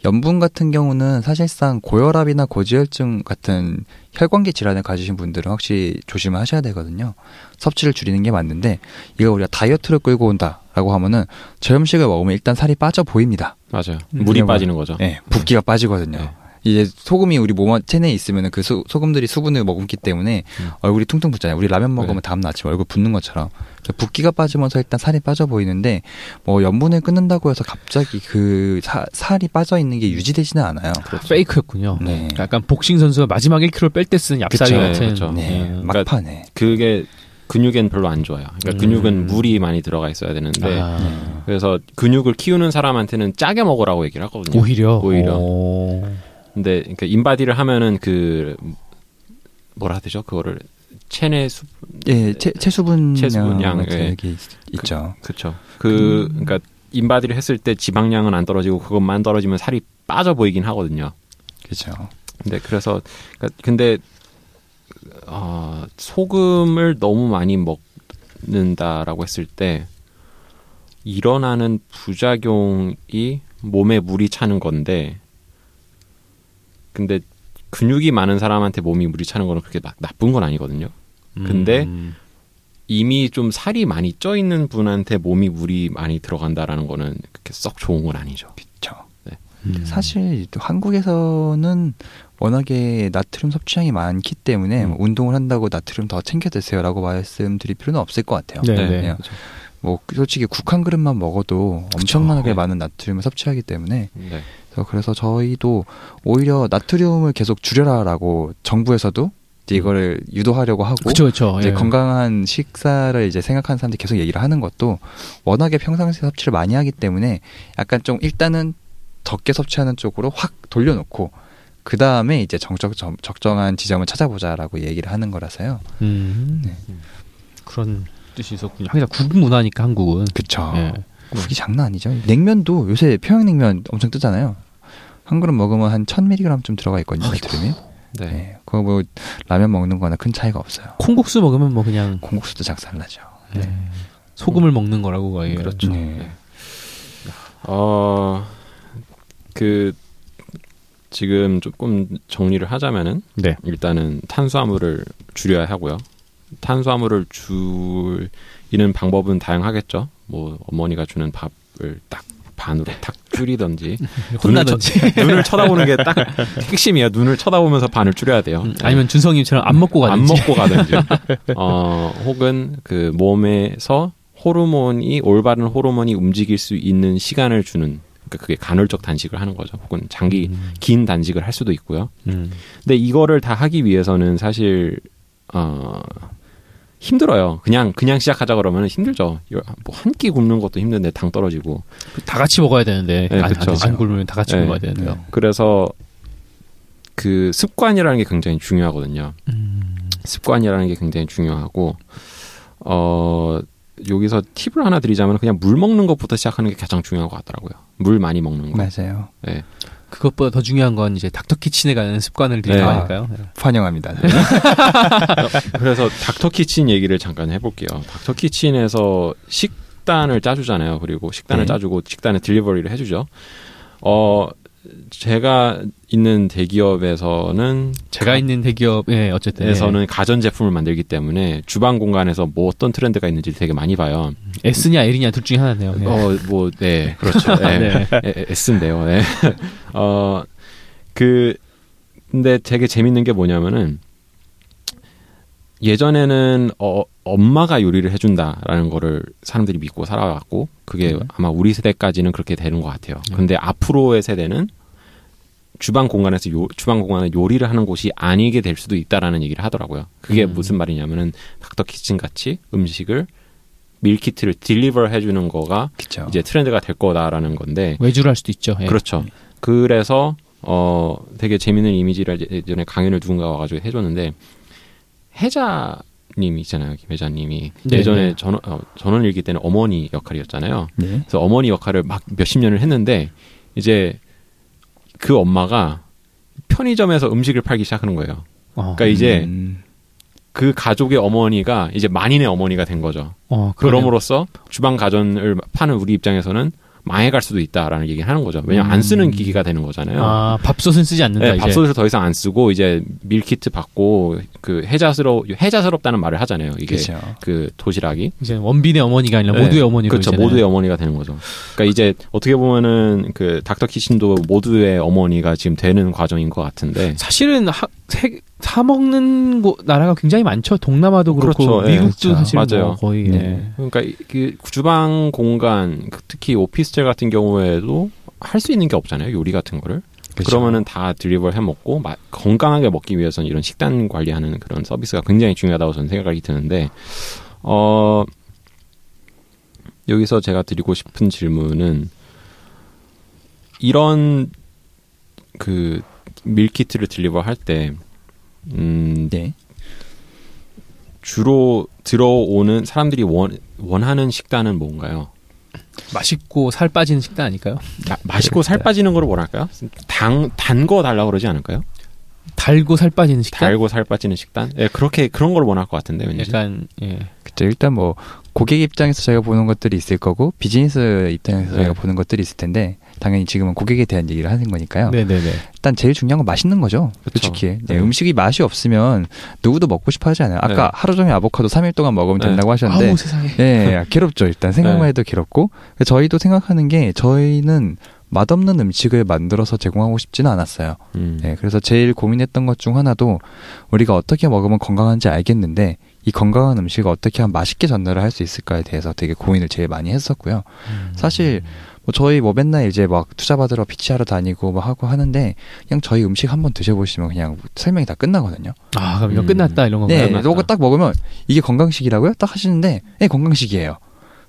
[0.06, 7.16] 염분 같은 경우는 사실상 고혈압이나 고지혈증 같은 혈관계 질환을 가지신 분들은 확실히 조심을 하셔야 되거든요.
[7.58, 8.78] 섭취를 줄이는 게 맞는데
[9.20, 11.26] 이거 우리가 다이어트를 끌고 온다라고 하면은
[11.60, 13.56] 저염식을 먹으면 일단 살이 빠져 보입니다.
[13.72, 13.98] 맞아요.
[14.14, 14.98] 음, 물이 그냥 빠지는 거죠.
[15.00, 16.18] 네, 붓기가 빠지거든요.
[16.20, 16.30] 네.
[16.68, 20.70] 이제 소금이 우리 몸 체내에 있으면은 그 소, 소금들이 수분을 머금기 때문에 음.
[20.82, 21.58] 얼굴이 퉁퉁 붓잖아요.
[21.58, 22.22] 우리 라면 먹으면 네.
[22.22, 23.50] 다음날 아침에 얼굴 붓는 것처럼
[23.98, 26.02] 붓기가 빠지면서 일단 살이 빠져 보이는데
[26.44, 30.92] 뭐 염분을 끊는다고 해서 갑자기 그 사- 살이 빠져 있는 게 유지되지는 않아요.
[31.30, 32.00] 페이크였군요.
[32.02, 32.28] 네.
[32.38, 34.78] 약간 복싱 선수가 마지막 1kg 뺄 때 쓰는 얍살이 그쵸.
[34.78, 35.10] 같은.
[35.10, 35.32] 그쵸.
[35.32, 35.82] 네, 네.
[35.84, 37.06] 막판에 그게
[37.48, 38.46] 근육엔 별로 안 좋아요.
[38.62, 38.78] 그러니까 음.
[38.78, 41.44] 근육은 물이 많이 들어가 있어야 되는데 아.
[41.46, 44.60] 그래서 근육을 키우는 사람한테는 짜게 먹으라고 얘기를 하거든요.
[44.62, 45.38] 오히려 오히려.
[45.38, 46.04] 오.
[46.58, 48.58] 근데 그러니까 인바디를 하면은 그
[49.76, 50.24] 뭐라 하죠?
[50.24, 50.58] 그거를
[51.08, 51.68] 체내 수
[52.08, 54.16] 예, 체, 체수분 체수분량 예.
[54.72, 55.14] 있죠.
[55.22, 55.56] 그, 그렇죠.
[55.78, 56.44] 그 음.
[56.44, 56.60] 그러니까
[56.94, 61.12] 인바디를 했을 때 지방량은 안 떨어지고 그것만 떨어지면 살이 빠져 보이긴 하거든요.
[61.64, 61.92] 그렇죠.
[62.40, 63.04] 근데 그래서
[63.38, 64.00] 그러니까 근데
[65.28, 67.56] 어, 소금을 너무 많이
[68.48, 69.86] 먹는다라고 했을 때
[71.04, 75.20] 일어나는 부작용이 몸에 물이 차는 건데
[76.98, 77.20] 근데
[77.70, 80.90] 근육이 많은 사람한테 몸이 물이 차는 거는 그렇게 나, 나쁜 건 아니거든요.
[81.36, 82.16] 근데 음.
[82.88, 88.04] 이미 좀 살이 많이 쪄 있는 분한테 몸이 물이 많이 들어간다라는 거는 그렇게 썩 좋은
[88.04, 88.48] 건 아니죠.
[88.56, 89.04] 그렇죠.
[89.26, 89.38] 네.
[89.68, 89.86] 음.
[89.86, 91.94] 사실 한국에서는
[92.40, 94.90] 워낙에 나트륨 섭취량이 많기 때문에 음.
[94.90, 98.64] 뭐 운동을 한다고 나트륨 더 챙겨 드세요라고 말씀드릴 필요는 없을 것 같아요.
[98.64, 99.02] 네, 네.
[99.02, 99.32] 그렇죠.
[99.82, 102.54] 뭐 솔직히 국 한 그릇만 먹어도 엄청나게 네.
[102.56, 104.42] 많은 나트륨을 섭취하기 때문에 네.
[104.84, 105.86] 그래서 저희도
[106.24, 109.32] 오히려 나트륨을 계속 줄여라라고 정부에서도.
[109.70, 111.58] 이거를 유도하려고 하고 그쵸, 그쵸.
[111.60, 111.74] 이제 예.
[111.74, 114.98] 건강한 식사를 이제 생각하는 사람들이 계속 얘기를 하는 것도
[115.44, 117.42] 워낙에 평상시 섭취를 많이 하기 때문에
[117.78, 118.74] 약간 좀 일단은
[119.26, 121.32] 적게 섭취하는 쪽으로 확 돌려놓고
[121.84, 125.82] 그 다음에 이제 정적 적정한 지점을 찾아보자라고 얘기를 하는 거라서요.
[126.02, 126.74] 음, 네.
[127.66, 128.06] 그런
[128.36, 128.88] 뜻이 있었군요.
[128.90, 130.26] 항상 국 문화니까 한국은.
[130.78, 130.94] 예.
[131.30, 132.10] 국이 장난 아니죠.
[132.26, 134.56] 냉면도 요새 평양냉면 엄청 뜨잖아요.
[135.28, 137.30] 한 그릇 먹으면 한 1000mg쯤 들어가 있거든요.
[137.32, 137.76] 들으면.
[138.18, 138.26] 네.
[138.26, 138.58] 네.
[138.64, 139.04] 그거 뭐
[139.48, 140.88] 라면 먹는 거나 큰 차이가 없어요.
[141.00, 143.22] 콩국수 먹으면 뭐 그냥 콩국수도 작살나죠.
[143.54, 143.62] 네.
[143.62, 143.78] 네.
[144.36, 144.74] 소금을 음.
[144.74, 145.56] 먹는 거라고 거의.
[145.56, 145.90] 그렇죠.
[145.90, 146.18] 네.
[146.18, 146.32] 네.
[147.64, 148.46] 어,
[149.54, 149.94] 그
[151.10, 153.58] 지금 조금 정리를 하자면은 네.
[153.64, 155.04] 일단은 탄수화물을
[155.34, 155.98] 줄여야 하고요.
[156.62, 160.08] 탄수화물을 줄이는 방법은 다양하겠죠.
[160.28, 162.24] 뭐 어머니가 주는 밥을 딱
[162.58, 163.98] 반으로 탁 줄이던지
[164.44, 166.16] 혼나든지 눈을, 쳐, 눈을 쳐다보는 게 딱
[166.70, 167.10] 핵심이에요.
[167.14, 168.64] 눈을 쳐다보면서 반을 줄여야 돼요.
[168.66, 170.94] 음, 아니면 준성님처럼 안 먹고 가든지 안 먹고 가든지
[171.56, 174.12] 어 혹은 그 몸에서
[174.44, 178.00] 호르몬이 올바른 호르몬이 움직일 수 있는 시간을 주는
[178.30, 179.78] 그러니까 그게 간헐적 단식을 하는 거죠.
[179.84, 180.72] 혹은 장기 음.
[180.80, 182.10] 긴 단식을 할 수도 있고요.
[182.28, 182.52] 음.
[182.84, 185.00] 근데 이거를 다 하기 위해서는 사실
[185.54, 186.02] 어
[187.00, 187.60] 힘들어요.
[187.64, 189.40] 그냥 그냥 시작하자 그러면 힘들죠.
[189.52, 191.84] 뭐 한 끼 굶는 것도 힘든데 당 떨어지고
[192.26, 194.62] 다 같이 먹어야 되는데 네, 안, 안, 안 굶으면 다 같이 네.
[194.64, 195.16] 먹어야 되는데요.
[195.16, 195.22] 네.
[195.32, 195.88] 그래서
[197.16, 199.34] 그 습관이라는 게 굉장히 중요하거든요.
[199.50, 199.96] 음.
[200.24, 201.96] 습관이라는 게 굉장히 중요하고
[202.80, 203.60] 어
[204.10, 207.72] 여기서 팁을 하나 드리자면 그냥 물 먹는 것부터 시작하는 게 가장 중요한 것 같더라고요.
[207.98, 208.78] 물 많이 먹는 거.
[208.78, 209.30] 맞아요.
[209.42, 209.64] 네.
[210.10, 213.38] 그것보다 더 중요한 건 이제 닥터키친에 가는 습관을 들이니까요 네.
[213.38, 213.50] 네.
[213.58, 214.14] 환영합니다.
[215.78, 218.02] 그래서 닥터키친 얘기를 잠깐 해볼게요.
[218.08, 221.00] 닥터키친에서 식단을 짜주잖아요.
[221.00, 221.68] 그리고 식단을 네.
[221.68, 223.28] 짜주고 식단에 딜리버리를 해주죠.
[224.02, 224.48] 어
[225.10, 230.06] 제가 있는 대기업에서는 제가 가, 있는 대기업에 어쨌든 에서는 예.
[230.06, 234.32] 가전 제품을 만들기 때문에 주방 공간에서 뭐 어떤 트렌드가 있는지 되게 많이 봐요.
[234.64, 235.96] S냐 L이냐 둘 중에 하나네요.
[236.00, 236.06] 예.
[236.06, 237.56] 어뭐 네 그렇죠.
[237.58, 238.08] 네.
[238.10, 238.46] 네.
[238.50, 239.06] S인데요.
[239.06, 239.22] 네.
[239.94, 241.56] 어그
[242.32, 244.00] 근데 되게 재밌는 게 뭐냐면은
[245.82, 251.20] 예전에는 어, 엄마가 요리를 해준다라는 거를 사람들이 믿고 살아왔고 그게 음.
[251.36, 253.22] 아마 우리 세대까지는 그렇게 되는 것 같아요.
[253.32, 253.36] 음.
[253.36, 254.70] 근데 앞으로의 세대는
[255.80, 260.06] 주방 공간에서 요, 주방 공간에 요리를 하는 곳이 아니게 될 수도 있다라는 얘기를 하더라고요.
[260.22, 260.54] 그게 음.
[260.54, 263.28] 무슨 말이냐면은 닥터 키친 같이 음식을
[264.00, 266.26] 밀키트를 딜리버 해주는 거가 그쵸.
[266.30, 268.76] 이제 트렌드가 될 거다라는 건데 외주를 할 수도 있죠.
[268.80, 268.86] 예.
[268.86, 269.26] 그렇죠.
[269.60, 274.34] 그래서 어 되게 재밌는 이미지를 예전에 강연을 누군가 와가지고 해줬는데
[275.42, 278.34] 해자님 있잖아요, 김혜자님이 네, 예전에 네.
[278.36, 280.88] 전원 어, 전원 일기 때는 어머니 역할이었잖아요.
[280.96, 281.08] 네.
[281.08, 283.32] 그래서 어머니 역할을 막 몇십 년을 했는데
[283.76, 284.20] 이제
[285.20, 286.04] 그 엄마가
[286.68, 288.44] 편의점에서 음식을 팔기 시작하는 거예요.
[288.76, 289.84] 어, 그러니까 이제 음.
[290.52, 293.34] 그 가족의 어머니가 이제 만인의 어머니가 된 거죠.
[293.48, 296.72] 어, 그럼으로써 주방 가전을 파는 우리 입장에서는
[297.08, 298.62] 망해갈 수도 있다라는 얘기를 하는 거죠.
[298.66, 299.32] 왜냐면 하안 쓰는 음.
[299.32, 300.24] 기기가 되는 거잖아요.
[300.24, 301.54] 아, 밥솥은 쓰지 않는다.
[301.54, 306.74] 네, 밥솥을 더 이상 안 쓰고 이제 밀키트 받고 그 해자스러 해자스럽다는 말을 하잖아요.
[306.80, 307.20] 이게 그쵸.
[307.42, 309.64] 그 도시락이 이제 원빈의 어머니가 아니라 네.
[309.64, 310.30] 모두의 어머니로 그렇죠.
[310.30, 310.44] 이제는.
[310.44, 311.38] 모두의 어머니가 되는 거죠.
[311.76, 317.68] 그러니까 이제 어떻게 보면은 그 닥터 키친도 모두의 어머니가 지금 되는 과정인 것 같은데 사실은
[317.68, 320.78] 하, 세, 사 먹는 곳 나라가 굉장히 많죠.
[320.78, 321.90] 동남아도 그렇고 그렇죠.
[321.92, 322.86] 예, 미국도 네, 사실 뭐 맞아요.
[322.88, 323.38] 뭐 거의 네.
[323.38, 323.72] 네.
[323.76, 329.32] 그러니까 그 주방 공간 특히 오피스텔 같은 경우에도 할 수 있는 게 없잖아요.
[329.34, 330.02] 요리 같은 거를.
[330.36, 330.50] 그렇죠.
[330.52, 335.56] 그러면은 다 딜리버 해 먹고 마, 건강하게 먹기 위해서는 이런 식단 관리하는 그런 서비스가 굉장히
[335.56, 336.90] 중요하다고 저는 생각이 드는데
[337.64, 338.24] 어
[340.08, 342.10] 여기서 제가 드리고 싶은 질문은
[343.80, 344.50] 이런
[345.58, 346.02] 그
[346.44, 347.94] 밀키트를 딜리버 할 때
[348.74, 349.54] 음, 네.
[351.22, 355.30] 주로 들어오는 사람들이 원, 원하는 식단은 뭔가요?
[356.14, 357.78] 맛있고 살 빠지는 식단 아닐까요?
[358.08, 359.68] 나, 맛있고 살 빠지는 거를 뭐랄까요?
[360.08, 361.84] 당, 단 거 달라고 그러지 않을까요?
[362.56, 363.60] 달고 살 빠지는 식단?
[363.60, 364.72] 달고 살 빠지는 식단?
[364.78, 366.46] 예, 그렇게, 그런 걸 원할 것 같은데, 왠지.
[366.48, 367.20] 약간, 예.
[367.44, 367.66] 그쵸.
[367.66, 368.16] 일단 뭐,
[368.54, 371.78] 고객 입장에서 저희가 보는 것들이 있을 거고, 비즈니스 입장에서 네.
[371.78, 375.10] 저희가 보는 것들이 있을 텐데, 당연히 지금은 고객에 대한 얘기를 하는 거니까요.
[375.12, 375.52] 네네네.
[375.74, 377.12] 일단 제일 중요한 건 맛있는 거죠.
[377.32, 378.00] 솔직히 네, 네.
[378.00, 379.26] 음식이 맛이 없으면
[379.64, 380.60] 누구도 먹고 싶어 하지 않아요.
[380.62, 380.90] 아까 네.
[380.94, 382.48] 하루 종일 아보카도 3일 동안 먹으면 네.
[382.48, 383.48] 된다고 하셨는데, 세상에.
[383.58, 384.46] 네, 괴롭죠.
[384.46, 385.08] 일단 생각만 네.
[385.10, 385.70] 해도 괴롭고,
[386.06, 387.98] 저희도 생각하는 게 저희는
[388.30, 390.98] 맛없는 음식을 만들어서 제공하고 싶지는 않았어요.
[391.16, 391.40] 음.
[391.42, 393.40] 네, 그래서 제일 고민했던 것 중 하나도
[393.90, 395.96] 우리가 어떻게 먹으면 건강한지 알겠는데
[396.26, 400.12] 이 건강한 음식을 어떻게 하면 맛있게 전달을 할 수 있을까에 대해서 되게 고민을 제일 많이
[400.12, 400.64] 했었고요.
[400.90, 401.14] 음.
[401.16, 401.64] 사실
[402.08, 405.56] 뭐 저희 뭐 맨날 이제 막 투자 받으러 피치하러 다니고 뭐 하고 하는데
[405.90, 408.72] 그냥 저희 음식 한번 드셔보시면 그냥 설명이 다 끝나거든요.
[408.96, 409.46] 아 그럼 이거 음.
[409.46, 410.08] 끝났다 이런 거.
[410.08, 411.14] 네, 이거 딱 먹으면
[411.48, 412.36] 이게 건강식이라고요?
[412.36, 413.98] 딱 하시는데 네 건강식이에요.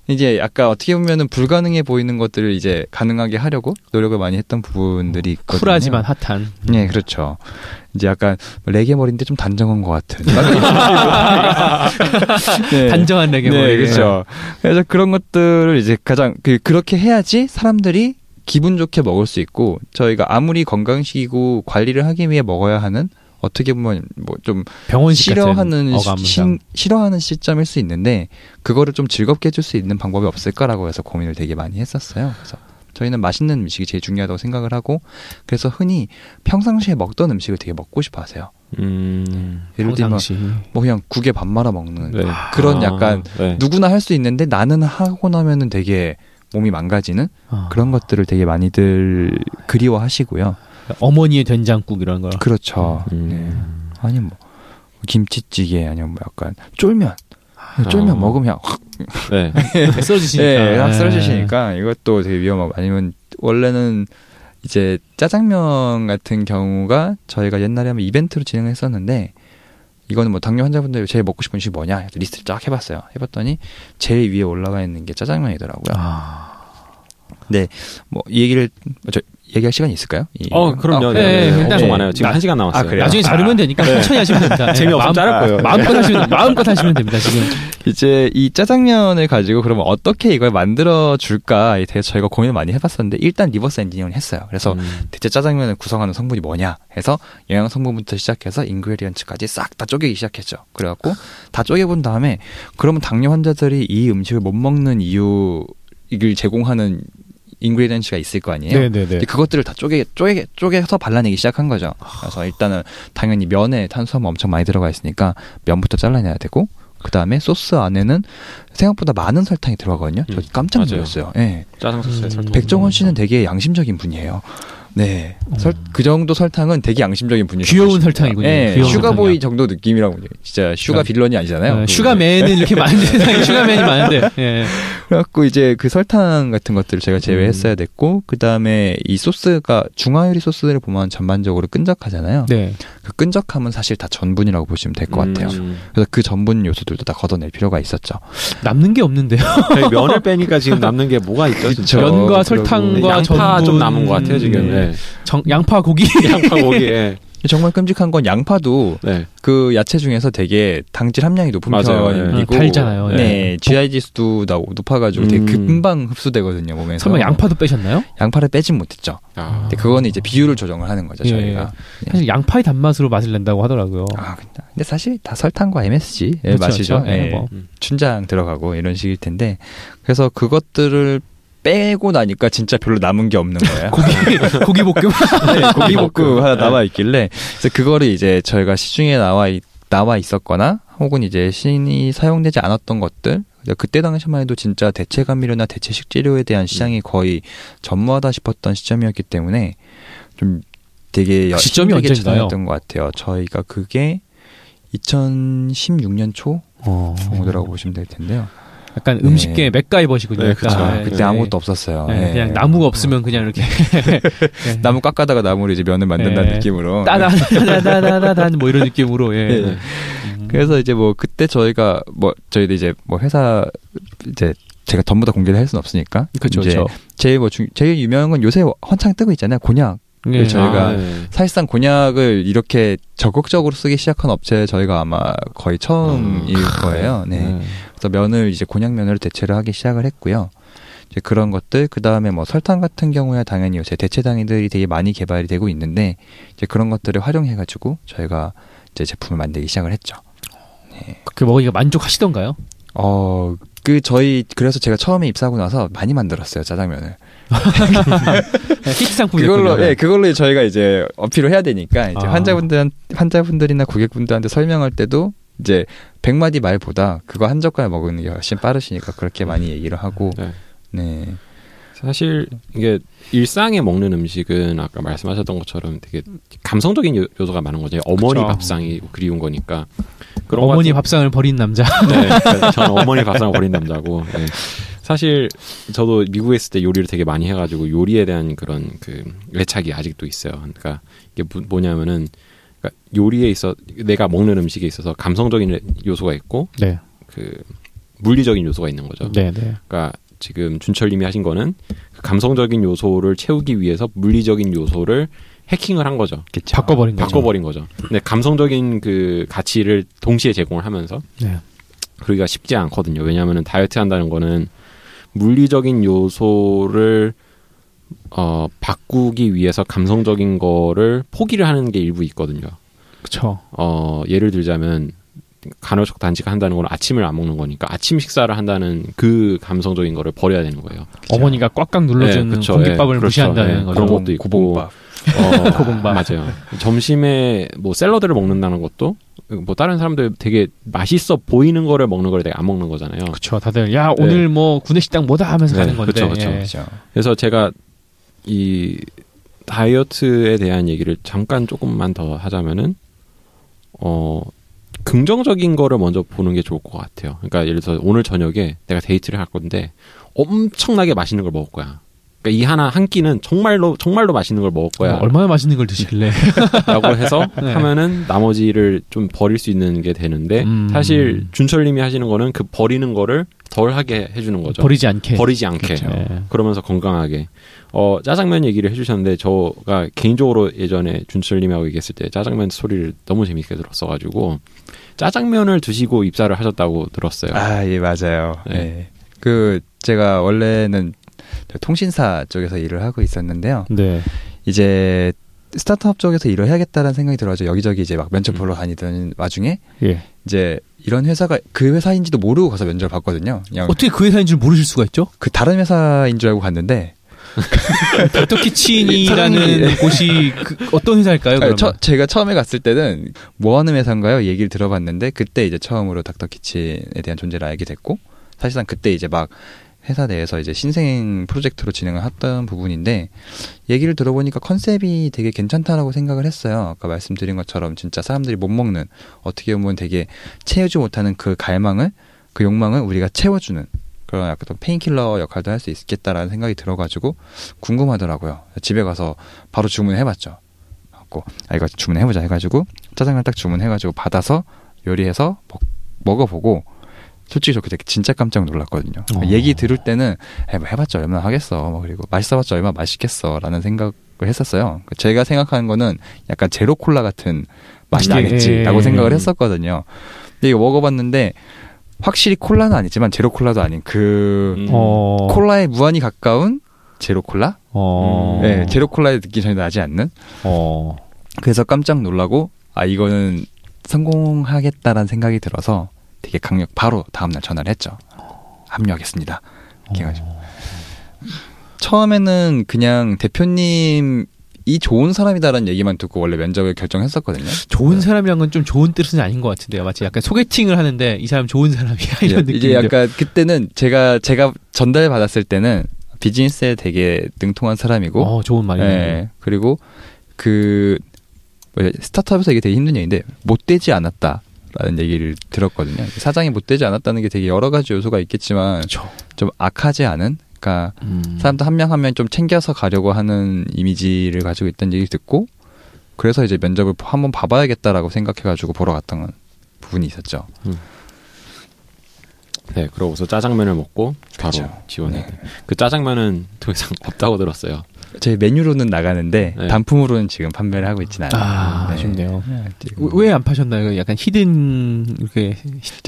[0.09, 5.59] 이제 약간 어떻게 보면은 불가능해 보이는 것들을 이제 가능하게 하려고 노력을 많이 했던 부분들이 있거든요.
[5.59, 6.47] 쿨하지만 핫한.
[6.63, 7.37] 네, 그렇죠.
[7.93, 8.35] 이제 약간
[8.65, 10.25] 레게 머리인데 좀 단정한 것 같은.
[12.71, 12.87] 네.
[12.89, 13.61] 단정한 레게 머리.
[13.61, 14.25] 네, 그렇죠.
[14.61, 18.15] 그래서 그런 것들을 이제 가장 그 그렇게 해야지 사람들이
[18.47, 23.09] 기분 좋게 먹을 수 있고 저희가 아무리 건강식이고 관리를 하기 위해 먹어야 하는
[23.41, 26.41] 어떻게 보면 뭐 좀 병원 싫어하는 시,
[26.73, 28.27] 싫어하는 시점일 수 있는데
[28.63, 32.33] 그거를 좀 즐겁게 해줄 수 있는 방법이 없을까라고 해서 고민을 되게 많이 했었어요.
[32.37, 32.57] 그래서
[32.93, 35.01] 저희는 맛있는 음식이 제일 중요하다고 생각을 하고
[35.45, 36.07] 그래서 흔히
[36.43, 38.51] 평상시에 먹던 음식을 되게 먹고 싶어 하세요.
[38.79, 40.19] 음, 예를 들면
[40.73, 42.23] 뭐 그냥 국에 밥 말아 먹는 네.
[42.53, 43.57] 그런 아, 약간 네.
[43.59, 46.17] 누구나 할 수 있는데 나는 하고 나면은 되게
[46.53, 47.69] 몸이 망가지는 아.
[47.71, 49.37] 그런 것들을 되게 많이들
[49.67, 50.55] 그리워하시고요.
[50.99, 52.29] 어머니의 된장국 이런 거.
[52.39, 53.03] 그렇죠.
[53.11, 53.29] 음.
[53.29, 53.97] 네.
[54.01, 54.31] 아니 뭐
[55.07, 57.15] 김치찌개 아니면 뭐 약간 쫄면.
[57.89, 58.15] 쫄면 어.
[58.15, 58.79] 먹으면 확
[59.31, 59.53] 네.
[60.01, 60.43] 쓰러지시니까.
[60.63, 64.07] 네, 확 쓰러지시니까 이것도 되게 위험하고 아니면 원래는
[64.63, 69.33] 이제 짜장면 같은 경우가 저희가 옛날에 한번 이벤트로 진행했었는데
[70.09, 73.03] 이거는 뭐 당뇨 환자분들 제일 먹고 싶은 음식이 뭐냐 리스트를 쫙 해봤어요.
[73.15, 73.59] 해봤더니
[73.99, 75.93] 제일 위에 올라가 있는 게 짜장면이더라고요.
[75.95, 76.55] 아.
[77.49, 77.67] 네,
[78.09, 78.69] 뭐 이 얘기를
[79.11, 79.21] 저
[79.55, 80.27] 얘기할 시간이 있을까요?
[80.39, 81.07] 이, 어, 그럼요.
[81.07, 81.87] 어, 네, 네, 엄청 네.
[81.87, 82.11] 많아요.
[82.11, 82.81] 지금 나, 한 시간 남았어요.
[82.81, 83.03] 아, 그래요?
[83.03, 83.93] 나중에 자르면 되니까 네.
[83.95, 84.73] 천천히 하시면 됩니다.
[84.73, 85.57] 재미없으면 자를 거예요.
[85.61, 87.43] 마음껏 하시면, 마음껏 하시면 됩니다, 지금.
[87.85, 93.49] 이제 이 짜장면을 가지고 그러면 어떻게 이걸 만들어 줄까에 대해서 저희가 고민을 많이 해봤었는데 일단
[93.51, 94.41] reverse engineering 했어요.
[94.49, 95.07] 그래서 음.
[95.11, 97.17] 대체 짜장면을 구성하는 성분이 뭐냐 해서
[97.49, 100.57] 영양 성분부터 시작해서 ingredients까지 싹 다 쪼개기 시작했죠.
[100.73, 101.13] 그래갖고
[101.53, 102.39] 다 쪼개본 다음에
[102.75, 105.65] 그러면 당뇨 환자들이 이 음식을 못 먹는 이유
[106.09, 107.01] 이걸 제공하는
[107.59, 108.77] ingredients가 있을 거 아니에요.
[108.77, 109.19] 네네네.
[109.25, 111.93] 그것들을 다 쪼개 쪼개 쪼개서 발라내기 시작한 거죠.
[112.21, 112.83] 그래서 일단은
[113.13, 115.35] 당연히 면에 탄수화물 엄청 많이 들어가 있으니까
[115.65, 116.67] 면부터 잘라내야 되고
[117.01, 118.23] 그 다음에 소스 안에는
[118.73, 120.25] 생각보다 많은 설탕이 들어가거든요.
[120.29, 120.35] 음.
[120.35, 121.31] 저 깜짝 놀랐어요.
[121.35, 121.39] 예.
[121.39, 121.65] 네.
[121.79, 122.29] 짜장 소스에 음.
[122.29, 122.51] 설탕.
[122.51, 124.41] 백종원 씨는 되게 양심적인 분이에요.
[124.93, 125.35] 네.
[125.47, 125.57] 음.
[125.57, 127.65] 설, 그 정도 설탕은 되게 양심적인 분이에요.
[127.65, 128.47] 귀여운 설탕이군요.
[128.47, 128.73] 네.
[128.75, 130.17] 귀여운 sugar boy 정도 느낌이라고.
[130.43, 131.79] 진짜 sugar villain이 아니잖아요.
[131.81, 131.85] 네.
[131.87, 134.29] sugar man은 이렇게 많은데, 세상에 sugar man이 많은데.
[134.39, 134.65] 예.
[135.07, 137.75] 그래갖고 이제 그 설탕 같은 것들을 제가 제외했어야 음.
[137.77, 142.45] 됐고, 그 다음에 이 소스가 중화요리 소스들을 보면 전반적으로 끈적하잖아요.
[142.49, 142.73] 네.
[143.03, 145.47] 그 끈적함은 사실 다 전분이라고 보시면 될 것 같아요.
[145.57, 145.77] 음.
[145.93, 148.15] 그래서 그 전분 요소들도 다 걷어낼 필요가 있었죠.
[148.63, 149.39] 남는 게 없는데요.
[149.91, 151.69] 면을 빼니까 지금 남는 게 뭐가 있죠?
[151.99, 153.23] 면과 설탕과 양파
[153.57, 153.65] 전분.
[153.65, 154.69] 좀 남은 것 같아요, 지금.
[154.69, 154.78] 네.
[154.87, 154.93] 네.
[155.23, 156.05] 정, 양파 고기.
[156.29, 156.85] 양파 고기.
[156.85, 157.17] 예.
[157.47, 159.25] 정말 끔찍한 건 양파도 네.
[159.41, 162.07] 그 야채 중에서 되게 당질 함량이 높은 맞아요.
[162.09, 162.57] 편이고 네.
[162.57, 163.07] 달잖아요.
[163.09, 163.57] 네, 네.
[163.61, 165.29] GI 지수도 높아가지고 음.
[165.29, 167.03] 되게 금방 흡수되거든요 몸에서.
[167.03, 168.03] 설마 양파도 빼셨나요?
[168.19, 169.19] 양파를 빼진 못했죠.
[169.35, 169.59] 아.
[169.61, 171.29] 근데 그거는 이제 비율을 조정을 하는 거죠 예.
[171.29, 171.71] 저희가.
[172.03, 172.11] 네.
[172.11, 174.05] 사실 양파의 단맛으로 맛을 낸다고 하더라고요.
[174.17, 177.03] 아 근데 사실 다 설탕과 MSG의 그렇죠, 맛이죠.
[177.03, 177.09] 그렇죠.
[177.09, 177.29] 네.
[177.29, 177.47] 뭐.
[177.79, 179.57] 춘장 들어가고 이런 식일 텐데
[180.03, 181.21] 그래서 그것들을
[181.69, 183.91] 빼고 나니까 진짜 별로 남은 게 없는 거예요.
[183.91, 184.11] 고기
[184.65, 185.11] 고기 볶음
[185.53, 190.79] 네, 고기 볶음 하나 남아 있길래 그래서 그거를 이제 저희가 시중에 나와 있, 나와 있었거나
[190.99, 193.43] 혹은 이제 신이 사용되지 않았던 것들
[193.77, 197.41] 그때 당시만 해도 진짜 대체 감미료나 대체 식재료에 대한 시장이 거의
[197.83, 199.75] 전무하다 싶었던 시점이었기 때문에
[200.37, 200.61] 좀
[201.11, 203.11] 되게 그 시점이 언제였던 것 같아요.
[203.15, 204.21] 저희가 그게
[204.95, 207.15] 2016년 초 어.
[207.19, 208.47] 정도라고 보시면 될 텐데요.
[208.97, 209.69] 약간 음식계 네.
[209.69, 210.43] 맥가이버시군요.
[210.43, 210.77] 네, 그쵸.
[210.77, 212.07] 아, 그때 아무것도 없었어요.
[212.07, 213.61] 네, 그냥 나무가 없으면 그냥 이렇게
[214.81, 219.49] 나무 깎아다가 나무를 이제 면을 만든다는 느낌으로 따다다다다다단 뭐 이런 느낌으로 예.
[219.49, 220.47] 음.
[220.47, 223.65] 그래서 이제 뭐 그때 저희가 뭐 저희도 이제 뭐 회사
[224.27, 224.53] 이제
[224.85, 226.27] 제가 전부 다 공개를 할 수는 없으니까.
[226.39, 226.61] 그렇죠.
[226.61, 226.83] 이제
[227.15, 229.59] 제일 뭐 중, 제일 유명한 건 요새 한창 뜨고 있잖아요.
[229.59, 229.99] 곤약.
[230.25, 230.45] 네.
[230.47, 231.27] 저희가 아, 네.
[231.29, 235.19] 사실상 곤약을 이렇게 적극적으로 쓰기 시작한 업체 저희가 아마
[235.53, 236.63] 거의 처음일 음.
[236.81, 237.23] 거예요.
[237.27, 237.39] 네.
[237.39, 237.61] 네.
[237.99, 240.49] 그래서 면을 이제 곤약면으로 대체를 하기 시작을 했고요.
[241.11, 245.11] 이제 그런 것들 그 다음에 뭐 설탕 같은 경우에 당연히 요새 대체 당이들이 되게 많이
[245.11, 246.15] 개발이 되고 있는데
[246.53, 248.53] 이제 그런 것들을 활용해가지고 저희가
[248.91, 250.15] 이제 제품을 만들기 시작을 했죠.
[250.93, 251.19] 네.
[251.25, 252.55] 그렇게 먹으니까 만족하시던가요?
[252.95, 257.17] 어, 그 저희 그래서 제가 처음에 입사하고 나서 많이 만들었어요 짜장면을.
[258.85, 262.33] 히트 상품 그걸로 예 그걸로 저희가 이제 어필을 해야 되니까 이제 아.
[262.33, 265.85] 환자분들 환자분들이나 고객분들한테 설명할 때도 이제
[266.21, 270.51] 백마디 말보다 그거 한 젓갈 먹는 게 훨씬 빠르시니까 그렇게 많이 얘기를 하고 네.
[270.91, 271.35] 네.
[271.93, 272.99] 사실 이게
[273.33, 276.21] 일상에 먹는 음식은 아까 말씀하셨던 것처럼 되게
[276.63, 277.99] 감성적인 요소가 많은 거죠.
[278.05, 278.47] 어머니 그쵸.
[278.47, 279.85] 밥상이 그리운 거니까.
[280.47, 281.83] 그런 어머니 밥상을 버린 남자.
[282.07, 282.29] 네,
[282.71, 284.23] 저는 어머니 밥상을 버린 남자고.
[284.33, 284.45] 네.
[285.01, 285.49] 사실
[285.91, 290.53] 저도 미국에 있을 때 요리를 되게 많이 해가지고 요리에 대한 그런 그 애착이 아직도 있어요.
[290.53, 291.01] 그러니까
[291.35, 292.29] 이게 뭐냐면은
[292.79, 296.99] 그러니까 요리에 있어 내가 먹는 음식에 있어서 감성적인 요소가 있고 네.
[297.27, 297.61] 그
[298.19, 299.31] 물리적인 요소가 있는 거죠.
[299.31, 299.75] 네, 네.
[299.87, 301.73] 그러니까 지금 준철님이 하신 거는
[302.13, 305.27] 그 감성적인 요소를 채우기 위해서 물리적인 요소를
[305.69, 306.43] 해킹을 한 거죠.
[306.51, 306.75] 그쵸.
[306.77, 307.27] 바꿔버린 거죠.
[307.27, 307.87] 바꿔버린 거죠.
[307.97, 311.57] 근데 감성적인 그 가치를 동시에 제공을 하면서 네.
[312.21, 313.21] 그러기가 쉽지 않거든요.
[313.21, 314.67] 왜냐하면 다이어트 한다는 거는
[315.33, 317.33] 물리적인 요소를
[318.31, 322.67] 어, 바꾸기 위해서 감성적인 거를 포기를 하는 게 일부 있거든요.
[323.21, 323.59] 그렇죠.
[323.71, 325.11] 어, 예를 들자면
[325.81, 330.63] 간헐적 단식을 한다는 건 아침을 안 먹는 거니까 아침 식사를 한다는 그 감성적인 거를 버려야
[330.63, 331.05] 되는 거예요.
[331.21, 331.35] 그쵸?
[331.35, 333.93] 어머니가 꽉꽉 눌러주는 네, 공깃밥을 네, 무시한다는 네, 거죠.
[333.93, 334.89] 그런 것도 있고 고봉밥.
[334.89, 336.47] 어, 고봉밥 맞아요.
[336.79, 339.17] 점심에 뭐 샐러드를 먹는다는 것도
[339.65, 343.25] 뭐 다른 사람들 되게 맛있어 보이는 거를 먹는 걸 되게 안 먹는 거잖아요.
[343.25, 343.59] 그렇죠.
[343.59, 344.47] 다들 야 오늘 네.
[344.47, 346.13] 뭐 구내식당 뭐다 하면서 네, 가는 건데.
[346.13, 346.77] 그렇죠, 그렇죠.
[346.79, 346.85] 예.
[347.11, 347.71] 그래서 제가
[348.45, 348.97] 이
[349.65, 352.95] 다이어트에 대한 얘기를 잠깐 조금만 더 하자면은
[353.99, 354.41] 어
[355.03, 357.37] 긍정적인 거를 먼저 보는 게 좋을 것 같아요.
[357.39, 359.91] 그러니까 예를 들어서 오늘 저녁에 내가 데이트를 할 건데
[360.35, 361.99] 엄청나게 맛있는 걸 먹을 거야.
[362.41, 365.15] 그러니까 이 하나 한 끼는 정말로 정말로 맛있는 걸 먹을 거야.
[365.15, 366.31] 어, 얼마나 맛있는 걸 드실래?
[366.87, 367.73] 라고 해서 네.
[367.73, 370.87] 하면은 나머지를 좀 버릴 수 있는 게 되는데 음.
[370.91, 374.81] 사실 준철님이 하시는 거는 그 버리는 거를 덜 하게 해주는 거죠.
[374.81, 375.35] 버리지 않게.
[375.35, 375.79] 버리지 않게.
[375.79, 376.07] 그렇죠.
[376.07, 376.43] 네.
[376.49, 377.47] 그러면서 건강하게.
[377.91, 384.59] 어, 짜장면 얘기를 해주셨는데, 저가 개인적으로 예전에 준철님하고 얘기했을 때 짜장면 소리를 너무 재밌게 들었어가지고,
[385.17, 387.51] 짜장면을 드시고 입사를 하셨다고 들었어요.
[387.53, 388.55] 아, 예, 맞아요.
[388.67, 388.73] 네.
[388.73, 389.07] 네.
[389.39, 391.13] 그, 제가 원래는
[391.81, 393.85] 통신사 쪽에서 일을 하고 있었는데요.
[393.89, 394.21] 네.
[394.65, 395.33] 이제
[395.75, 398.79] 스타트업 쪽에서 일을 해야겠다는 생각이 들어서 여기저기 이제 막 면접 보러 음.
[398.79, 400.23] 다니던 와중에 예.
[400.45, 403.61] 이제 이런 회사가 그 회사인지도 모르고 가서 면접을 봤거든요.
[403.81, 405.27] 어떻게 그 회사인 줄 모르실 수가 있죠?
[405.37, 407.13] 그 다른 회사인 줄 알고 갔는데
[408.33, 409.95] 닥터 키친이라는 예.
[409.95, 411.59] 곳이 그 어떤 회사일까요?
[411.61, 414.43] 아니, 처, 제가 처음에 갔을 때는 뭐 하는 회사인가요?
[414.43, 418.19] 얘기를 들어봤는데 그때 이제 처음으로 닥터 키친에 대한 존재를 알게 됐고
[418.57, 419.49] 사실상 그때 이제 막
[420.07, 423.29] 회사 내에서 이제 신생 프로젝트로 진행을 했던 부분인데
[423.89, 426.95] 얘기를 들어보니까 컨셉이 되게 괜찮다라고 생각을 했어요.
[426.95, 429.05] 아까 말씀드린 것처럼 진짜 사람들이 못 먹는
[429.41, 430.27] 어떻게 보면 되게
[430.65, 432.11] 채우지 못하는 그 갈망을
[432.53, 433.85] 그 욕망을 우리가 채워주는
[434.29, 437.35] 그런 약간 좀 painkiller 역할도 할 수 있겠다라는 생각이 들어가지고
[437.79, 438.59] 궁금하더라고요.
[438.81, 439.35] 집에 가서
[439.71, 440.57] 바로 주문해봤죠.
[441.11, 444.63] 갖고 아 이거 주문해보자 해가지고 짜장면 딱 주문해가지고 받아서
[445.07, 445.79] 요리해서 먹,
[446.19, 446.83] 먹어보고
[447.47, 449.23] 솔직히 저 그때 진짜 깜짝 놀랐거든요.
[449.35, 449.41] 어.
[449.47, 450.35] 얘기 들을 때는
[450.77, 451.89] 뭐 해봤자 얼마나 하겠어.
[451.89, 454.13] 뭐 그리고 맛있어봤자 얼마나 맛있겠어라는 생각을
[454.43, 455.01] 했었어요.
[455.17, 456.17] 제가 생각하는 거는
[456.49, 457.65] 약간 제로 콜라 같은
[458.09, 458.33] 맛이 예.
[458.35, 460.03] 나겠지라고 생각을 했었거든요.
[460.59, 461.53] 근데 이거 먹어봤는데
[462.21, 464.87] 확실히 콜라는 아니지만 제로 콜라도 아닌 그 음.
[464.91, 465.47] 어.
[465.51, 466.81] 콜라에 무한히 가까운
[467.17, 467.77] 제로 콜라?
[467.91, 468.59] 어.
[468.61, 470.29] 네, 제로 콜라의 느낌이 전혀 나지 않는.
[470.63, 471.15] 어.
[471.61, 473.65] 그래서 깜짝 놀라고 아 이거는
[474.05, 476.09] 성공하겠다라는 생각이 들어서
[476.41, 478.17] 되게 강력 바로 다음날 전화를 했죠.
[478.87, 479.61] 합류하겠습니다.
[480.05, 480.47] 이렇게 해가지고.
[481.97, 484.45] 처음에는 그냥 대표님
[484.85, 487.65] 이 좋은 사람이다라는 얘기만 듣고 원래 면접을 결정했었거든요.
[487.89, 488.21] 좋은 네.
[488.21, 490.03] 사람이란 건좀 좋은 뜻은 아닌 것 같은데요.
[490.03, 492.75] 마치 약간 소개팅을 하는데 이 사람 좋은 사람이야 이런 느낌.
[492.75, 496.03] 이제 약간 그때는 제가 제가 전달 받았을 때는
[496.39, 498.43] 비즈니스에 되게 능통한 사람이고.
[498.43, 499.07] 어, 좋은 말이네.
[499.07, 499.49] 네.
[499.59, 499.99] 그리고
[500.55, 501.19] 그
[502.21, 504.61] 스타트업에서 이게 되게 힘든 얘기인데 못 되지 않았다.
[504.95, 506.25] 라는 얘기를 들었거든요.
[506.25, 509.29] 사장이 못 되지 않았다는 게 되게 여러 가지 요소가 있겠지만 그쵸.
[509.55, 511.57] 좀 악하지 않은 그러니까 음.
[511.59, 515.67] 사람도 한 명 한 명 좀 챙겨서 가려고 하는 이미지를 가지고 있다는 얘기를 듣고
[516.35, 519.51] 그래서 이제 면접을 한번 봐봐야겠다라고 생각해가지고 보러 갔던
[520.01, 520.65] 부분이 있었죠.
[520.85, 520.97] 음.
[522.95, 525.01] 네, 그러고서 짜장면을 먹고 바로 그렇죠.
[525.07, 525.45] 지원해.
[525.45, 525.59] 네.
[525.85, 528.03] 그 짜장면은 더 이상 없다고 들었어요.
[528.39, 529.87] 저희 메뉴로는 나가는데 네.
[529.87, 531.63] 단품으로는 지금 판매를 하고 있지는 않아요.
[531.63, 532.13] 아, 네.
[532.13, 532.63] 아쉽네요.
[532.67, 532.85] 네.
[533.33, 534.17] 왜안 파셨나요?
[534.17, 535.75] 약간 히든 이렇게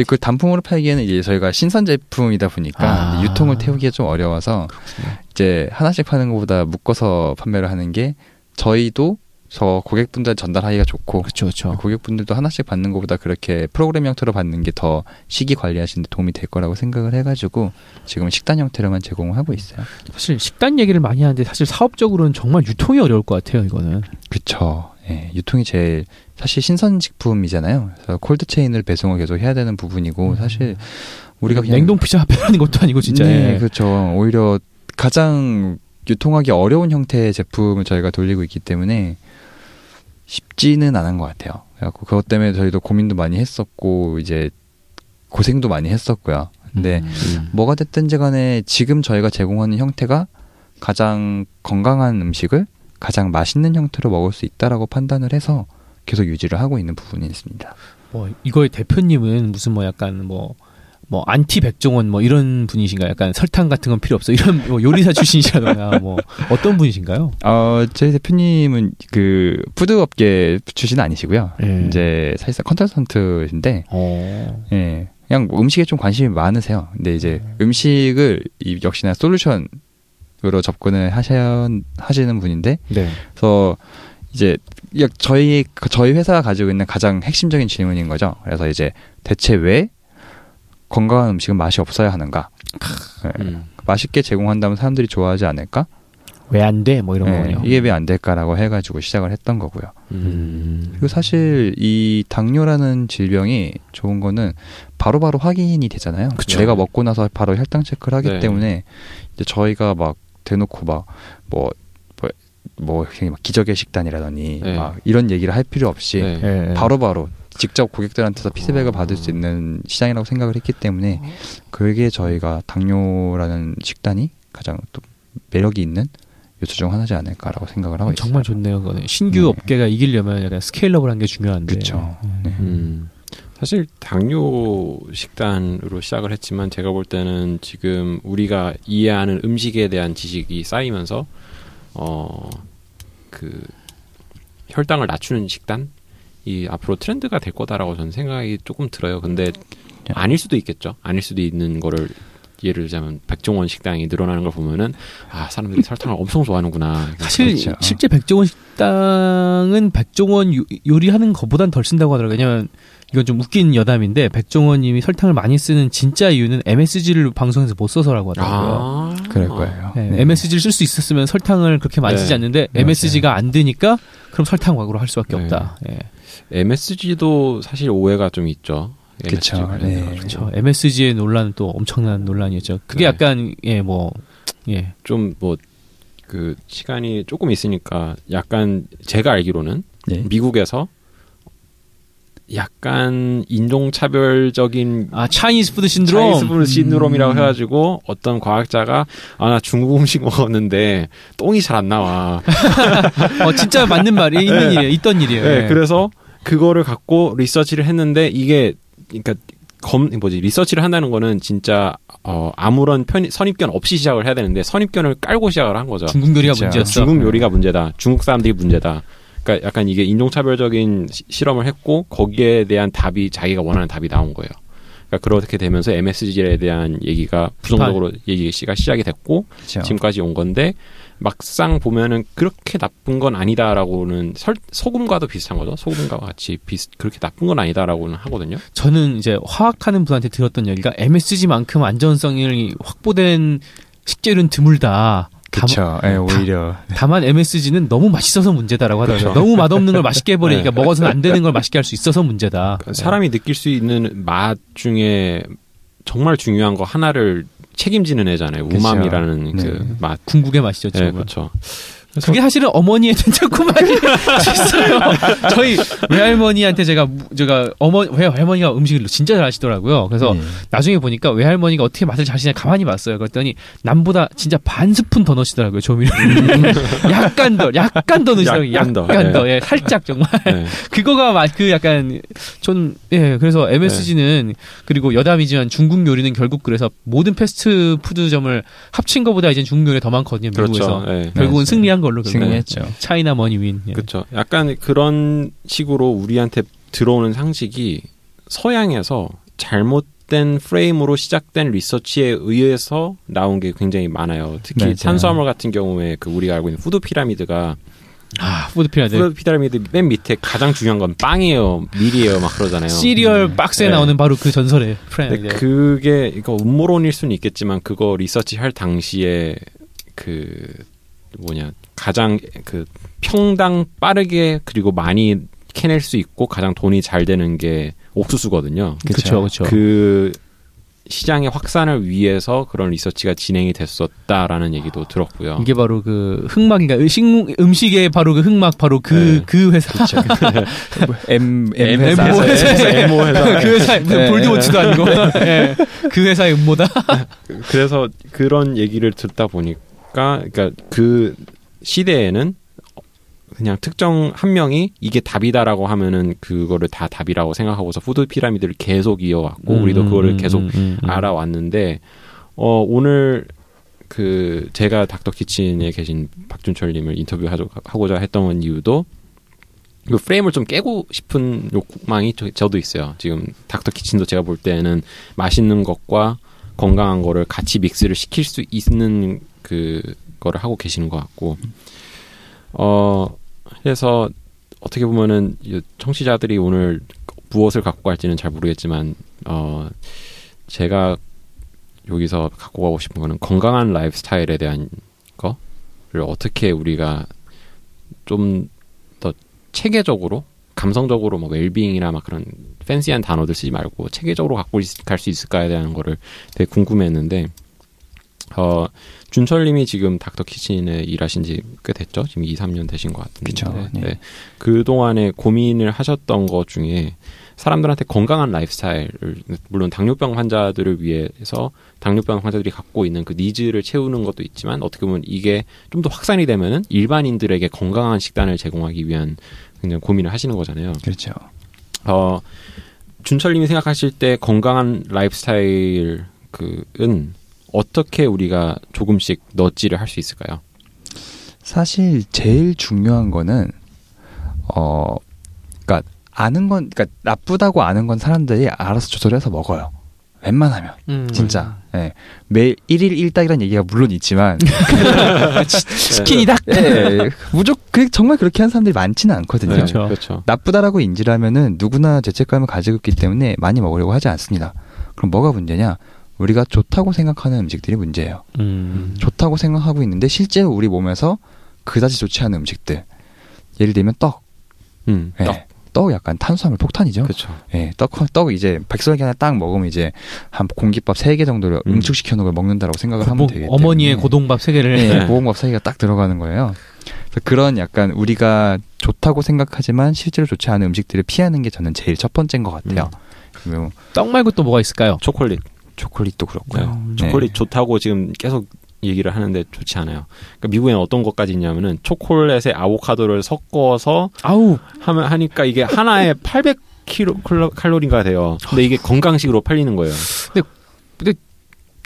[0.08, 3.24] 그 단품으로 팔기에는 이제 저희가 신선 제품이다 보니까 아.
[3.24, 5.18] 유통을 태우기가 좀 어려워서 그렇군요.
[5.32, 8.16] 이제 하나씩 파는 것보다 묶어서 판매를 하는 게
[8.56, 9.18] 저희도
[9.52, 11.76] 저 고객분들 전달하기가 좋고 그쵸, 그쵸.
[11.78, 16.47] 고객분들도 하나씩 받는 것보다 그렇게 프로그램 형태로 받는 게 더 시기 관리하시는 데 도움이 될
[16.47, 17.74] 거라고 생각을 해가지고
[18.06, 19.82] 지금 식단 형태로만 제공을 하고 있어요.
[20.14, 23.66] 사실 식단 얘기를 많이 하는데 사실 사업적으로는 정말 유통이 어려울 것 같아요.
[23.66, 24.02] 이거는.
[24.30, 24.91] 그렇죠.
[25.10, 26.06] 예, 유통이 제일
[26.38, 27.91] 사실 신선 식품이잖아요.
[27.95, 30.36] 그래서 콜드 체인을 배송을 계속 해야 되는 부분이고 음.
[30.38, 30.78] 사실
[31.41, 33.26] 우리가 그냥 냉동 피자 하는 것도 아니고 진짜.
[33.26, 34.14] 네, 그렇죠.
[34.16, 34.60] 오히려
[34.95, 35.78] 가장
[36.10, 39.18] 유통하기 어려운 형태의 제품을 저희가 돌리고 있기 때문에
[40.32, 41.63] 쉽지는 않은 것 같아요.
[41.75, 44.49] 그래갖고 그것 때문에 저희도 고민도 많이 했었고 이제
[45.27, 46.49] 고생도 많이 했었고요.
[46.71, 47.05] 근데 음.
[47.05, 47.49] 음.
[47.51, 50.27] 뭐가 됐든지 간에 지금 저희가 제공하는 형태가
[50.79, 52.65] 가장 건강한 음식을
[53.01, 55.65] 가장 맛있는 형태로 먹을 수 있다라고 판단을 해서
[56.05, 57.75] 계속 유지를 하고 있는 부분이 있습니다.
[58.13, 60.55] 뭐 이거의 대표님은 무슨 뭐 약간 뭐
[61.12, 63.09] 뭐 안티 백종원 뭐 이런 분이신가요?
[63.09, 66.16] 약간 설탕 같은 건 필요 없어 이런 뭐 요리사 출신이시라던가 뭐
[66.49, 67.32] 어떤 분이신가요?
[67.43, 71.51] 어 저희 대표님은 그 food 업계 출신 아니시고요.
[71.64, 71.86] 예.
[71.86, 74.64] 이제 사실상 컨설턴트인데, 어.
[74.72, 76.88] 예 그냥 뭐 음식에 좀 관심이 많으세요.
[76.95, 77.55] 근데 이제 음.
[77.59, 79.68] 음식을 이 역시나 솔루션
[80.45, 83.09] 으로 접근을 하셔 하시는 분인데, 네.
[83.34, 83.76] 그래서
[84.34, 84.57] 이제
[85.18, 88.34] 저희 저희 회사가 가지고 있는 가장 핵심적인 질문인 거죠.
[88.45, 88.93] 그래서 이제
[89.24, 89.89] 대체 왜
[90.91, 92.49] 건강한 음식은 맛이 없어야 하는가?
[93.23, 93.31] 네.
[93.39, 93.63] 음.
[93.85, 95.87] 맛있게 제공한다면 사람들이 좋아하지 않을까?
[96.49, 97.01] 왜 안 돼?
[97.01, 97.61] 뭐 이런 네, 거군요.
[97.65, 99.91] 이게 왜 안 될까라고 해가지고 시작을 했던 거고요.
[100.11, 100.89] 음.
[100.91, 104.51] 그리고 사실 이 당뇨라는 질병이 좋은 거는
[104.97, 106.27] 바로바로 바로 확인이 되잖아요.
[106.35, 106.59] 그쵸.
[106.59, 108.39] 내가 먹고 나서 바로 혈당 체크를 하기 네.
[108.39, 108.83] 때문에
[109.33, 111.05] 이제 저희가 막 대놓고 막뭐
[111.47, 111.69] 뭐,
[112.81, 113.05] 뭐, 뭐
[113.41, 114.75] 기적의 식단이라더니 네.
[114.75, 116.73] 막 이런 얘기를 할 필요 없이 네.
[116.73, 121.22] 바로바로 바로 직접 고객들한테서 피드백을 받을 수 있는 시장이라고 생각을 했기 때문에
[121.70, 125.02] 그게 저희가 당뇨라는 식단이 가장 또
[125.52, 126.06] 매력이 있는
[126.62, 128.24] 요소 중 하나지 않을까라고 생각을 하고 있습니다.
[128.26, 128.82] 정말 좋네요.
[128.82, 129.08] 그거는.
[129.08, 129.45] 신규 네.
[129.47, 131.74] 업계가 이기려면 약간 스케일러블한 게 중요한데.
[131.74, 132.18] 그렇죠.
[132.43, 132.56] 네.
[132.60, 133.10] 음.
[133.60, 141.28] 사실 당뇨 식단으로 시작을 했지만 제가 볼 때는 지금 우리가 이해하는 음식에 대한 지식이 쌓이면서
[141.93, 142.49] 어
[143.32, 143.64] 그
[144.70, 145.89] 혈당을 낮추는 식단
[146.45, 149.21] 이 앞으로 트렌드가 될 거다라고 저는 생각이 조금 들어요.
[149.21, 149.51] 근데
[150.13, 150.95] 아닐 수도 있겠죠.
[151.01, 152.09] 아닐 수도 있는 거를
[152.63, 154.93] 예를 들자면 백종원 식당이 늘어나는 걸 보면은
[155.31, 157.13] 아 사람들이 설탕을 엄청 좋아하는구나.
[157.17, 157.73] 사실 그렇죠.
[157.81, 162.37] 실제 백종원 식당은 백종원 요 리하는 것보단 덜 쓴다고 하더라고요.
[162.37, 162.67] 왜냐면
[163.11, 168.59] 이건 좀 웃긴 여담인데 백종원님이 설탕을 많이 쓰는 진짜 이유는 MSG를 방송에서 못 써서라고 하더라고요.
[168.59, 169.91] 아~ 그럴 거예요.
[169.95, 170.21] 네, 네.
[170.21, 172.21] MSG를 쓸 수 있었으면 설탕을 그렇게 많이 네.
[172.21, 173.97] 쓰지 않는데 MSG가 안 되니까
[174.31, 175.43] 그럼 설탕 과구로 할 수밖에 네.
[175.43, 175.77] 없다.
[175.89, 175.99] 예.
[176.52, 178.93] MSG도 사실 오해가 좀 있죠.
[179.24, 179.70] 그렇죠.
[179.82, 180.04] 네.
[180.16, 180.49] 그렇죠.
[180.54, 182.80] MSG의 논란은 또 엄청난 논란이었죠.
[182.88, 183.06] 그게 네.
[183.06, 184.12] 약간 예 뭐
[184.70, 184.93] 예.
[185.04, 185.58] 좀 뭐
[186.28, 190.24] 그 시간이 조금 있으니까 약간 제가 알기로는 네.
[190.30, 190.88] 미국에서
[192.56, 197.38] 약간 인종차별적인 아 Chinese food syndrome Chinese food syndrome이라고 음.
[197.38, 199.06] 해가지고 어떤 과학자가
[199.38, 202.41] 아 나 중국 음식 먹었는데 똥이 잘 안 나와.
[203.45, 204.74] 어 진짜 맞는 말이 있는 네.
[204.76, 204.89] 일이에요.
[204.89, 205.43] 있던 일이에요.
[205.43, 205.68] 네, 네.
[205.68, 206.10] 그래서
[206.43, 208.73] 그거를 갖고 리서치를 했는데 이게
[209.07, 209.35] 그러니까
[209.81, 215.15] 검 뭐지 리서치를 한다는 거는 진짜 어 아무런 편 선입견 없이 시작을 해야 되는데 선입견을
[215.21, 216.05] 깔고 시작을 한 거죠.
[216.05, 216.91] 중국 요리가 문제였어.
[217.05, 217.93] 중국 요리가 문제다.
[217.97, 219.01] 중국 사람들이 문제다.
[219.43, 224.49] 그러니까 약간 이게 인종차별적인 시, 실험을 했고 거기에 대한 답이 자기가 원하는 답이 나온 거예요.
[225.07, 229.81] 그러니까 그렇게 되면서 MSG에 대한 얘기가 부정적으로 얘기가 시작이 됐고 그렇죠.
[229.81, 230.73] 지금까지 온 건데
[231.24, 235.76] 막상 보면은 그렇게 나쁜 건 아니다라고는 설, 소금과도 비슷한 거죠.
[235.78, 238.57] 소금과 같이 비슷 그렇게 나쁜 건 아니다라고는 하거든요.
[238.74, 243.59] 저는 이제 화학하는 분한테 들었던 얘기가 MSG만큼 안전성이 확보된
[244.05, 245.30] 식재료는 드물다.
[245.51, 245.99] 그렇죠.
[246.05, 249.34] 예, 오히려 다 만 MSG는 너무 맛있어서 문제다라고 하더라고요.
[249.34, 250.76] 너무 맛없는 걸 맛있게 해버리니까 네.
[250.76, 252.78] 먹어서는 안 되는 걸 맛있게 할 수 있어서 문제다.
[252.80, 255.43] 그러니까 사람이 느낄 수 있는 맛 중에
[256.05, 257.45] 정말 중요한 거 하나를
[257.76, 258.65] 책임지는 애잖아요.
[258.65, 259.63] 우마미라는 네.
[259.63, 260.19] 그 맛.
[260.26, 260.89] 궁극의 맛이죠.
[260.91, 261.49] 네, 그렇죠.
[262.20, 263.91] 그게 사실은 어머니의 된장국만이
[264.41, 264.99] 있어요.
[265.51, 265.78] 저희
[266.09, 267.07] 외할머니한테 제가
[267.38, 270.07] 제가 어머 외할머니가 음식을 진짜 잘하시더라고요.
[270.09, 270.41] 그래서 네.
[270.70, 273.18] 나중에 보니까 외할머니가 어떻게 맛을 잘하시냐 가만히 봤어요.
[273.18, 276.12] 그랬더니 남보다 진짜 반 스푼 더 넣으시더라고요 조미료.
[276.14, 276.64] 음.
[277.12, 278.74] 약간 더, 약간 더 넣으시더라고요.
[278.74, 279.55] 약간, 더, 약간 더, 네.
[279.55, 280.28] 예, 살짝 정말.
[280.45, 280.66] 네.
[280.89, 282.22] 그거가 그 약간
[282.59, 284.53] 전 예, 그래서 MSG는 네.
[284.86, 290.09] 그리고 여담이지만 중국 요리는 결국 그래서 모든 패스트 푸드점을 합친 것보다 이제 중국 요리 더
[290.09, 291.01] 많거든요 미국에서.
[291.03, 291.12] 그렇죠.
[291.12, 291.32] 네.
[291.36, 292.82] 결국은 승리한 걸로 승리했죠.
[292.99, 293.82] China money win.
[293.88, 293.93] 예.
[293.93, 294.26] 그렇죠.
[294.34, 298.02] 약간 그런 식으로 우리한테 들어오는 상식이
[298.49, 304.60] 서양에서 잘못된 프레임으로 시작된 리서치에 의해서 나온 게 굉장히 많아요.
[304.64, 307.76] 특히 네, 탄수화물 같은 경우에 그 우리가 알고 있는 food pyramid가
[308.39, 309.17] 아, food pyramid.
[309.17, 312.89] food pyramid 맨 밑에 가장 중요한 건 빵이에요, 밀이에요, 막 그러잖아요.
[312.89, 313.56] 시리얼 음.
[313.56, 313.93] 박스에 네.
[313.93, 315.56] 나오는 바로 그 전설의 피라미드.
[315.58, 319.56] 그게 이거 음모론일 수는 있겠지만 그거 리서치 할 당시에
[320.16, 320.68] 그
[321.39, 321.72] 뭐냐
[322.02, 322.86] 가장 그
[323.22, 325.36] 평당 빠르게 그리고 많이
[325.76, 328.97] 캐낼 수 있고 가장 돈이 잘 되는 게 옥수수거든요.
[329.06, 329.64] 그렇죠, 그렇죠.
[329.66, 330.32] 그
[331.08, 335.60] 시장의 확산을 위해서 그런 리서치가 진행이 됐었다라는 얘기도 들었고요.
[335.62, 337.24] 이게 바로 그 흑막인가 음식
[337.60, 339.43] 음식의 바로 그 흑막 바로 그그 네.
[339.45, 339.93] 그 회사.
[339.93, 340.18] 그렇죠.
[341.30, 342.30] M M 회사.
[342.30, 342.89] M 회사.
[342.89, 343.60] M 회사.
[343.60, 344.28] 그 회사 네.
[344.28, 345.06] 볼드모트도 아니고
[345.38, 345.76] 네.
[346.10, 346.88] 그 회사의 음모다.
[347.68, 349.80] 그래서 그런 얘기를 듣다 보니까
[350.14, 351.36] 그러니까 그
[351.84, 352.55] 시대에는
[353.55, 359.73] 그냥 특정 한 명이 이게 답이다라고 하면은 그거를 다 답이라고 생각하고서 food pyramid를 계속 이어왔고
[359.73, 361.99] 음, 우리도 그거를 음, 계속 음, 음, 음, 알아왔는데
[362.55, 363.45] 어 오늘
[364.07, 369.05] 그 제가 닥터 키친에 계신 박준철 님을 인터뷰하고자 했던 이유도
[370.07, 373.15] 그 프레임을 좀 깨고 싶은 욕망이 저, 도 있어요.
[373.17, 375.01] 지금 닥터 키친도 제가 볼 때는
[375.36, 376.39] 맛있는 것과
[376.75, 380.01] 건강한 거를 같이 믹스를 시킬 수 있는 그
[380.41, 381.57] 거를 하고 계시는 것 같고.
[382.73, 383.27] 어
[383.83, 384.29] 그래서
[384.81, 385.57] 어떻게 보면은
[385.97, 386.99] 청취자들이 오늘
[387.49, 389.15] 무엇을 갖고 갈지는 잘 모르겠지만
[389.45, 389.89] 어
[390.67, 391.15] 제가
[392.09, 394.89] 여기서 갖고 가고 싶은 거는 건강한 라이프 스타일에 대한
[395.37, 397.25] 거를 어떻게 우리가
[398.25, 398.69] 좀
[399.21, 399.31] 더
[399.71, 400.43] 체계적으로
[400.75, 402.43] 감성적으로 뭐 웰빙이나 막 그런
[402.86, 406.17] fancy한 단어들 쓰지 말고 체계적으로 갖고 갈 수 있을까에 대한 거를
[406.55, 407.47] 되게 궁금했는데
[408.57, 408.87] 어
[409.32, 412.23] 준철님이 지금 닥터 키친에 일하신 지 꽤 됐죠?
[412.27, 413.51] 지금 2, 3년 되신 것 같은데.
[413.51, 414.01] 그쵸, 네.
[414.01, 414.19] 네.
[414.57, 417.15] 그 동안에 고민을 하셨던 것 중에
[417.55, 419.09] 사람들한테 건강한 라이프스타일을
[419.69, 425.21] 물론 당뇨병 환자들을 위해서 당뇨병 환자들이 갖고 있는 그 니즈를 채우는 것도 있지만 어떻게 보면
[425.25, 429.38] 이게 좀 더 확산이 되면은 일반인들에게 건강한 식단을 제공하기 위한
[429.82, 430.93] 굉장히 고민을 하시는 거잖아요.
[431.03, 431.32] 그렇죠.
[432.05, 432.39] 어
[433.23, 437.34] 준철님이 생각하실 때 건강한 라이프스타일 그은
[437.74, 440.59] 어떻게 우리가 조금씩 넛지를 할 수 있을까요?
[441.63, 443.72] 사실 제일 중요한 거는
[444.76, 445.15] 어
[445.86, 449.91] 그러니까 아는 건 그러니까 나쁘다고 아는 건 사람들이 알아서 조절해서 먹어요.
[450.43, 451.28] 웬만하면 음.
[451.32, 451.97] 진짜 예.
[451.99, 452.13] 네.
[452.47, 454.57] 매일 1일 1닭이라는 얘기가 물론 있지만
[455.67, 457.30] 치킨이 닭 네.
[457.51, 459.76] 무조건 정말 그렇게 하는 사람들이 많지는 않거든요.
[459.76, 460.05] 그렇죠.
[460.05, 460.43] 그렇죠.
[460.47, 464.74] 나쁘다라고 인지를 하면은 누구나 죄책감을 가지고 있기 때문에 많이 먹으려고 하지 않습니다.
[465.15, 465.97] 그럼 뭐가 문제냐?
[466.41, 468.43] 우리가 좋다고 생각하는 음식들이 문제예요.
[468.59, 469.15] 음.
[469.19, 471.37] 좋다고 생각하고 있는데 실제로 우리 몸에서
[471.83, 473.05] 그다지 좋지 않은 음식들.
[473.79, 474.41] 예를 들면 떡.
[475.07, 475.45] 음, 네.
[475.45, 475.55] 떡.
[475.93, 477.23] 떡 약간 탄수화물 폭탄이죠.
[477.23, 477.49] 그렇죠.
[477.75, 480.13] 예, 떡, 떡 이제 백설기 하나 딱 먹으면 이제
[480.49, 481.95] 한 공깃밥 세 개 정도를 음.
[481.95, 485.67] 응축시켜 놓은 걸 먹는다라고 생각을 하면 되겠 때문에 어머니의 고동밥 세 개를 네, 고동밥 세
[485.67, 486.73] 개가 딱 들어가는 거예요.
[487.43, 492.63] 그런 약간 우리가 좋다고 생각하지만 실제로 좋지 않은 음식들을 피하는 게 저는 제일 첫 번째인
[492.63, 493.11] 것 같아요.
[493.67, 493.89] 음.
[494.13, 495.17] 떡 말고 또 뭐가 있을까요?
[495.19, 495.59] 초콜릿.
[495.95, 497.01] 초콜릿도 그렇고요.
[497.09, 497.15] 네.
[497.15, 498.67] 초콜릿 좋다고 지금 계속
[499.03, 500.25] 얘기를 하는데 좋지 않아요.
[500.59, 507.35] 그러니까 미국에는 어떤 것까지 있냐면은 초콜릿에 아보카도를 섞어서 아우 하면 하니까 이게 하나에 800 킬로
[507.75, 508.57] 칼로리가 돼요.
[508.69, 510.13] 근데 이게 건강식으로 팔리는 거예요.
[510.53, 510.67] 근데
[511.17, 511.33] 근데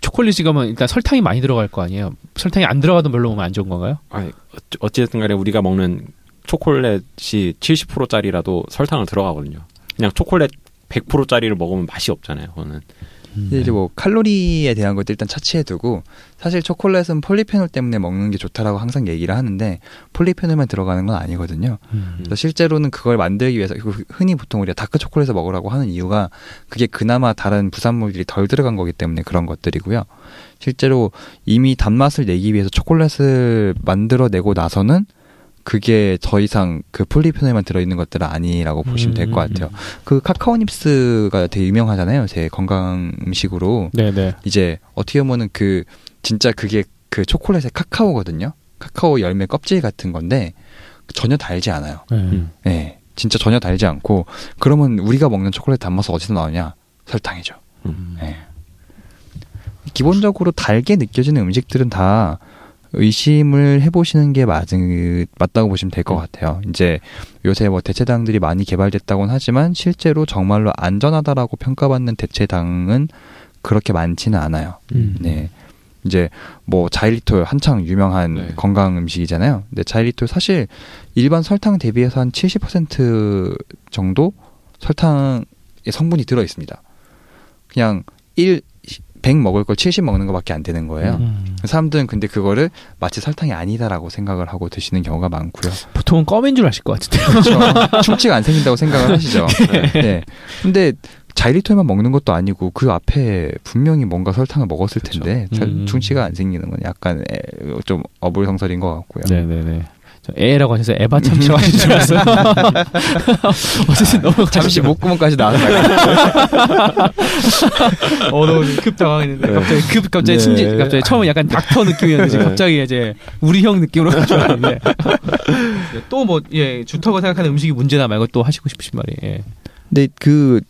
[0.01, 2.11] 초콜릿이 가면 일단 설탕이 많이 들어갈 거 아니에요.
[2.36, 3.97] 설탕이 안 들어가도 별로 먹으면 안 좋은 건가요?
[4.09, 4.31] 아니,
[4.79, 6.07] 어찌됐든 간에 우리가 먹는
[6.47, 9.59] 초콜릿이 70%짜리라도 설탕을 들어가거든요.
[9.95, 10.51] 그냥 초콜릿
[10.89, 12.47] 100%짜리를 먹으면 맛이 없잖아요.
[12.49, 12.81] 그거는.
[13.38, 16.03] 음, 이제 뭐 칼로리에 대한 것도 일단 차치해두고
[16.38, 19.79] 사실 초콜릿은 폴리페놀 때문에 먹는 게 좋다라고 항상 얘기를 하는데
[20.13, 21.77] 폴리페놀만 들어가는 건 아니거든요.
[21.93, 22.13] 음.
[22.17, 23.75] 그래서 실제로는 그걸 만들기 위해서
[24.09, 26.29] 흔히 보통 우리가 다크 초콜릿을 먹으라고 하는 이유가
[26.69, 30.03] 그게 그나마 다른 부산물들이 덜 들어간 거기 때문에 그런 것들이고요.
[30.59, 31.11] 실제로
[31.45, 35.05] 이미 단맛을 내기 위해서 초콜릿을 만들어내고 나서는
[35.66, 39.70] 그게 더 이상 그 폴리페놀만 들어있는 것들은 아니라고 보시면 될것 음, 같아요.
[39.74, 39.78] 음.
[40.03, 42.28] 그 카카오 닙스가 되게 유명하잖아요.
[42.28, 43.89] 제 건강 음식으로.
[43.93, 44.36] 네네.
[44.45, 45.84] 이제 어떻게 보면은 그
[46.22, 48.53] 진짜 그게 그 초콜릿의 카카오거든요.
[48.78, 50.53] 카카오 열매 껍질 같은 건데
[51.16, 52.01] 전혀 달지 않아요.
[52.11, 52.43] 네.
[52.63, 52.99] 네.
[53.16, 54.28] 진짜 전혀 달지 않고
[54.59, 56.76] 그러면 우리가 먹는 초콜릿 단맛은 어디서 나오냐?
[57.07, 57.55] 설탕이죠.
[57.88, 58.18] 음.
[58.22, 58.38] 네.
[59.95, 62.38] 기본적으로 달게 느껴지는 음식들은 다
[62.93, 66.21] 의심을 해보시는 게 맞은, 맞다고 보시면 될것 음.
[66.21, 66.61] 같아요.
[66.69, 66.99] 이제
[67.43, 73.09] 요새 뭐 대체당들이 많이 개발됐다고는 하지만 실제로 정말로 안전하다라고 평가받는 대체당은
[73.61, 74.75] 그렇게 많지는 않아요.
[74.93, 75.17] 음.
[75.19, 75.49] 네.
[76.05, 76.29] 이제
[76.65, 78.47] 뭐 자일리톨 한창 유명한 네.
[78.55, 79.63] 건강 음식이잖아요.
[79.69, 80.67] 근데 자일리톨 사실
[81.15, 83.57] 일반 설탕 대비해서 한 70%
[83.89, 84.33] 정도
[84.79, 85.45] 설탕의
[85.91, 86.81] 성분이 들어 있습니다.
[87.67, 88.03] 그냥
[88.36, 88.61] 1
[89.26, 91.15] 100 먹을 걸70 먹는 것밖에 안 되는 거예요.
[91.15, 91.57] 음.
[91.63, 92.69] 사람들은 근데 그거를
[92.99, 95.73] 마치 설탕이 아니다라고 생각을 하고 드시는 경우가 많고요.
[95.95, 97.28] 보통은 껌인 줄 아실 것 같은데요.
[97.30, 98.01] 그렇죠.
[98.03, 99.47] 충치가 안 생긴다고 생각을 하시죠.
[99.71, 99.91] 네.
[99.93, 100.21] 네.
[100.61, 100.93] 근데
[101.34, 105.21] 자이리톨만 먹는 것도 아니고 그 앞에 분명히 뭔가 설탕을 먹었을 그렇죠.
[105.21, 105.88] 텐데 음.
[105.88, 107.23] 충치가 안 생기는 건 약간
[107.86, 109.23] 좀 어불성설인 것 같고요.
[109.28, 109.86] 네네네.
[110.36, 112.19] 에라고 하셔서 에바 참치라고 하신 줄 알았어요.
[113.89, 115.78] 어쨌든 너무 잠시 목구멍까지 나왔어요.
[118.32, 119.47] 어, 너무 급 당황했는데.
[119.47, 119.53] 네.
[119.53, 120.39] 갑자기 급, 갑자기 네.
[120.39, 122.43] 심지, 갑자기 처음에 약간 닥터 느낌이었는데, 네.
[122.43, 124.80] 갑자기 이제 우리 형 느낌으로 갈줄 알았는데.
[126.09, 129.43] 또 뭐, 예, 좋다고 생각하는 음식이 문제나 말고 또 하시고 싶으신 말이, 예.
[129.89, 130.61] 근데 그,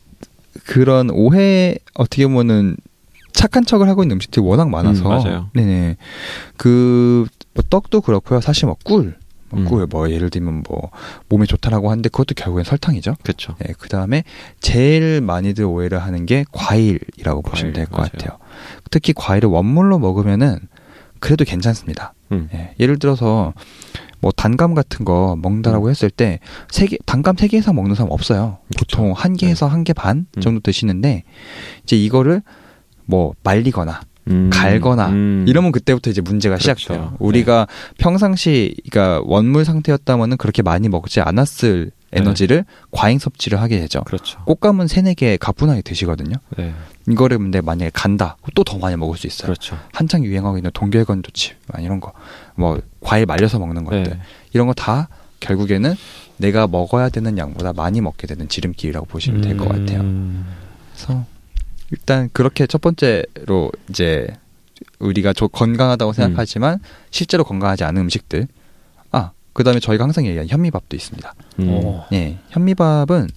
[0.66, 2.76] 그런 오해, 어떻게 보면은,
[3.34, 5.04] 착한 척을 하고 있는 음식들이 워낙 많아서.
[5.04, 5.50] 음, 맞아요.
[5.54, 5.98] 네네.
[6.58, 8.42] 그, 뭐 떡도 그렇고요.
[8.42, 9.16] 사실 뭐 꿀.
[9.64, 9.88] 꿀, 음.
[9.90, 10.90] 뭐 예를 들면 뭐
[11.30, 13.16] 몸에 좋다라고 하는데 그것도 결국엔 설탕이죠.
[13.24, 13.56] 그렇죠.
[13.68, 14.24] 예, 그 다음에
[14.60, 18.38] 제일 많이들 오해를 하는 게 과일이라고 과일, 보시면 될 것 같아요.
[18.92, 20.60] 특히 과일을 원물로 먹으면은
[21.20, 22.14] 그래도 괜찮습니다.
[22.32, 22.50] 음.
[22.54, 23.54] 예, 예를 들어서
[24.22, 25.90] 뭐 단감 같은 거 먹는다라고 음.
[25.92, 26.40] 했을 때
[26.72, 28.58] 세 개 단감 세 개 이상 먹는 사람 없어요.
[28.78, 28.98] 그쵸.
[28.98, 29.72] 보통 한 개에서 네.
[29.72, 30.42] 한개 반 음.
[30.42, 31.24] 정도 드시는데
[31.84, 32.42] 이제 이거를
[33.06, 35.46] 뭐 말리거나 음, 갈거나 음.
[35.48, 36.76] 이러면 그때부터 이제 문제가 그렇죠.
[36.76, 37.10] 시작돼요.
[37.12, 37.16] 네.
[37.20, 37.94] 우리가 네.
[37.98, 42.20] 평상시 그러니까 원물 상태였다면은 그렇게 많이 먹지 않았을 네.
[42.22, 42.64] 에너지를 네.
[42.92, 44.02] 과잉 섭취를 하게 되죠.
[44.06, 44.40] 그렇죠.
[44.46, 46.36] 꽃감은 세네 개 가뿐하게 드시거든요.
[46.58, 46.74] 네.
[47.10, 49.46] 이거를 근데 만약에 간다, 또 더 많이 먹을 수 있어요.
[49.48, 49.78] 그렇죠.
[49.94, 52.14] 한창 유행하고 있는 동결건조칩 이런 거,
[52.56, 54.20] 뭐 과일 말려서 먹는 것들 네.
[54.54, 55.08] 이런 거 다
[55.42, 55.94] 결국에는
[56.38, 60.00] 내가 먹어야 되는 양보다 많이 먹게 되는 지름길이라고 보시면 될 것 같아요.
[60.02, 60.46] 음.
[60.96, 61.26] 그래서
[61.92, 64.28] 일단 그렇게 첫 번째로 이제
[65.00, 66.14] 우리가 저 건강하다고 음.
[66.14, 66.80] 생각하지만 음.
[67.12, 68.48] 실제로 건강하지 않은 음식들.
[69.12, 71.34] 아, 그다음에 저희가 항상 얘기하는 현미밥도 있습니다.
[71.60, 72.02] 음.
[72.14, 72.40] 예.
[72.50, 73.30] 현미밥은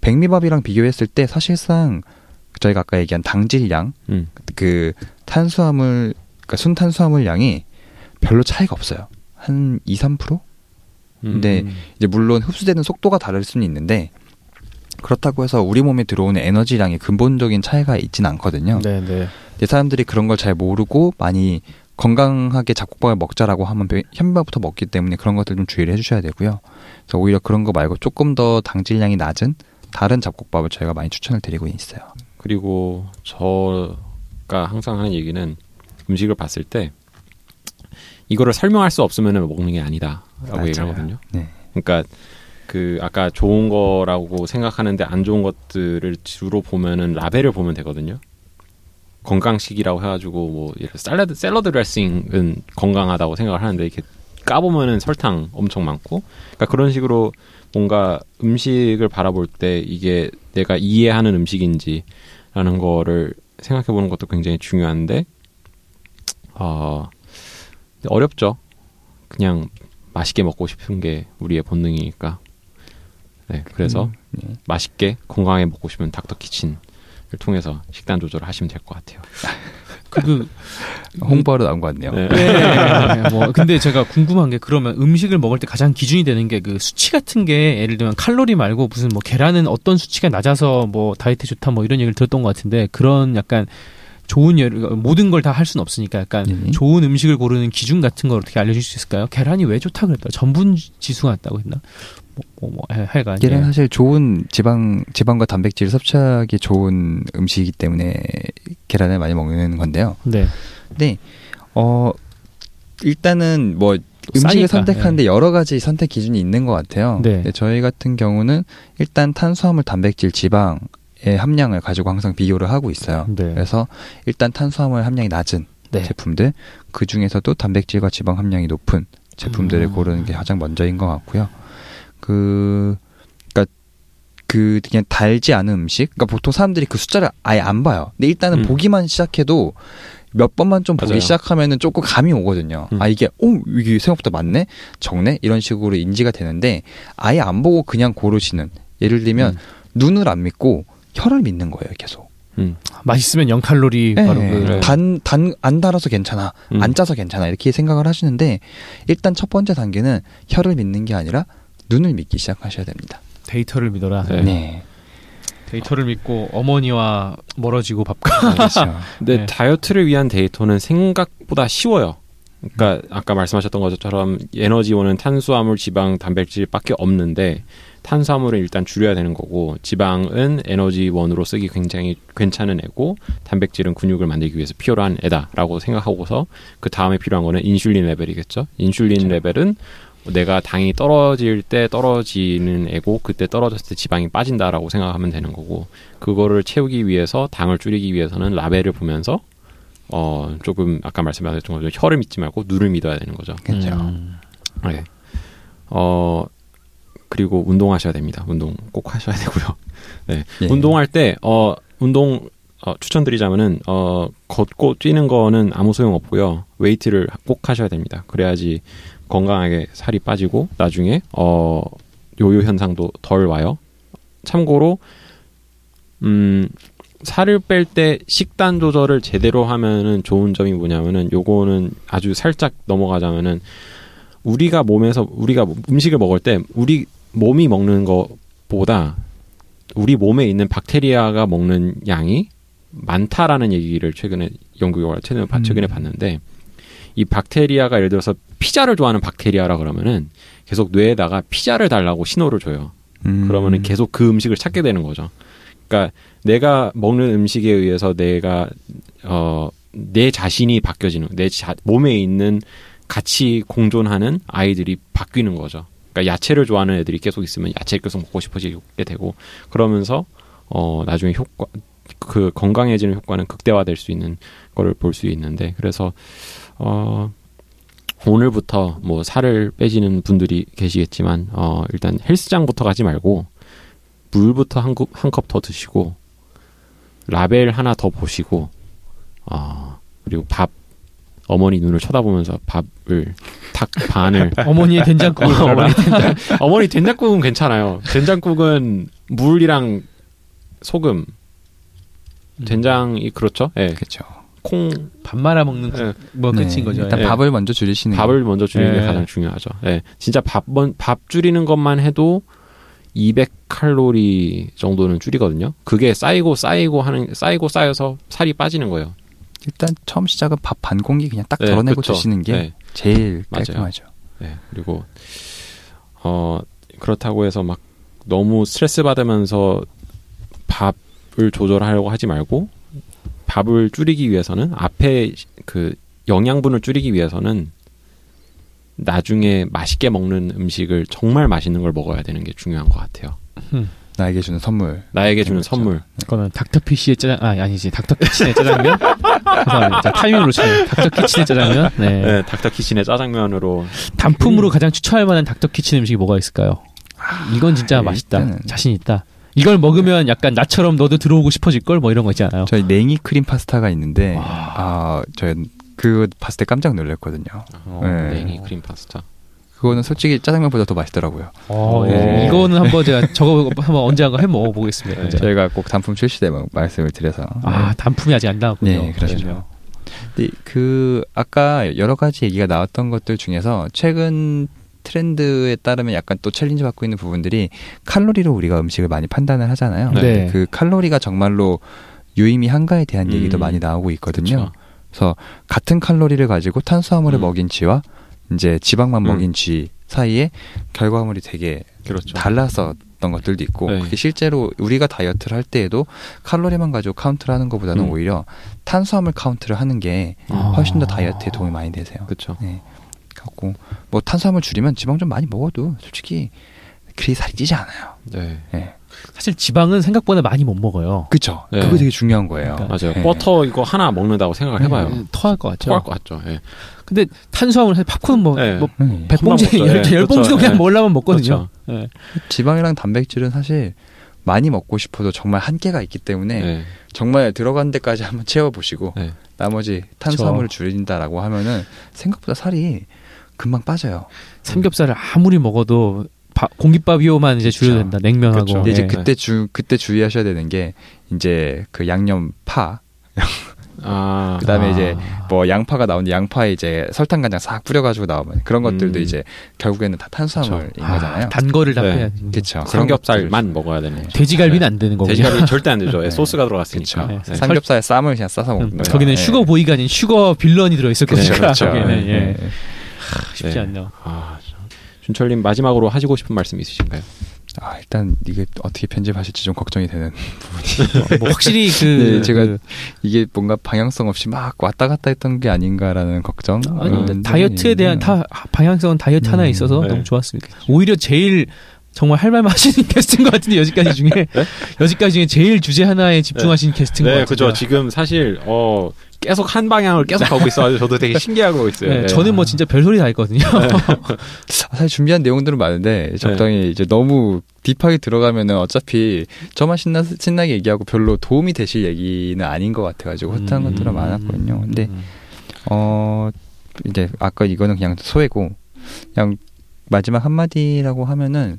[0.00, 2.02] 백미밥이랑 비교했을 때 사실상
[2.60, 4.28] 저희가 아까 얘기한 당질량, 음.
[4.54, 4.92] 그
[5.24, 7.64] 탄수화물, 그러니까 순탄수화물 양이
[8.20, 9.08] 별로 차이가 없어요.
[9.34, 10.40] 한 2, 3%?
[11.20, 11.74] 근데 음.
[11.96, 14.10] 이제 물론 흡수되는 속도가 다를 수는 있는데
[15.02, 18.80] 그렇다고 해서 우리 몸에 들어오는 에너지량이 근본적인 차이가 있지는 않거든요.
[18.82, 19.28] 네, 네.
[19.52, 21.60] 근데 사람들이 그런 걸 잘 모르고 많이
[21.96, 26.60] 건강하게 잡곡밥을 먹자라고 하면 현미밥부터 먹기 때문에 그런 것들 좀 주의를 해주셔야 되고요.
[27.06, 29.56] 그래서 오히려 그런 거 말고 조금 더 당질량이 낮은
[29.90, 32.00] 다른 잡곡밥을 저희가 많이 추천을 드리고 있어요.
[32.36, 35.56] 그리고 저가 항상 하는 얘기는
[36.08, 36.92] 음식을 봤을 때
[38.28, 41.18] 이거를 설명할 수 없으면 먹는 게 아니다라고 얘기를 하거든요.
[41.32, 41.48] 네.
[41.72, 42.04] 그러니까
[42.68, 48.18] 그 아까 좋은 거라고 생각하는데 안 좋은 것들을 주로 보면은 라벨을 보면 되거든요.
[49.22, 54.02] 건강식이라고 해가지고 뭐 샐러드 샐러드 드레싱은 건강하다고 생각을 하는데 이렇게
[54.44, 57.32] 까보면은 설탕 엄청 많고 그러니까 그런 식으로
[57.72, 65.24] 뭔가 음식을 바라볼 때 이게 내가 이해하는 음식인지라는 거를 생각해 보는 것도 굉장히 중요한데
[66.52, 67.08] 어
[68.08, 68.58] 어렵죠.
[69.28, 69.70] 그냥
[70.12, 72.40] 맛있게 먹고 싶은 게 우리의 본능이니까.
[73.48, 74.54] 네, 그래서 음, 네.
[74.66, 76.76] 맛있게 건강하게 먹고 싶으면 닥터 키친을
[77.38, 79.20] 통해서 식단 조절을 하시면 될 것 같아요.
[80.10, 80.48] 그, 그
[81.26, 82.12] 홍보하러 나온 것 같네요.
[82.12, 82.28] 네.
[82.28, 83.28] 네.
[83.30, 87.10] 뭐 근데 제가 궁금한 게 그러면 음식을 먹을 때 가장 기준이 되는 게 그 수치
[87.12, 91.70] 같은 게 예를 들면 칼로리 말고 무슨 뭐 계란은 어떤 수치가 낮아서 뭐 다이어트 좋다
[91.72, 93.66] 뭐 이런 얘기를 들었던 것 같은데 그런 약간
[94.28, 96.70] 좋은 예 모든 걸 다 할 수는 없으니까 약간 네.
[96.70, 99.26] 좋은 음식을 고르는 기준 같은 걸 어떻게 알려줄 수 있을까요?
[99.30, 100.28] 계란이 왜 좋다 그랬다?
[100.32, 101.80] 전분 지수가 낮다고 했나?
[102.60, 103.64] 뭐, 뭐 하여간 계란 예.
[103.64, 108.14] 사실 좋은 지방 지방과 단백질 섭취하기 좋은 음식이기 때문에
[108.88, 110.16] 계란을 많이 먹는 건데요.
[110.24, 110.46] 네.
[110.96, 111.18] 네.
[111.74, 112.12] 어
[113.02, 113.96] 일단은 뭐
[114.34, 115.26] 음식을 싸니까, 선택하는데 네.
[115.26, 117.20] 여러 가지 선택 기준이 있는 것 같아요.
[117.22, 117.44] 네.
[117.54, 118.64] 저희 같은 경우는
[118.98, 120.78] 일단 탄수화물, 단백질, 지방
[121.24, 123.26] 의 함량을 가지고 항상 비교를 하고 있어요.
[123.28, 123.52] 네.
[123.52, 123.88] 그래서
[124.26, 126.04] 일단 탄수화물 함량이 낮은 네.
[126.04, 126.52] 제품들,
[126.92, 129.04] 그 중에서도 단백질과 지방 함량이 높은
[129.36, 129.92] 제품들을 음.
[129.92, 131.48] 고르는 게 가장 먼저인 것 같고요.
[132.20, 132.96] 그
[133.52, 133.72] 그러니까
[134.46, 136.10] 그 그냥 달지 않은 음식.
[136.14, 138.12] 그러니까 보통 사람들이 그 숫자를 아예 안 봐요.
[138.16, 138.62] 근데 일단은 음.
[138.64, 139.74] 보기만 시작해도
[140.32, 141.20] 몇 번만 좀 보기 맞아요.
[141.20, 142.88] 시작하면은 조금 감이 오거든요.
[142.92, 143.00] 음.
[143.00, 144.66] 아 이게 오 이게 생각보다 많네,
[145.00, 146.82] 적네 이런 식으로 인지가 되는데
[147.16, 148.70] 아예 안 보고 그냥 고르시는
[149.00, 149.58] 예를 들면 음.
[149.94, 150.84] 눈을 안 믿고
[151.14, 152.28] 혀를 믿는 거예요 계속.
[152.58, 152.76] 음.
[153.04, 156.52] 맛있으면 0 칼로리 네, 바로 그 단, 단, 안 달아서 괜찮아.
[156.72, 156.82] 음.
[156.82, 157.46] 안 짜서 괜찮아.
[157.46, 158.58] 이렇게 생각을 하시는데,
[159.06, 161.46] 일단 첫 번째 단계는 혀를 믿는 게 아니라
[161.88, 163.20] 눈을 믿기 시작하셔야 됩니다.
[163.46, 164.24] 데이터를 믿어라.
[164.24, 164.42] 네.
[164.42, 164.82] 네.
[165.66, 168.54] 데이터를 믿고 어머니와 멀어지고 밥과.
[168.54, 168.98] 그렇죠.
[169.18, 169.46] 근데 네.
[169.46, 172.16] 다이어트를 위한 데이터는 생각보다 쉬워요.
[172.60, 177.62] 그러니까 아까 말씀하셨던 것처럼 에너지원은 탄수화물, 지방, 단백질밖에 없는데
[178.02, 184.74] 탄수화물은 일단 줄여야 되는 거고 지방은 에너지원으로 쓰기 굉장히 괜찮은 애고 단백질은 근육을 만들기 위해서
[184.76, 186.46] 필요한 애다라고 생각하고서
[186.80, 188.66] 그 다음에 필요한 거는 인슐린 레벨이겠죠.
[188.78, 189.28] 인슐린 그렇죠.
[189.28, 189.76] 레벨은
[190.26, 195.86] 내가 당이 떨어질 때 떨어지는 애고 그때 떨어졌을 때 지방이 빠진다라고 생각하면 되는 거고
[196.18, 199.40] 그거를 채우기 위해서 당을 줄이기 위해서는 라벨을 보면서
[200.10, 203.56] 어 조금 아까 말씀하셨던 것처럼 혀를 믿지 말고 눈을 믿어야 되는 거죠.
[203.64, 203.88] 그렇죠.
[203.94, 204.36] 음.
[204.84, 205.04] 네.
[205.86, 206.44] 어
[207.28, 208.44] 그리고 운동하셔야 됩니다.
[208.48, 209.76] 운동 꼭 하셔야 되고요.
[210.28, 210.44] 네.
[210.62, 210.66] 예.
[210.66, 212.48] 운동할 때 어 운동
[212.86, 216.64] 어, 추천드리자면은 어 걷고 뛰는 거는 아무 소용 없고요.
[216.78, 218.24] weight를 꼭 하셔야 됩니다.
[218.28, 218.80] 그래야지
[219.28, 221.82] 건강하게 살이 빠지고 나중에 어
[222.40, 223.78] 요요 현상도 덜 와요.
[224.44, 224.98] 참고로
[226.22, 226.68] 음
[227.22, 233.60] 살을 뺄 때 식단 조절을 제대로 하면은 좋은 점이 뭐냐면은 요거는 아주 살짝 넘어가자면은
[234.44, 239.16] 우리가 몸에서 우리가 음식을 먹을 때 우리 몸이 먹는 것보다
[239.94, 242.48] 우리 몸에 있는 박테리아가 먹는 양이
[242.90, 244.48] 많다라는 얘기를 최근에
[244.80, 245.62] 연구 결과 최근에, 음.
[245.62, 246.38] 최근에 봤는데
[247.18, 250.30] 이 박테리아가 예를 들어서 피자를 좋아하는 박테리아라 그러면은
[250.66, 252.92] 계속 뇌에다가 피자를 달라고 신호를 줘요.
[253.26, 253.48] 음.
[253.48, 255.30] 그러면은 계속 그 음식을 찾게 되는 거죠.
[255.88, 256.12] 그러니까
[256.44, 258.68] 내가 먹는 음식에 의해서 내가
[259.24, 262.60] 어 내 자신이 바뀌어지는 내 자, 몸에 있는
[263.08, 265.86] 같이 공존하는 아이들이 바뀌는 거죠.
[266.12, 269.34] 그러니까 야채를 좋아하는 애들이 계속 있으면 야채를 계속 먹고 싶어지게 되고
[269.70, 270.26] 그러면서
[270.68, 271.64] 어 나중에 효과
[272.18, 274.36] 그 건강해지는 효과는 극대화될 수 있는
[274.74, 276.12] 거를 볼 수 있는데 그래서
[276.78, 277.32] 어,
[278.26, 283.46] 오늘부터 뭐 살을 빼지는 분들이 계시겠지만 어, 일단 헬스장부터 가지 말고
[284.32, 286.14] 물부터 한 컵 더 드시고
[287.26, 288.68] 라벨 하나 더 보시고
[289.46, 290.70] 어, 그리고 밥
[291.46, 293.34] 어머니 눈을 쳐다보면서 밥을
[293.72, 298.00] 탁 반을 어머니의 된장국 어머니 된장 어머니 된장국은 괜찮아요.
[298.12, 300.02] 된장국은 물이랑
[300.82, 301.24] 소금
[302.66, 303.70] 된장이 그렇죠?
[303.76, 303.86] 예.
[303.88, 303.94] 네.
[303.94, 304.24] 그렇죠.
[304.62, 306.12] 콩 밥 말아 먹는 네.
[306.32, 306.82] 뭐 끝인 네.
[306.84, 307.02] 거죠.
[307.02, 307.24] 일단 예.
[307.24, 309.06] 밥을 먼저 줄이시는 밥을 먼저 줄이는 게 예.
[309.06, 309.70] 가장 중요하죠.
[309.84, 310.02] 예.
[310.18, 310.64] 진짜 밥,
[310.96, 312.42] 밥 줄이는 것만 해도
[313.14, 315.74] 200칼로리 정도는 줄이거든요.
[315.84, 319.14] 그게 쌓이고 쌓이고 하는 쌓이고 쌓여서 살이 빠지는 거예요.
[319.66, 322.74] 일단 처음 시작은 밥 반 공기 그냥 딱 네, 덜어내고 네, 드시는 게 네.
[322.94, 324.04] 제일 깔끔하죠.
[324.38, 324.54] 네.
[324.70, 325.04] 그리고
[326.22, 326.60] 어
[326.98, 327.78] 그렇다고 해서 막
[328.24, 329.82] 너무 스트레스 받으면서
[330.68, 332.68] 밥을 조절하려고 하지 말고
[333.48, 335.32] 밥을 줄이기 위해서는 앞에
[335.64, 335.94] 그
[336.28, 337.72] 영양분을 줄이기 위해서는
[338.96, 343.36] 나중에 맛있게 먹는 음식을 정말 맛있는 걸 먹어야 되는 게 중요한 것 같아요.
[344.18, 345.02] 나에게 주는 선물.
[345.12, 345.76] 나에게 주는 그렇죠.
[345.76, 346.02] 선물.
[346.20, 348.98] 그거는 닥터피쉬의 짜장 아 아니지 닥터키친의 짜장면.
[349.64, 350.12] 죄송합니다.
[350.12, 350.86] 타이밍으로 치네.
[350.86, 351.90] 닥터키친의 짜장면.
[351.96, 352.22] 네.
[352.22, 353.86] 네 닥터키친의 짜장면으로.
[354.16, 356.82] 단품으로 가장 추천할 만한 닥터키친 음식이 뭐가 있을까요?
[357.54, 358.58] 이건 진짜 아, 맛있다.
[358.66, 359.24] 자신 있다.
[359.58, 362.64] 이걸 먹으면 약간 나처럼 너도 들어오고 싶어질 걸 뭐 이런 거 있지 않아요?
[362.66, 365.54] 저희 냉이 크림 파스타가 있는데 아, 저희
[365.96, 367.44] 그 봤을 때 깜짝 놀랐거든요.
[367.86, 368.34] 어, 네.
[368.44, 369.22] 냉이 크림 파스타.
[369.76, 371.50] 그거는 솔직히 짜장면보다 더 맛있더라고요.
[371.68, 372.46] 어, 네.
[372.46, 375.22] 이거는 한번 제가 저거 한번 언젠가 해 먹어 보겠습니다.
[375.24, 375.28] 네.
[375.30, 377.44] 저희가 꼭 단품 출시 때 말씀을 드려서.
[377.62, 378.90] 아, 단품이 아직 안 나왔군요.
[378.90, 379.64] 네, 그렇죠.
[380.36, 384.68] 네, 그 아까 여러 가지 얘기가 나왔던 것들 중에서 최근
[385.08, 387.70] 트렌드에 따르면 약간 또 challenge 받고 있는 부분들이
[388.04, 390.12] 칼로리로 우리가 음식을 많이 판단을 하잖아요.
[390.12, 390.48] 네.
[390.52, 391.78] 그 칼로리가 정말로
[392.36, 393.32] 유의미한가에 대한 음.
[393.32, 394.66] 얘기도 많이 나오고 있거든요.
[394.66, 394.72] 그쵸.
[395.10, 395.36] 그래서
[395.66, 397.40] 같은 칼로리를 가지고 탄수화물을 음.
[397.40, 398.02] 먹인 쥐와
[398.52, 399.26] 이제 지방만 음.
[399.26, 400.50] 먹인 쥐 사이에
[400.92, 402.34] 결과물이 되게 그렇죠.
[402.34, 404.00] 달랐었던 것들도 있고 네.
[404.00, 406.06] 그게 실제로 우리가 다이어트를 할 때에도
[406.42, 408.10] 칼로리만 가지고 카운트를 하는 것보다는 음.
[408.10, 408.44] 오히려
[408.84, 410.74] 탄수화물 카운트를 하는 게 아.
[410.76, 412.24] 훨씬 더 다이어트에 도움이 많이 되세요.
[412.26, 412.56] 그렇죠.
[412.60, 412.82] 네.
[413.40, 413.74] 갖고
[414.10, 416.50] 뭐 탄수화물 줄이면 지방 좀 많이 먹어도 솔직히
[417.16, 418.14] 그리 살이 찌지 않아요.
[418.24, 418.60] 네.
[418.72, 418.94] 네.
[419.34, 421.26] 사실 지방은 생각보다 많이 못 먹어요.
[421.30, 421.66] 그렇죠.
[421.72, 421.80] 네.
[421.80, 422.76] 그거 되게 중요한 거예요.
[422.76, 422.96] 그러니까.
[422.96, 423.14] 맞아요.
[423.14, 423.22] 네.
[423.22, 425.08] 버터 이거 하나 먹는다고 생각을 해봐요.
[425.08, 425.24] 네.
[425.32, 425.88] 토할 것 같죠.
[425.88, 426.40] 토할 것 같죠.
[426.46, 426.60] 예.
[427.04, 428.76] 근데 탄수화물 사실 팝콘은 뭐, 네.
[428.76, 429.26] 뭐 음.
[429.28, 431.68] 백봉지, 열, 열 봉지도 그냥 먹으려면 먹거든요.
[431.86, 432.08] 그렇죠.
[432.48, 433.94] 지방이랑 단백질은 사실
[434.44, 439.32] 많이 먹고 싶어도 정말 한계가 있기 때문에 정말 들어간 데까지 한번 채워보시고 네.
[439.56, 441.82] 나머지 탄수화물을 줄인다라고 하면은
[442.12, 443.04] 생각보다 살이
[443.58, 444.24] 금방 빠져요.
[444.62, 446.24] 삼겹살을 아무리 먹어도
[446.54, 448.18] 바, 공깃밥이요만 이제 줄여야 된다.
[448.20, 448.72] 냉면하고.
[448.72, 449.08] 근데 이제 네.
[449.08, 450.94] 그때 주 그때 주의하셔야 되는 게
[451.32, 453.00] 이제 그 양념 파.
[454.02, 454.90] 아, 그다음에 아.
[454.90, 455.16] 이제
[455.48, 459.22] 뭐 양파가 나오는데 양파에 이제 설탕 간장 싹 뿌려가지고 나오면 그런 것들도 음.
[459.22, 459.44] 이제
[459.78, 461.06] 결국에는 다 탄수화물인 그쵸.
[461.06, 461.44] 거잖아요.
[461.44, 462.16] 아, 단 거를 다 네.
[462.16, 462.84] 빼야 그렇죠.
[462.86, 464.22] 삼겹살만 먹어야 되는.
[464.32, 464.86] 돼지갈비는 네.
[464.86, 465.28] 안 되는 거고.
[465.28, 466.22] 돼지갈비 절대 안 되죠.
[466.22, 466.30] 네.
[466.30, 467.26] 소스가 들어갔으니까.
[467.26, 467.38] 네.
[467.46, 467.54] 네.
[467.54, 469.36] 삼겹살 쌈을 그냥 싸서 먹는 음, 거기는 네.
[469.36, 471.54] sugar boy가 아닌 sugar villain이 들어 있었거든요.
[471.54, 471.86] 그렇죠.
[473.52, 473.56] 예.
[473.56, 474.10] 쉽지 않네요.
[474.22, 474.58] 아,
[475.22, 477.22] 준철님 마지막으로 하시고 싶은 말씀 있으신가요?
[477.80, 482.78] 아 일단 이게 어떻게 편집하실지 좀 걱정이 되는 부분이 뭐 확실히 그 네, 제가 그,
[483.22, 488.18] 이게 뭔가 방향성 없이 막 왔다 갔다 했던 게 아닌가라는 걱정 아니, 음, 다이어트에 대한
[488.18, 488.42] 다
[488.72, 490.08] 방향성은 다이어트 음, 하나에 있어서 네.
[490.08, 491.66] 너무 좋았습니다 오히려 제일
[492.18, 494.64] 정말 할 말만 하시는 게스트인 것 같은데 여지까지 중에 네?
[495.00, 496.98] 여지까지 중에 제일 주제 하나에 집중하신 네.
[496.98, 497.46] 게스트인 네, 것 같아요.
[497.46, 497.72] 그죠.
[497.72, 502.10] 지금 사실 어 계속 한 방향을 계속 가고 있어가지고 저도 되게 신기하고 있어요.
[502.10, 502.26] 네, 네.
[502.26, 503.60] 저는 뭐 진짜 별소리 다 했거든요.
[503.60, 503.88] 네.
[504.66, 506.88] 사실 준비한 내용들은 많은데 적당히 네.
[506.88, 509.46] 이제 너무 딥하게 들어가면은 어차피
[509.76, 514.80] 저만 신나 신나게 얘기하고 별로 도움이 되실 얘기는 아닌 것 같아가지고 허탄 음, 것들은 많았거든요.
[514.80, 515.22] 근데 음.
[515.88, 516.50] 어
[517.04, 518.70] 이제 아까 이거는 그냥 소외고
[519.32, 519.56] 그냥
[520.10, 521.78] 마지막 한마디라고 하면은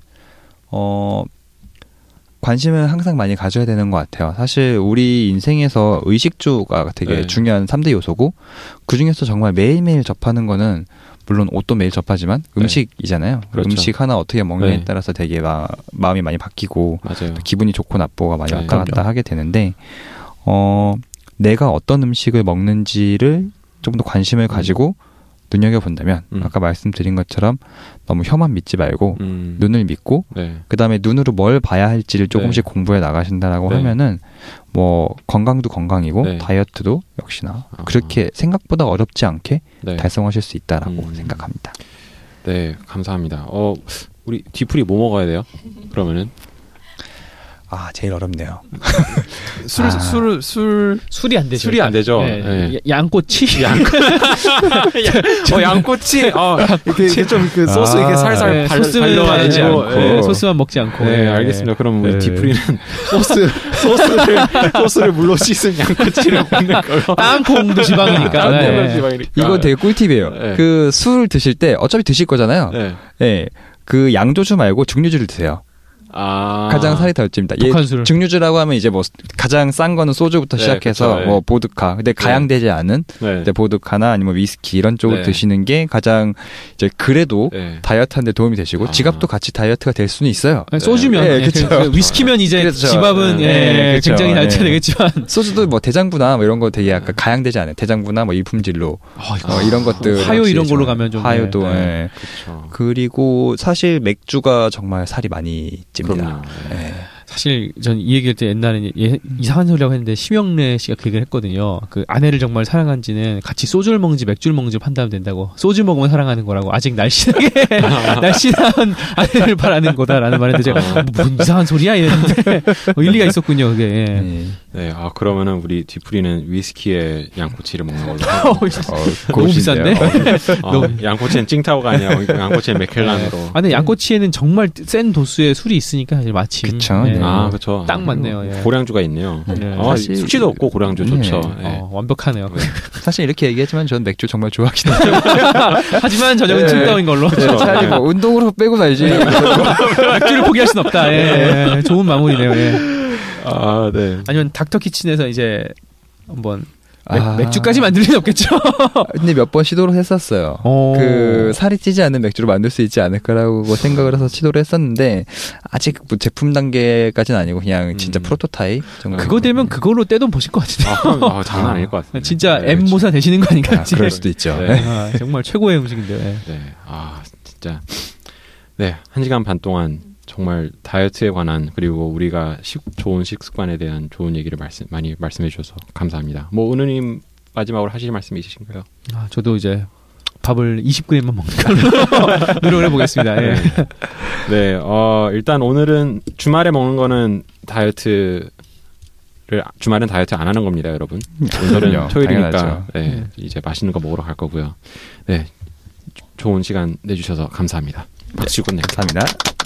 [0.72, 1.24] 어
[2.42, 4.34] 관심을 항상 많이 가져야 되는 것 같아요.
[4.38, 7.28] 사실 우리 인생에서 의식주가 되게 네.
[7.28, 8.34] 중요한 3대 요소고
[8.86, 10.86] 그 중에서 정말 매일매일 접하는 거는
[11.26, 12.62] 물론 옷도 매일 접하지만 네.
[12.62, 13.42] 음식이잖아요.
[13.52, 13.70] 그렇죠.
[13.70, 14.84] 음식 하나 어떻게 먹느냐에 네.
[14.86, 17.00] 따라서 되게 마, 마음이 많이 바뀌고
[17.44, 18.58] 기분이 좋고 나쁘고가 많이 네.
[18.58, 19.74] 왔다 갔다 하게 되는데
[20.46, 20.96] 어
[21.38, 23.52] 내가 어떤 음식을 먹는지를
[23.82, 25.09] 좀 더 관심을 가지고 음.
[25.52, 26.42] 눈여겨 본다면 음.
[26.44, 27.58] 아까 말씀드린 것처럼
[28.06, 29.58] 너무 혀만 믿지 말고 음.
[29.60, 30.58] 눈을 믿고 네.
[30.68, 32.72] 그다음에 눈으로 뭘 봐야 할지를 조금씩 네.
[32.72, 33.76] 공부해 나가신다라고 네.
[33.78, 34.20] 하면은
[34.72, 36.38] 뭐 건강도 건강이고 네.
[36.38, 37.84] 다이어트도 역시나 아.
[37.84, 39.98] 그렇게 생각보다 어렵지 않게 네.
[39.98, 41.14] 달성하실 수 있다라고 음.
[41.16, 41.74] 생각합니다.
[42.44, 43.46] 네, 감사합니다.
[43.48, 43.74] 어,
[44.26, 45.44] 우리 뒤풀이 뭐 먹어야 돼요?
[45.92, 46.30] 그러면은
[47.72, 48.62] 아 제일 어렵네요.
[49.68, 49.90] 술, 아.
[49.92, 51.62] 술, 술, 술이 안 되죠.
[51.62, 52.22] 술이 안 되죠.
[52.24, 52.42] 네.
[52.42, 52.80] 네.
[52.88, 53.62] 양꼬치.
[53.64, 53.78] 양,
[55.54, 56.32] 어, 양꼬치.
[56.34, 59.96] 어, 이렇게 좀그 소스 아, 이렇게 살살 네, 발, 발려가지고 않고.
[59.96, 61.06] 네, 소스만 먹지 않고.
[61.06, 61.76] 네, 알겠습니다.
[61.76, 62.60] 그럼 우리 디프리는
[63.12, 64.38] 소스, 소스를,
[64.74, 67.16] 소스를 물로 씻은 양꼬치를 먹는 걸로.
[67.16, 68.50] 땅콩도 지방이니까.
[68.50, 68.94] 네.
[68.96, 69.32] 지방이니까.
[69.36, 70.56] 이거 되게 꿀팁이에요.
[70.58, 72.72] 그 술 드실 때 어차피 드실 거잖아요.
[72.74, 72.96] 네.
[73.20, 73.48] 네.
[73.86, 75.62] 그 양조주 말고 중류주를 드세요.
[76.12, 76.70] 아.
[76.72, 77.56] 가장 살이 덜 찝니다.
[77.64, 77.72] 예,
[78.04, 79.02] 증류주라고 하면 이제 뭐
[79.38, 81.44] 가장 싼 거는 소주부터 네, 시작해서 그쵸, 뭐 네.
[81.46, 81.96] 보드카.
[81.98, 82.24] 근데 네.
[82.24, 83.44] 가양되지 않은 네.
[83.52, 85.24] 보드카나 아니면 위스키 이런 쪽을 네.
[85.24, 86.34] 드시는 게 가장
[86.74, 87.80] 이제 그래도 네.
[87.82, 88.92] 다이어트하는데 도움이 되시고 아.
[88.92, 90.66] 지갑도 같이 다이어트가 될 수는 있어요.
[90.80, 91.70] 소주면 네, 그쵸.
[91.70, 92.88] 그 위스키면 이제 그렇죠.
[92.88, 97.74] 지갑은 예, 굉장히 다이어트 되겠지만 소주도 뭐 대장부나 뭐 이런 거 되게 약간 가양되지 않아요.
[97.76, 102.10] 대장부나 뭐 이품질로 어, 어, 이런 것들 하요 이런 걸로 가면 좀 하요도 예.
[102.72, 106.42] 그리고 사실 맥주가 정말 살이 많이 찝니다.
[106.70, 106.94] 네.
[107.26, 111.80] 사실 전 이 얘기할 때 옛날에 예, 이상한 소리라고 했는데 심영래 씨가 그 얘기를 했거든요.
[111.92, 115.52] 그 아내를 정말 사랑한지는 같이 소주를 먹는지 맥주를 먹는지 판단하면 된다고.
[115.56, 116.74] 소주 먹으면 사랑하는 거라고.
[116.74, 117.52] 아직 날씬하게
[118.22, 120.94] 날씬한 아내를 바라는 거다라는 말인데 제가 어.
[120.94, 122.62] 뭐, 뭔 이상한 소리야 이랬는데
[122.96, 123.70] 어, 일리가 있었군요.
[123.70, 123.86] 그게.
[123.88, 124.46] 네.
[124.72, 124.92] 네.
[124.96, 128.20] 아 그러면은 우리 뒤풀이는 위스키에 양꼬치를 먹는 걸로.
[128.46, 129.94] 어, 어, 너무 비싼데.
[130.64, 133.38] 어, 양꼬치는 찡타오가 아니라 양꼬치는 맥켈란으로.
[133.38, 133.50] 네.
[133.50, 136.70] 아 근데 양꼬치에는 정말 센 도수의 술이 있으니까 사실 마침.
[136.70, 137.04] 그쵸.
[137.04, 137.20] 네.
[137.22, 137.84] 아, 그렇죠.
[137.88, 138.46] 딱 맞네요.
[138.46, 138.62] 예.
[138.62, 139.44] 고량주가 있네요.
[139.48, 139.76] 네.
[139.78, 141.10] 아, 사실 숙취도 없고 고량주 네.
[141.10, 141.42] 좋죠.
[141.60, 141.80] 네.
[141.80, 142.50] 어, 완벽하네요.
[142.50, 142.62] 네.
[143.02, 145.00] 사실 이렇게 얘기했지만 저는 맥주 정말 좋아하긴 해요.
[146.02, 147.28] 하지만 저녁은 칭따오인 걸로.
[147.30, 147.58] 그렇죠.
[147.58, 149.04] 차라리 뭐 운동으로 빼고 살지.
[149.04, 151.12] 맥주를 포기할 순 없다.
[151.12, 151.76] 예.
[151.78, 151.82] 예.
[151.82, 152.52] 좋은 마무리네요.
[152.52, 152.99] 예.
[153.46, 154.20] 아, 네.
[154.28, 155.66] 아니면 닥터 키친에서 이제
[156.28, 156.66] 한번
[157.12, 157.36] 맥, 아...
[157.38, 158.50] 맥주까지 만들 리는 없겠죠.
[159.18, 160.58] 근데 몇 번 시도를 했었어요.
[160.64, 160.94] 오...
[160.96, 165.26] 그 살이 찌지 않는 맥주를 만들 수 있지 않을까라고 생각을 해서 시도를 했었는데
[165.64, 168.22] 아직 뭐 제품 단계까지는 아니고 그냥 진짜 음...
[168.22, 169.18] 프로토타입 정도.
[169.18, 170.90] 그거 되면 그걸로 떼돈 버실 것 같은데.
[170.92, 172.22] 아, 아, 장난 아닐 것 같아요.
[172.22, 173.80] 진짜 네, M 모사 되시는 거 아닌가?
[173.80, 174.56] 아, 그럴 수도 있죠.
[174.60, 174.68] 네.
[174.80, 174.84] 네.
[174.86, 176.16] 아, 정말 최고의 음식인데.
[176.16, 176.36] 네.
[176.48, 176.60] 네.
[176.86, 177.82] 아 진짜.
[178.78, 180.00] 네, 한 시간 반 동안
[180.30, 185.76] 정말 다이어트에 관한 그리고 우리가 식, 좋은 식습관에 대한 좋은 얘기를 말씀 많이 말씀해 주셔서
[185.96, 186.50] 감사합니다.
[186.54, 187.22] 뭐 은우님
[187.56, 188.84] 마지막으로 하실 말씀 있으신가요?
[189.16, 189.88] 아 저도 이제
[190.44, 193.44] 밥을 20g만 먹는 걸로 노력을 해보겠습니다.
[193.44, 193.56] 예.
[194.52, 198.50] 네, 어, 일단 오늘은 주말에 먹는 거는 다이어트
[199.48, 201.20] 를 주말은 다이어트 안 하는 겁니다, 여러분.
[201.42, 203.24] 오늘은 토요일이니까 네, 네.
[203.36, 204.76] 이제 맛있는 거 먹으러 갈 거고요.
[205.26, 205.48] 네,
[206.38, 208.06] 좋은 시간 내주셔서 감사합니다.
[208.38, 209.59] 박수 네, 건네 감사합니다.